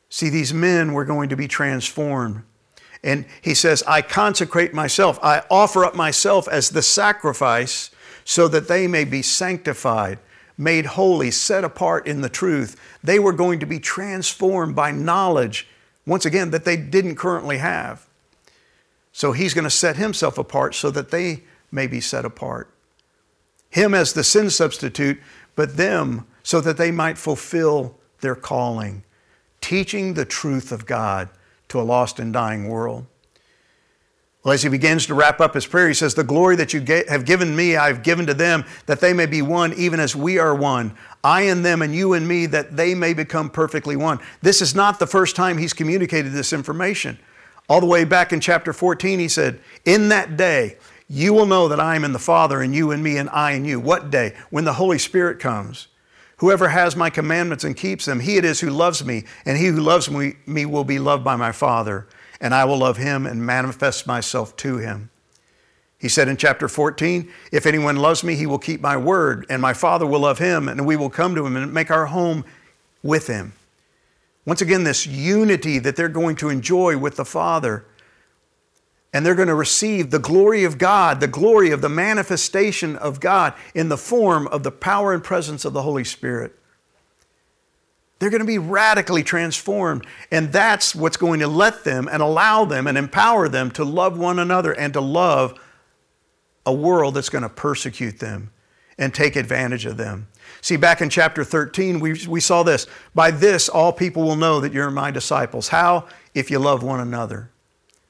See, 0.08 0.30
these 0.30 0.54
men 0.54 0.94
were 0.94 1.04
going 1.04 1.28
to 1.28 1.36
be 1.36 1.46
transformed. 1.46 2.42
And 3.04 3.26
he 3.42 3.54
says, 3.54 3.82
I 3.86 4.00
consecrate 4.00 4.72
myself, 4.72 5.18
I 5.22 5.42
offer 5.50 5.84
up 5.84 5.94
myself 5.94 6.48
as 6.48 6.70
the 6.70 6.82
sacrifice 6.82 7.90
so 8.24 8.48
that 8.48 8.66
they 8.66 8.86
may 8.86 9.04
be 9.04 9.20
sanctified, 9.22 10.18
made 10.56 10.86
holy, 10.86 11.30
set 11.30 11.64
apart 11.64 12.06
in 12.06 12.22
the 12.22 12.28
truth. 12.28 12.80
They 13.04 13.18
were 13.18 13.32
going 13.32 13.60
to 13.60 13.66
be 13.66 13.78
transformed 13.78 14.74
by 14.74 14.90
knowledge, 14.90 15.68
once 16.06 16.24
again, 16.24 16.50
that 16.50 16.64
they 16.64 16.76
didn't 16.76 17.16
currently 17.16 17.58
have. 17.58 18.05
So 19.16 19.32
he's 19.32 19.54
going 19.54 19.64
to 19.64 19.70
set 19.70 19.96
himself 19.96 20.36
apart 20.36 20.74
so 20.74 20.90
that 20.90 21.10
they 21.10 21.42
may 21.72 21.86
be 21.86 22.02
set 22.02 22.26
apart. 22.26 22.70
Him 23.70 23.94
as 23.94 24.12
the 24.12 24.22
sin 24.22 24.50
substitute, 24.50 25.18
but 25.54 25.78
them 25.78 26.26
so 26.42 26.60
that 26.60 26.76
they 26.76 26.90
might 26.90 27.16
fulfill 27.16 27.96
their 28.20 28.34
calling, 28.34 29.04
teaching 29.62 30.12
the 30.12 30.26
truth 30.26 30.70
of 30.70 30.84
God 30.84 31.30
to 31.68 31.80
a 31.80 31.82
lost 31.82 32.18
and 32.18 32.30
dying 32.30 32.68
world. 32.68 33.06
Well, 34.44 34.52
as 34.52 34.62
he 34.62 34.68
begins 34.68 35.06
to 35.06 35.14
wrap 35.14 35.40
up 35.40 35.54
his 35.54 35.66
prayer, 35.66 35.88
he 35.88 35.94
says, 35.94 36.14
The 36.14 36.22
glory 36.22 36.56
that 36.56 36.74
you 36.74 36.84
have 37.08 37.24
given 37.24 37.56
me, 37.56 37.74
I 37.74 37.86
have 37.86 38.02
given 38.02 38.26
to 38.26 38.34
them, 38.34 38.66
that 38.84 39.00
they 39.00 39.14
may 39.14 39.24
be 39.24 39.40
one, 39.40 39.72
even 39.78 39.98
as 39.98 40.14
we 40.14 40.38
are 40.38 40.54
one. 40.54 40.94
I 41.24 41.44
and 41.44 41.64
them, 41.64 41.80
and 41.80 41.94
you 41.94 42.12
and 42.12 42.28
me, 42.28 42.44
that 42.44 42.76
they 42.76 42.94
may 42.94 43.14
become 43.14 43.48
perfectly 43.48 43.96
one. 43.96 44.20
This 44.42 44.60
is 44.60 44.74
not 44.74 44.98
the 44.98 45.06
first 45.06 45.36
time 45.36 45.56
he's 45.56 45.72
communicated 45.72 46.32
this 46.32 46.52
information. 46.52 47.18
All 47.68 47.80
the 47.80 47.86
way 47.86 48.04
back 48.04 48.32
in 48.32 48.40
chapter 48.40 48.72
14, 48.72 49.18
he 49.18 49.28
said, 49.28 49.60
In 49.84 50.08
that 50.10 50.36
day, 50.36 50.76
you 51.08 51.32
will 51.32 51.46
know 51.46 51.68
that 51.68 51.80
I 51.80 51.96
am 51.96 52.04
in 52.04 52.12
the 52.12 52.18
Father, 52.18 52.60
and 52.60 52.74
you 52.74 52.90
in 52.90 53.02
me, 53.02 53.16
and 53.16 53.28
I 53.30 53.52
in 53.52 53.64
you. 53.64 53.80
What 53.80 54.10
day? 54.10 54.34
When 54.50 54.64
the 54.64 54.74
Holy 54.74 54.98
Spirit 54.98 55.38
comes. 55.38 55.88
Whoever 56.38 56.68
has 56.68 56.94
my 56.94 57.10
commandments 57.10 57.64
and 57.64 57.76
keeps 57.76 58.04
them, 58.04 58.20
he 58.20 58.36
it 58.36 58.44
is 58.44 58.60
who 58.60 58.70
loves 58.70 59.04
me, 59.04 59.24
and 59.44 59.56
he 59.56 59.66
who 59.66 59.80
loves 59.80 60.10
me, 60.10 60.34
me 60.46 60.66
will 60.66 60.84
be 60.84 60.98
loved 60.98 61.24
by 61.24 61.34
my 61.34 61.50
Father, 61.50 62.06
and 62.40 62.54
I 62.54 62.64
will 62.66 62.78
love 62.78 62.98
him 62.98 63.24
and 63.26 63.44
manifest 63.44 64.06
myself 64.06 64.54
to 64.58 64.76
him. 64.76 65.10
He 65.98 66.08
said 66.08 66.28
in 66.28 66.36
chapter 66.36 66.68
14, 66.68 67.30
If 67.52 67.64
anyone 67.64 67.96
loves 67.96 68.22
me, 68.22 68.36
he 68.36 68.46
will 68.46 68.58
keep 68.58 68.82
my 68.82 68.98
word, 68.98 69.46
and 69.48 69.62
my 69.62 69.72
Father 69.72 70.06
will 70.06 70.20
love 70.20 70.38
him, 70.38 70.68
and 70.68 70.84
we 70.84 70.96
will 70.96 71.08
come 71.08 71.34
to 71.34 71.46
him 71.46 71.56
and 71.56 71.72
make 71.72 71.90
our 71.90 72.06
home 72.06 72.44
with 73.02 73.26
him. 73.28 73.54
Once 74.46 74.62
again, 74.62 74.84
this 74.84 75.06
unity 75.06 75.78
that 75.80 75.96
they're 75.96 76.08
going 76.08 76.36
to 76.36 76.48
enjoy 76.48 76.96
with 76.96 77.16
the 77.16 77.24
Father. 77.24 77.84
And 79.12 79.26
they're 79.26 79.34
going 79.34 79.48
to 79.48 79.54
receive 79.54 80.10
the 80.10 80.18
glory 80.18 80.64
of 80.64 80.78
God, 80.78 81.20
the 81.20 81.26
glory 81.26 81.70
of 81.70 81.80
the 81.80 81.88
manifestation 81.88 82.96
of 82.96 83.18
God 83.18 83.54
in 83.74 83.88
the 83.88 83.96
form 83.96 84.46
of 84.48 84.62
the 84.62 84.70
power 84.70 85.12
and 85.12 85.22
presence 85.22 85.64
of 85.64 85.72
the 85.72 85.82
Holy 85.82 86.04
Spirit. 86.04 86.56
They're 88.18 88.30
going 88.30 88.40
to 88.40 88.46
be 88.46 88.58
radically 88.58 89.22
transformed. 89.22 90.06
And 90.30 90.52
that's 90.52 90.94
what's 90.94 91.16
going 91.16 91.40
to 91.40 91.48
let 91.48 91.84
them 91.84 92.08
and 92.10 92.22
allow 92.22 92.64
them 92.64 92.86
and 92.86 92.96
empower 92.96 93.48
them 93.48 93.70
to 93.72 93.84
love 93.84 94.18
one 94.18 94.38
another 94.38 94.72
and 94.72 94.92
to 94.94 95.00
love 95.00 95.58
a 96.64 96.72
world 96.72 97.14
that's 97.14 97.28
going 97.28 97.42
to 97.42 97.48
persecute 97.48 98.18
them 98.18 98.50
and 98.98 99.12
take 99.12 99.36
advantage 99.36 99.86
of 99.86 99.96
them. 99.96 100.28
See, 100.60 100.76
back 100.76 101.00
in 101.00 101.10
chapter 101.10 101.44
13, 101.44 102.00
we, 102.00 102.26
we 102.26 102.40
saw 102.40 102.62
this. 102.62 102.86
By 103.14 103.30
this, 103.30 103.68
all 103.68 103.92
people 103.92 104.22
will 104.22 104.36
know 104.36 104.60
that 104.60 104.72
you're 104.72 104.90
my 104.90 105.10
disciples. 105.10 105.68
How? 105.68 106.06
If 106.34 106.50
you 106.50 106.58
love 106.58 106.82
one 106.82 107.00
another. 107.00 107.50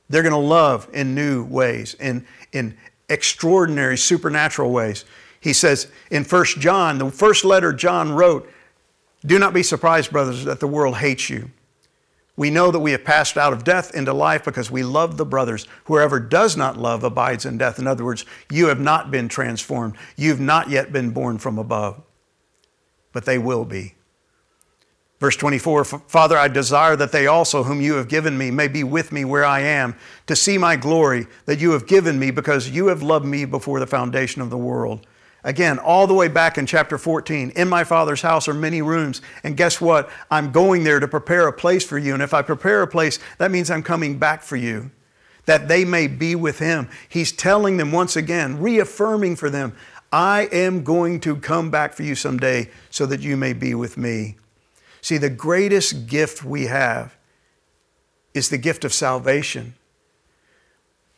They're 0.09 0.23
going 0.23 0.33
to 0.33 0.39
love 0.39 0.89
in 0.93 1.15
new 1.15 1.45
ways, 1.45 1.95
in, 1.95 2.27
in 2.53 2.77
extraordinary, 3.09 3.99
supernatural 3.99 4.71
ways. 4.71 5.05
He 5.41 5.53
says 5.53 5.89
in 6.11 6.25
1 6.25 6.45
John, 6.59 6.99
the 6.99 7.11
first 7.11 7.45
letter 7.45 7.73
John 7.73 8.13
wrote, 8.13 8.51
Do 9.25 9.39
not 9.39 9.55
be 9.55 9.63
surprised, 9.63 10.11
brothers, 10.11 10.45
that 10.45 10.61
the 10.61 10.67
world 10.67 10.97
hates 10.97 11.29
you. 11.29 11.51
We 12.37 12.51
know 12.51 12.71
that 12.71 12.81
we 12.81 12.93
have 12.93 13.05
passed 13.05 13.39
out 13.39 13.55
of 13.55 13.65
death 13.65 13.95
into 13.95 14.13
life 14.13 14.45
because 14.45 14.71
we 14.71 14.83
love 14.83 15.17
the 15.17 15.25
brothers. 15.25 15.67
Whoever 15.85 16.21
does 16.21 16.57
not 16.57 16.77
love 16.77 17.03
abides 17.03 17.47
in 17.47 17.57
death. 17.57 17.79
In 17.79 17.87
other 17.87 18.05
words, 18.05 18.27
you 18.51 18.67
have 18.67 18.81
not 18.81 19.11
been 19.11 19.29
transformed. 19.29 19.97
You've 20.17 20.41
not 20.41 20.69
yet 20.69 20.93
been 20.93 21.11
born 21.11 21.39
from 21.39 21.59
above 21.59 22.03
but 23.17 23.25
they 23.25 23.39
will 23.39 23.65
be. 23.65 23.95
Verse 25.21 25.37
24 25.37 25.87
Father, 25.87 26.37
I 26.37 26.49
desire 26.49 26.97
that 26.97 27.13
they 27.13 27.27
also, 27.27 27.63
whom 27.63 27.81
you 27.81 27.95
have 27.95 28.09
given 28.09 28.37
me, 28.37 28.51
may 28.51 28.69
be 28.69 28.85
with 28.85 29.11
me 29.11 29.25
where 29.25 29.47
I 29.47 29.61
am, 29.61 29.97
to 30.27 30.37
see 30.37 30.59
my 30.59 30.77
glory 30.77 31.27
that 31.47 31.59
you 31.59 31.71
have 31.71 31.87
given 31.87 32.19
me, 32.19 32.31
because 32.31 32.69
you 32.69 32.89
have 32.89 33.03
loved 33.03 33.25
me 33.25 33.47
before 33.47 33.81
the 33.81 33.87
foundation 33.87 34.43
of 34.43 34.51
the 34.51 34.59
world. 34.59 35.07
Again, 35.45 35.79
all 35.79 36.07
the 36.07 36.13
way 36.13 36.29
back 36.29 36.59
in 36.59 36.67
chapter 36.67 36.99
14, 36.99 37.53
in 37.57 37.69
my 37.71 37.85
Father's 37.85 38.21
house 38.21 38.49
are 38.49 38.53
many 38.53 38.83
rooms. 38.83 39.23
And 39.43 39.57
guess 39.57 39.81
what? 39.81 40.11
I'm 40.31 40.53
going 40.53 40.85
there 40.85 41.01
to 41.01 41.09
prepare 41.09 41.49
a 41.49 41.55
place 41.55 41.87
for 41.87 41.97
you. 41.97 42.13
And 42.13 42.23
if 42.23 42.35
I 42.35 42.43
prepare 42.43 42.83
a 42.83 42.87
place, 42.87 43.19
that 43.39 43.51
means 43.51 43.71
I'm 43.71 43.83
coming 43.83 44.19
back 44.19 44.43
for 44.43 44.57
you, 44.57 44.91
that 45.47 45.69
they 45.69 45.87
may 45.87 46.07
be 46.07 46.35
with 46.35 46.59
Him. 46.59 46.91
He's 47.09 47.33
telling 47.33 47.79
them 47.79 47.93
once 47.93 48.15
again, 48.15 48.61
reaffirming 48.61 49.37
for 49.37 49.49
them, 49.49 49.75
I 50.17 50.49
am 50.51 50.83
going 50.83 51.21
to 51.21 51.37
come 51.37 51.71
back 51.71 51.93
for 51.93 52.03
you 52.03 52.15
someday 52.15 52.71
so 52.89 53.05
that 53.05 53.21
you 53.21 53.37
may 53.37 53.53
be 53.53 53.75
with 53.75 53.99
me. 53.99 54.37
See, 55.03 55.19
the 55.19 55.29
greatest 55.29 56.07
gift 56.07 56.43
we 56.43 56.69
have 56.69 57.15
is 58.33 58.49
the 58.49 58.57
gift 58.57 58.87
of 58.87 58.95
salvation, 58.95 59.75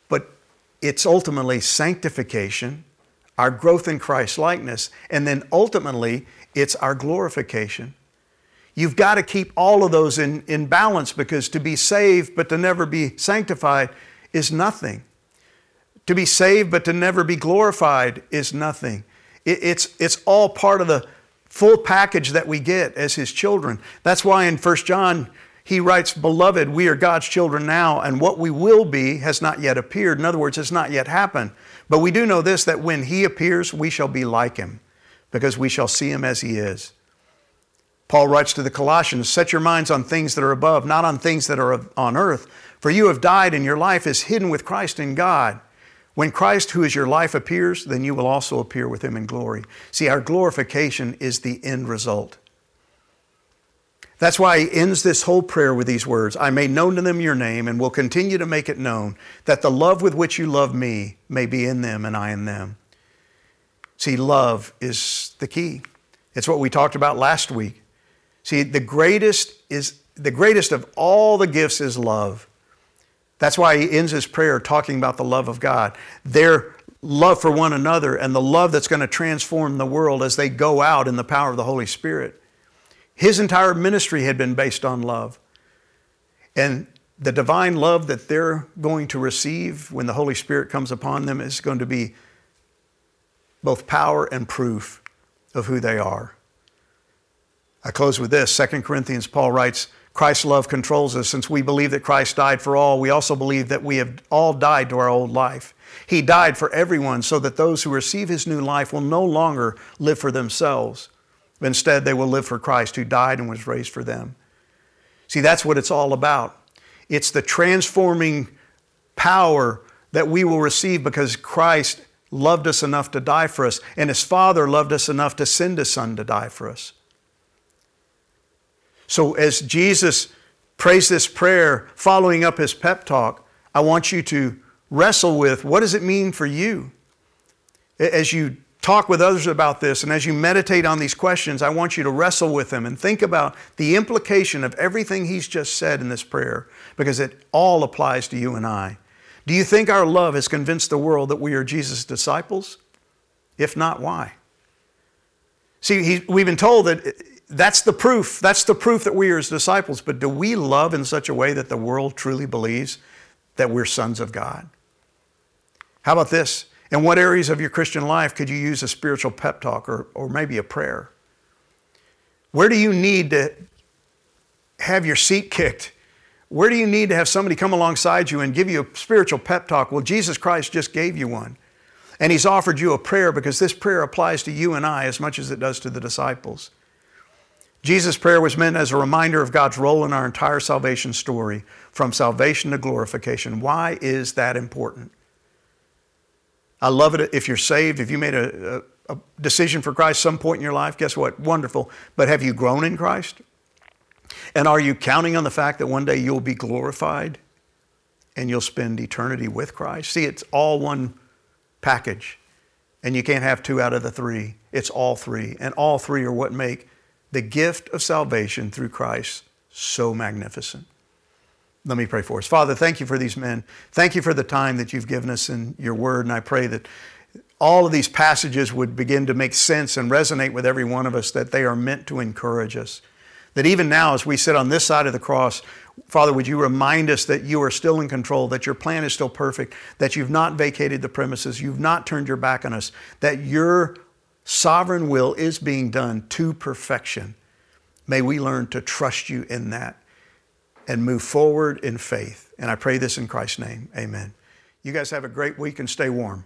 but 0.09 0.29
it's 0.81 1.05
ultimately 1.05 1.61
sanctification, 1.61 2.83
our 3.37 3.49
growth 3.49 3.87
in 3.87 3.99
Christ 3.99 4.37
likeness, 4.37 4.89
and 5.09 5.25
then 5.25 5.43
ultimately 5.49 6.25
it's 6.53 6.75
our 6.75 6.93
glorification. 6.93 7.93
You've 8.75 8.97
got 8.97 9.15
to 9.15 9.23
keep 9.23 9.53
all 9.55 9.85
of 9.85 9.93
those 9.93 10.19
in, 10.19 10.43
in 10.45 10.67
balance 10.67 11.13
because 11.13 11.47
to 11.49 11.61
be 11.61 11.77
saved 11.77 12.35
but 12.35 12.49
to 12.49 12.57
never 12.57 12.85
be 12.85 13.15
sanctified 13.15 13.91
is 14.33 14.51
nothing. 14.51 15.05
To 16.09 16.15
be 16.15 16.25
saved 16.25 16.71
but 16.71 16.85
to 16.85 16.91
never 16.91 17.23
be 17.23 17.35
glorified 17.35 18.23
is 18.31 18.51
nothing. 18.51 19.03
It, 19.45 19.59
it's, 19.61 19.95
it's 19.99 20.23
all 20.25 20.49
part 20.49 20.81
of 20.81 20.87
the 20.87 21.07
full 21.45 21.77
package 21.77 22.31
that 22.31 22.47
we 22.47 22.59
get 22.59 22.95
as 22.95 23.13
His 23.13 23.31
children. 23.31 23.79
That's 24.01 24.25
why 24.25 24.45
in 24.45 24.57
1 24.57 24.75
John, 24.77 25.29
he 25.63 25.79
writes, 25.79 26.15
Beloved, 26.15 26.67
we 26.67 26.87
are 26.87 26.95
God's 26.95 27.27
children 27.27 27.67
now, 27.67 28.01
and 28.01 28.19
what 28.19 28.39
we 28.39 28.49
will 28.49 28.85
be 28.85 29.17
has 29.17 29.39
not 29.39 29.59
yet 29.59 29.77
appeared. 29.77 30.17
In 30.17 30.25
other 30.25 30.39
words, 30.39 30.57
has 30.57 30.71
not 30.71 30.89
yet 30.89 31.07
happened. 31.07 31.51
But 31.89 31.99
we 31.99 32.09
do 32.09 32.25
know 32.25 32.41
this 32.41 32.63
that 32.63 32.79
when 32.79 33.03
He 33.03 33.23
appears, 33.23 33.71
we 33.71 33.91
shall 33.91 34.07
be 34.07 34.25
like 34.25 34.57
Him, 34.57 34.79
because 35.29 35.59
we 35.59 35.69
shall 35.69 35.87
see 35.87 36.09
Him 36.09 36.25
as 36.25 36.41
He 36.41 36.57
is. 36.57 36.93
Paul 38.07 38.29
writes 38.29 38.53
to 38.53 38.63
the 38.63 38.71
Colossians, 38.71 39.29
Set 39.29 39.51
your 39.51 39.61
minds 39.61 39.91
on 39.91 40.03
things 40.03 40.33
that 40.33 40.43
are 40.43 40.51
above, 40.51 40.87
not 40.87 41.05
on 41.05 41.19
things 41.19 41.45
that 41.45 41.59
are 41.59 41.87
on 41.95 42.17
earth. 42.17 42.47
For 42.79 42.89
you 42.89 43.09
have 43.09 43.21
died, 43.21 43.53
and 43.53 43.63
your 43.63 43.77
life 43.77 44.07
is 44.07 44.23
hidden 44.23 44.49
with 44.49 44.65
Christ 44.65 44.99
in 44.99 45.13
God. 45.13 45.61
When 46.15 46.31
Christ, 46.31 46.71
who 46.71 46.83
is 46.83 46.95
your 46.95 47.07
life, 47.07 47.33
appears, 47.33 47.85
then 47.85 48.03
you 48.03 48.13
will 48.13 48.27
also 48.27 48.59
appear 48.59 48.87
with 48.87 49.03
him 49.03 49.15
in 49.15 49.25
glory. 49.25 49.63
See, 49.91 50.07
our 50.07 50.19
glorification 50.19 51.15
is 51.19 51.39
the 51.39 51.63
end 51.63 51.87
result. 51.87 52.37
That's 54.17 54.39
why 54.39 54.59
he 54.59 54.71
ends 54.71 55.01
this 55.01 55.23
whole 55.23 55.41
prayer 55.41 55.73
with 55.73 55.87
these 55.87 56.05
words 56.05 56.35
I 56.35 56.49
made 56.49 56.71
known 56.71 56.95
to 56.95 57.01
them 57.01 57.21
your 57.21 57.35
name 57.35 57.67
and 57.67 57.79
will 57.79 57.89
continue 57.89 58.37
to 58.37 58.45
make 58.45 58.67
it 58.67 58.77
known, 58.77 59.15
that 59.45 59.61
the 59.61 59.71
love 59.71 60.01
with 60.01 60.13
which 60.13 60.37
you 60.37 60.45
love 60.45 60.75
me 60.75 61.17
may 61.29 61.45
be 61.45 61.65
in 61.65 61.81
them 61.81 62.03
and 62.03 62.17
I 62.17 62.31
in 62.31 62.43
them. 62.43 62.77
See, 63.95 64.17
love 64.17 64.73
is 64.81 65.35
the 65.39 65.47
key. 65.47 65.81
It's 66.35 66.47
what 66.47 66.59
we 66.59 66.69
talked 66.69 66.95
about 66.95 67.17
last 67.17 67.49
week. 67.49 67.81
See, 68.43 68.63
the 68.63 68.79
greatest 68.79 69.53
is 69.69 70.01
the 70.15 70.31
greatest 70.31 70.73
of 70.73 70.85
all 70.97 71.37
the 71.37 71.47
gifts 71.47 71.79
is 71.79 71.97
love. 71.97 72.48
That's 73.39 73.57
why 73.57 73.77
he 73.77 73.91
ends 73.91 74.11
his 74.11 74.27
prayer 74.27 74.59
talking 74.59 74.97
about 74.97 75.17
the 75.17 75.23
love 75.23 75.47
of 75.47 75.59
God, 75.59 75.97
their 76.23 76.75
love 77.01 77.41
for 77.41 77.49
one 77.49 77.73
another, 77.73 78.15
and 78.15 78.35
the 78.35 78.41
love 78.41 78.71
that's 78.71 78.87
going 78.87 78.99
to 78.99 79.07
transform 79.07 79.77
the 79.77 79.85
world 79.85 80.21
as 80.21 80.35
they 80.35 80.49
go 80.49 80.81
out 80.81 81.07
in 81.07 81.15
the 81.15 81.23
power 81.23 81.49
of 81.51 81.57
the 81.57 81.63
Holy 81.63 81.85
Spirit. 81.85 82.41
His 83.15 83.39
entire 83.39 83.73
ministry 83.73 84.23
had 84.23 84.37
been 84.37 84.55
based 84.55 84.85
on 84.85 85.01
love. 85.01 85.39
And 86.55 86.87
the 87.17 87.31
divine 87.31 87.75
love 87.75 88.07
that 88.07 88.27
they're 88.27 88.67
going 88.79 89.07
to 89.09 89.19
receive 89.19 89.91
when 89.91 90.05
the 90.05 90.13
Holy 90.13 90.35
Spirit 90.35 90.69
comes 90.69 90.91
upon 90.91 91.25
them 91.25 91.41
is 91.41 91.61
going 91.61 91.79
to 91.79 91.85
be 91.85 92.15
both 93.63 93.87
power 93.87 94.25
and 94.25 94.47
proof 94.47 95.01
of 95.53 95.65
who 95.65 95.79
they 95.79 95.97
are. 95.97 96.35
I 97.83 97.91
close 97.91 98.19
with 98.19 98.31
this 98.31 98.55
2 98.55 98.81
Corinthians, 98.81 99.27
Paul 99.27 99.51
writes, 99.51 99.87
Christ's 100.19 100.43
love 100.43 100.67
controls 100.67 101.15
us. 101.15 101.29
Since 101.29 101.49
we 101.49 101.61
believe 101.61 101.91
that 101.91 102.03
Christ 102.03 102.35
died 102.35 102.61
for 102.61 102.75
all, 102.75 102.99
we 102.99 103.09
also 103.09 103.37
believe 103.37 103.69
that 103.69 103.85
we 103.85 103.95
have 103.95 104.21
all 104.29 104.51
died 104.51 104.89
to 104.89 104.97
our 104.97 105.07
old 105.07 105.31
life. 105.31 105.73
He 106.07 106.21
died 106.21 106.57
for 106.57 106.69
everyone 106.73 107.21
so 107.21 107.39
that 107.39 107.55
those 107.55 107.83
who 107.83 107.89
receive 107.89 108.27
his 108.27 108.45
new 108.45 108.59
life 108.59 108.91
will 108.91 108.99
no 108.99 109.23
longer 109.23 109.77
live 109.97 110.19
for 110.19 110.29
themselves. 110.29 111.07
Instead, 111.61 112.03
they 112.03 112.13
will 112.13 112.27
live 112.27 112.45
for 112.45 112.59
Christ 112.59 112.97
who 112.97 113.05
died 113.05 113.39
and 113.39 113.49
was 113.49 113.65
raised 113.65 113.93
for 113.93 114.03
them. 114.03 114.35
See, 115.29 115.39
that's 115.39 115.63
what 115.63 115.77
it's 115.77 115.89
all 115.89 116.11
about. 116.11 116.67
It's 117.07 117.31
the 117.31 117.41
transforming 117.41 118.49
power 119.15 119.81
that 120.11 120.27
we 120.27 120.43
will 120.43 120.59
receive 120.59 121.01
because 121.01 121.37
Christ 121.37 122.01
loved 122.29 122.67
us 122.67 122.83
enough 122.83 123.09
to 123.11 123.21
die 123.21 123.47
for 123.47 123.65
us, 123.65 123.79
and 123.95 124.09
his 124.09 124.21
Father 124.21 124.67
loved 124.67 124.91
us 124.91 125.07
enough 125.07 125.37
to 125.37 125.45
send 125.45 125.77
his 125.77 125.89
Son 125.89 126.17
to 126.17 126.25
die 126.25 126.49
for 126.49 126.69
us. 126.69 126.91
So, 129.09 129.33
as 129.33 129.61
Jesus 129.61 130.27
prays 130.77 131.09
this 131.09 131.27
prayer, 131.27 131.89
following 131.95 132.43
up 132.43 132.59
his 132.59 132.75
pep 132.75 133.05
talk, 133.05 133.43
I 133.73 133.79
want 133.79 134.11
you 134.11 134.21
to 134.21 134.59
wrestle 134.91 135.39
with 135.39 135.65
what 135.65 135.79
does 135.79 135.95
it 135.95 136.03
mean 136.03 136.31
for 136.31 136.45
you? 136.45 136.91
As 137.97 138.31
you 138.31 138.57
talk 138.83 139.09
with 139.09 139.19
others 139.19 139.47
about 139.47 139.81
this 139.81 140.03
and 140.03 140.11
as 140.11 140.27
you 140.27 140.33
meditate 140.33 140.85
on 140.85 140.99
these 140.99 141.15
questions, 141.15 141.63
I 141.63 141.69
want 141.69 141.97
you 141.97 142.03
to 142.03 142.11
wrestle 142.11 142.53
with 142.53 142.69
them 142.69 142.85
and 142.85 142.97
think 142.99 143.23
about 143.23 143.55
the 143.77 143.95
implication 143.95 144.63
of 144.63 144.75
everything 144.75 145.25
he's 145.25 145.47
just 145.47 145.73
said 145.73 146.01
in 146.01 146.09
this 146.09 146.23
prayer 146.23 146.67
because 146.95 147.19
it 147.19 147.43
all 147.51 147.83
applies 147.83 148.27
to 148.27 148.37
you 148.37 148.55
and 148.55 148.65
I. 148.65 148.99
Do 149.47 149.55
you 149.55 149.63
think 149.63 149.89
our 149.89 150.05
love 150.05 150.35
has 150.35 150.47
convinced 150.47 150.91
the 150.91 150.99
world 150.99 151.29
that 151.29 151.37
we 151.37 151.55
are 151.55 151.63
Jesus' 151.63 152.05
disciples? 152.05 152.77
If 153.57 153.75
not, 153.75 154.01
why? 154.01 154.33
See, 155.81 156.03
he, 156.03 156.21
we've 156.27 156.45
been 156.45 156.57
told 156.57 156.85
that 156.85 157.15
that's 157.49 157.81
the 157.81 157.93
proof. 157.93 158.39
That's 158.39 158.63
the 158.63 158.75
proof 158.75 159.03
that 159.03 159.15
we 159.15 159.31
are 159.31 159.37
his 159.37 159.49
disciples. 159.49 160.01
But 160.01 160.19
do 160.19 160.29
we 160.29 160.55
love 160.55 160.93
in 160.93 161.03
such 161.03 161.29
a 161.29 161.33
way 161.33 161.53
that 161.53 161.69
the 161.69 161.77
world 161.77 162.15
truly 162.15 162.45
believes 162.45 162.99
that 163.55 163.69
we're 163.69 163.85
sons 163.85 164.19
of 164.19 164.31
God? 164.31 164.69
How 166.03 166.13
about 166.13 166.29
this? 166.29 166.65
In 166.91 167.03
what 167.03 167.19
areas 167.19 167.49
of 167.49 167.59
your 167.61 167.69
Christian 167.69 168.07
life 168.07 168.33
could 168.33 168.49
you 168.49 168.57
use 168.57 168.81
a 168.81 168.87
spiritual 168.87 169.31
pep 169.31 169.61
talk 169.61 169.87
or, 169.89 170.07
or 170.13 170.29
maybe 170.29 170.57
a 170.57 170.63
prayer? 170.63 171.11
Where 172.51 172.69
do 172.69 172.77
you 172.77 172.93
need 172.93 173.29
to 173.31 173.53
have 174.79 175.05
your 175.05 175.15
seat 175.15 175.51
kicked 175.51 175.91
where 176.49 176.69
do 176.69 176.75
you 176.75 176.87
need 176.87 177.09
to 177.09 177.15
have 177.15 177.27
somebody 177.27 177.55
come 177.55 177.73
alongside 177.73 178.31
you 178.31 178.41
and 178.41 178.53
give 178.53 178.69
you 178.69 178.81
a 178.81 178.97
spiritual 178.97 179.37
pep 179.37 179.67
talk? 179.67 179.91
Well, 179.91 180.01
Jesus 180.01 180.37
Christ 180.37 180.71
just 180.71 180.93
gave 180.93 181.15
you 181.15 181.27
one. 181.27 181.57
And 182.19 182.31
He's 182.31 182.45
offered 182.45 182.79
you 182.79 182.93
a 182.93 182.97
prayer 182.97 183.31
because 183.31 183.59
this 183.59 183.71
prayer 183.71 184.01
applies 184.01 184.43
to 184.43 184.51
you 184.51 184.73
and 184.73 184.85
I 184.85 185.05
as 185.05 185.19
much 185.19 185.37
as 185.37 185.51
it 185.51 185.59
does 185.59 185.79
to 185.81 185.91
the 185.91 185.99
disciples. 185.99 186.71
Jesus' 187.81 188.17
prayer 188.17 188.41
was 188.41 188.57
meant 188.57 188.75
as 188.75 188.91
a 188.91 188.97
reminder 188.97 189.41
of 189.41 189.51
God's 189.51 189.77
role 189.77 190.03
in 190.03 190.11
our 190.11 190.25
entire 190.25 190.59
salvation 190.59 191.13
story, 191.13 191.63
from 191.91 192.11
salvation 192.11 192.71
to 192.71 192.77
glorification. 192.77 193.61
Why 193.61 193.97
is 194.01 194.33
that 194.33 194.57
important? 194.57 195.11
I 196.81 196.89
love 196.89 197.15
it 197.15 197.33
if 197.33 197.47
you're 197.47 197.57
saved, 197.57 197.99
if 197.99 198.11
you 198.11 198.17
made 198.17 198.33
a, 198.33 198.83
a, 199.09 199.13
a 199.13 199.17
decision 199.39 199.81
for 199.81 199.93
Christ 199.93 200.21
some 200.21 200.37
point 200.37 200.59
in 200.59 200.63
your 200.63 200.73
life, 200.73 200.97
guess 200.97 201.15
what? 201.15 201.39
Wonderful. 201.39 201.89
But 202.15 202.27
have 202.27 202.43
you 202.43 202.53
grown 202.53 202.83
in 202.83 202.97
Christ? 202.97 203.41
And 204.55 204.67
are 204.67 204.79
you 204.79 204.95
counting 204.95 205.35
on 205.35 205.43
the 205.43 205.51
fact 205.51 205.79
that 205.79 205.87
one 205.87 206.05
day 206.05 206.17
you'll 206.17 206.39
be 206.41 206.55
glorified 206.55 207.37
and 208.35 208.49
you'll 208.49 208.61
spend 208.61 208.99
eternity 208.99 209.47
with 209.47 209.73
Christ? 209.73 210.11
See, 210.11 210.25
it's 210.25 210.43
all 210.51 210.79
one 210.79 211.13
package. 211.81 212.39
And 213.03 213.15
you 213.15 213.23
can't 213.23 213.43
have 213.43 213.63
two 213.63 213.81
out 213.81 213.93
of 213.93 214.03
the 214.03 214.11
three. 214.11 214.55
It's 214.71 214.89
all 214.89 215.15
three. 215.15 215.55
And 215.59 215.73
all 215.75 215.97
three 215.97 216.23
are 216.23 216.31
what 216.31 216.51
make 216.51 216.87
the 217.31 217.41
gift 217.41 217.89
of 217.89 218.01
salvation 218.01 218.71
through 218.71 218.89
Christ 218.89 219.43
so 219.71 220.13
magnificent. 220.13 220.85
Let 221.85 221.97
me 221.97 222.05
pray 222.05 222.21
for 222.21 222.39
us. 222.39 222.47
Father, 222.47 222.75
thank 222.75 222.99
you 222.99 223.05
for 223.05 223.17
these 223.17 223.37
men. 223.37 223.63
Thank 223.91 224.15
you 224.15 224.21
for 224.21 224.33
the 224.33 224.43
time 224.43 224.77
that 224.77 224.91
you've 224.91 225.07
given 225.07 225.29
us 225.29 225.49
in 225.49 225.75
your 225.79 225.95
word. 225.95 226.25
And 226.25 226.33
I 226.33 226.39
pray 226.39 226.67
that 226.67 226.87
all 227.59 227.85
of 227.85 227.91
these 227.91 228.07
passages 228.07 228.73
would 228.73 228.95
begin 228.95 229.25
to 229.27 229.33
make 229.33 229.53
sense 229.53 229.97
and 229.97 230.09
resonate 230.09 230.53
with 230.53 230.65
every 230.65 230.83
one 230.83 231.05
of 231.05 231.15
us, 231.15 231.31
that 231.31 231.51
they 231.51 231.63
are 231.63 231.75
meant 231.75 232.07
to 232.07 232.19
encourage 232.19 232.75
us. 232.75 233.01
That 233.53 233.65
even 233.65 233.89
now, 233.89 234.13
as 234.13 234.25
we 234.25 234.37
sit 234.37 234.55
on 234.55 234.69
this 234.69 234.85
side 234.85 235.07
of 235.07 235.13
the 235.13 235.19
cross, 235.19 235.61
Father, 236.07 236.31
would 236.31 236.47
you 236.47 236.61
remind 236.61 237.09
us 237.09 237.25
that 237.25 237.43
you 237.43 237.61
are 237.61 237.71
still 237.71 237.99
in 237.99 238.07
control, 238.07 238.47
that 238.49 238.65
your 238.65 238.75
plan 238.75 239.03
is 239.03 239.13
still 239.13 239.29
perfect, 239.29 239.73
that 239.97 240.15
you've 240.15 240.29
not 240.29 240.53
vacated 240.53 241.01
the 241.01 241.09
premises, 241.09 241.61
you've 241.61 241.79
not 241.79 242.07
turned 242.07 242.27
your 242.27 242.37
back 242.37 242.63
on 242.65 242.73
us, 242.73 242.91
that 243.19 243.39
your 243.39 243.97
sovereign 244.49 245.09
will 245.09 245.35
is 245.35 245.59
being 245.59 245.91
done 245.91 246.25
to 246.27 246.53
perfection. 246.55 247.35
May 248.07 248.23
we 248.23 248.39
learn 248.39 248.65
to 248.69 248.81
trust 248.81 249.29
you 249.29 249.43
in 249.43 249.69
that 249.69 250.01
and 250.87 251.05
move 251.05 251.21
forward 251.21 251.77
in 251.83 251.99
faith. 251.99 252.51
And 252.57 252.71
I 252.71 252.75
pray 252.75 252.97
this 252.97 253.19
in 253.19 253.27
Christ's 253.27 253.59
name. 253.59 253.89
Amen. 253.95 254.33
You 254.81 254.91
guys 254.91 255.11
have 255.11 255.23
a 255.23 255.29
great 255.29 255.59
week 255.59 255.77
and 255.77 255.87
stay 255.87 256.09
warm. 256.09 256.45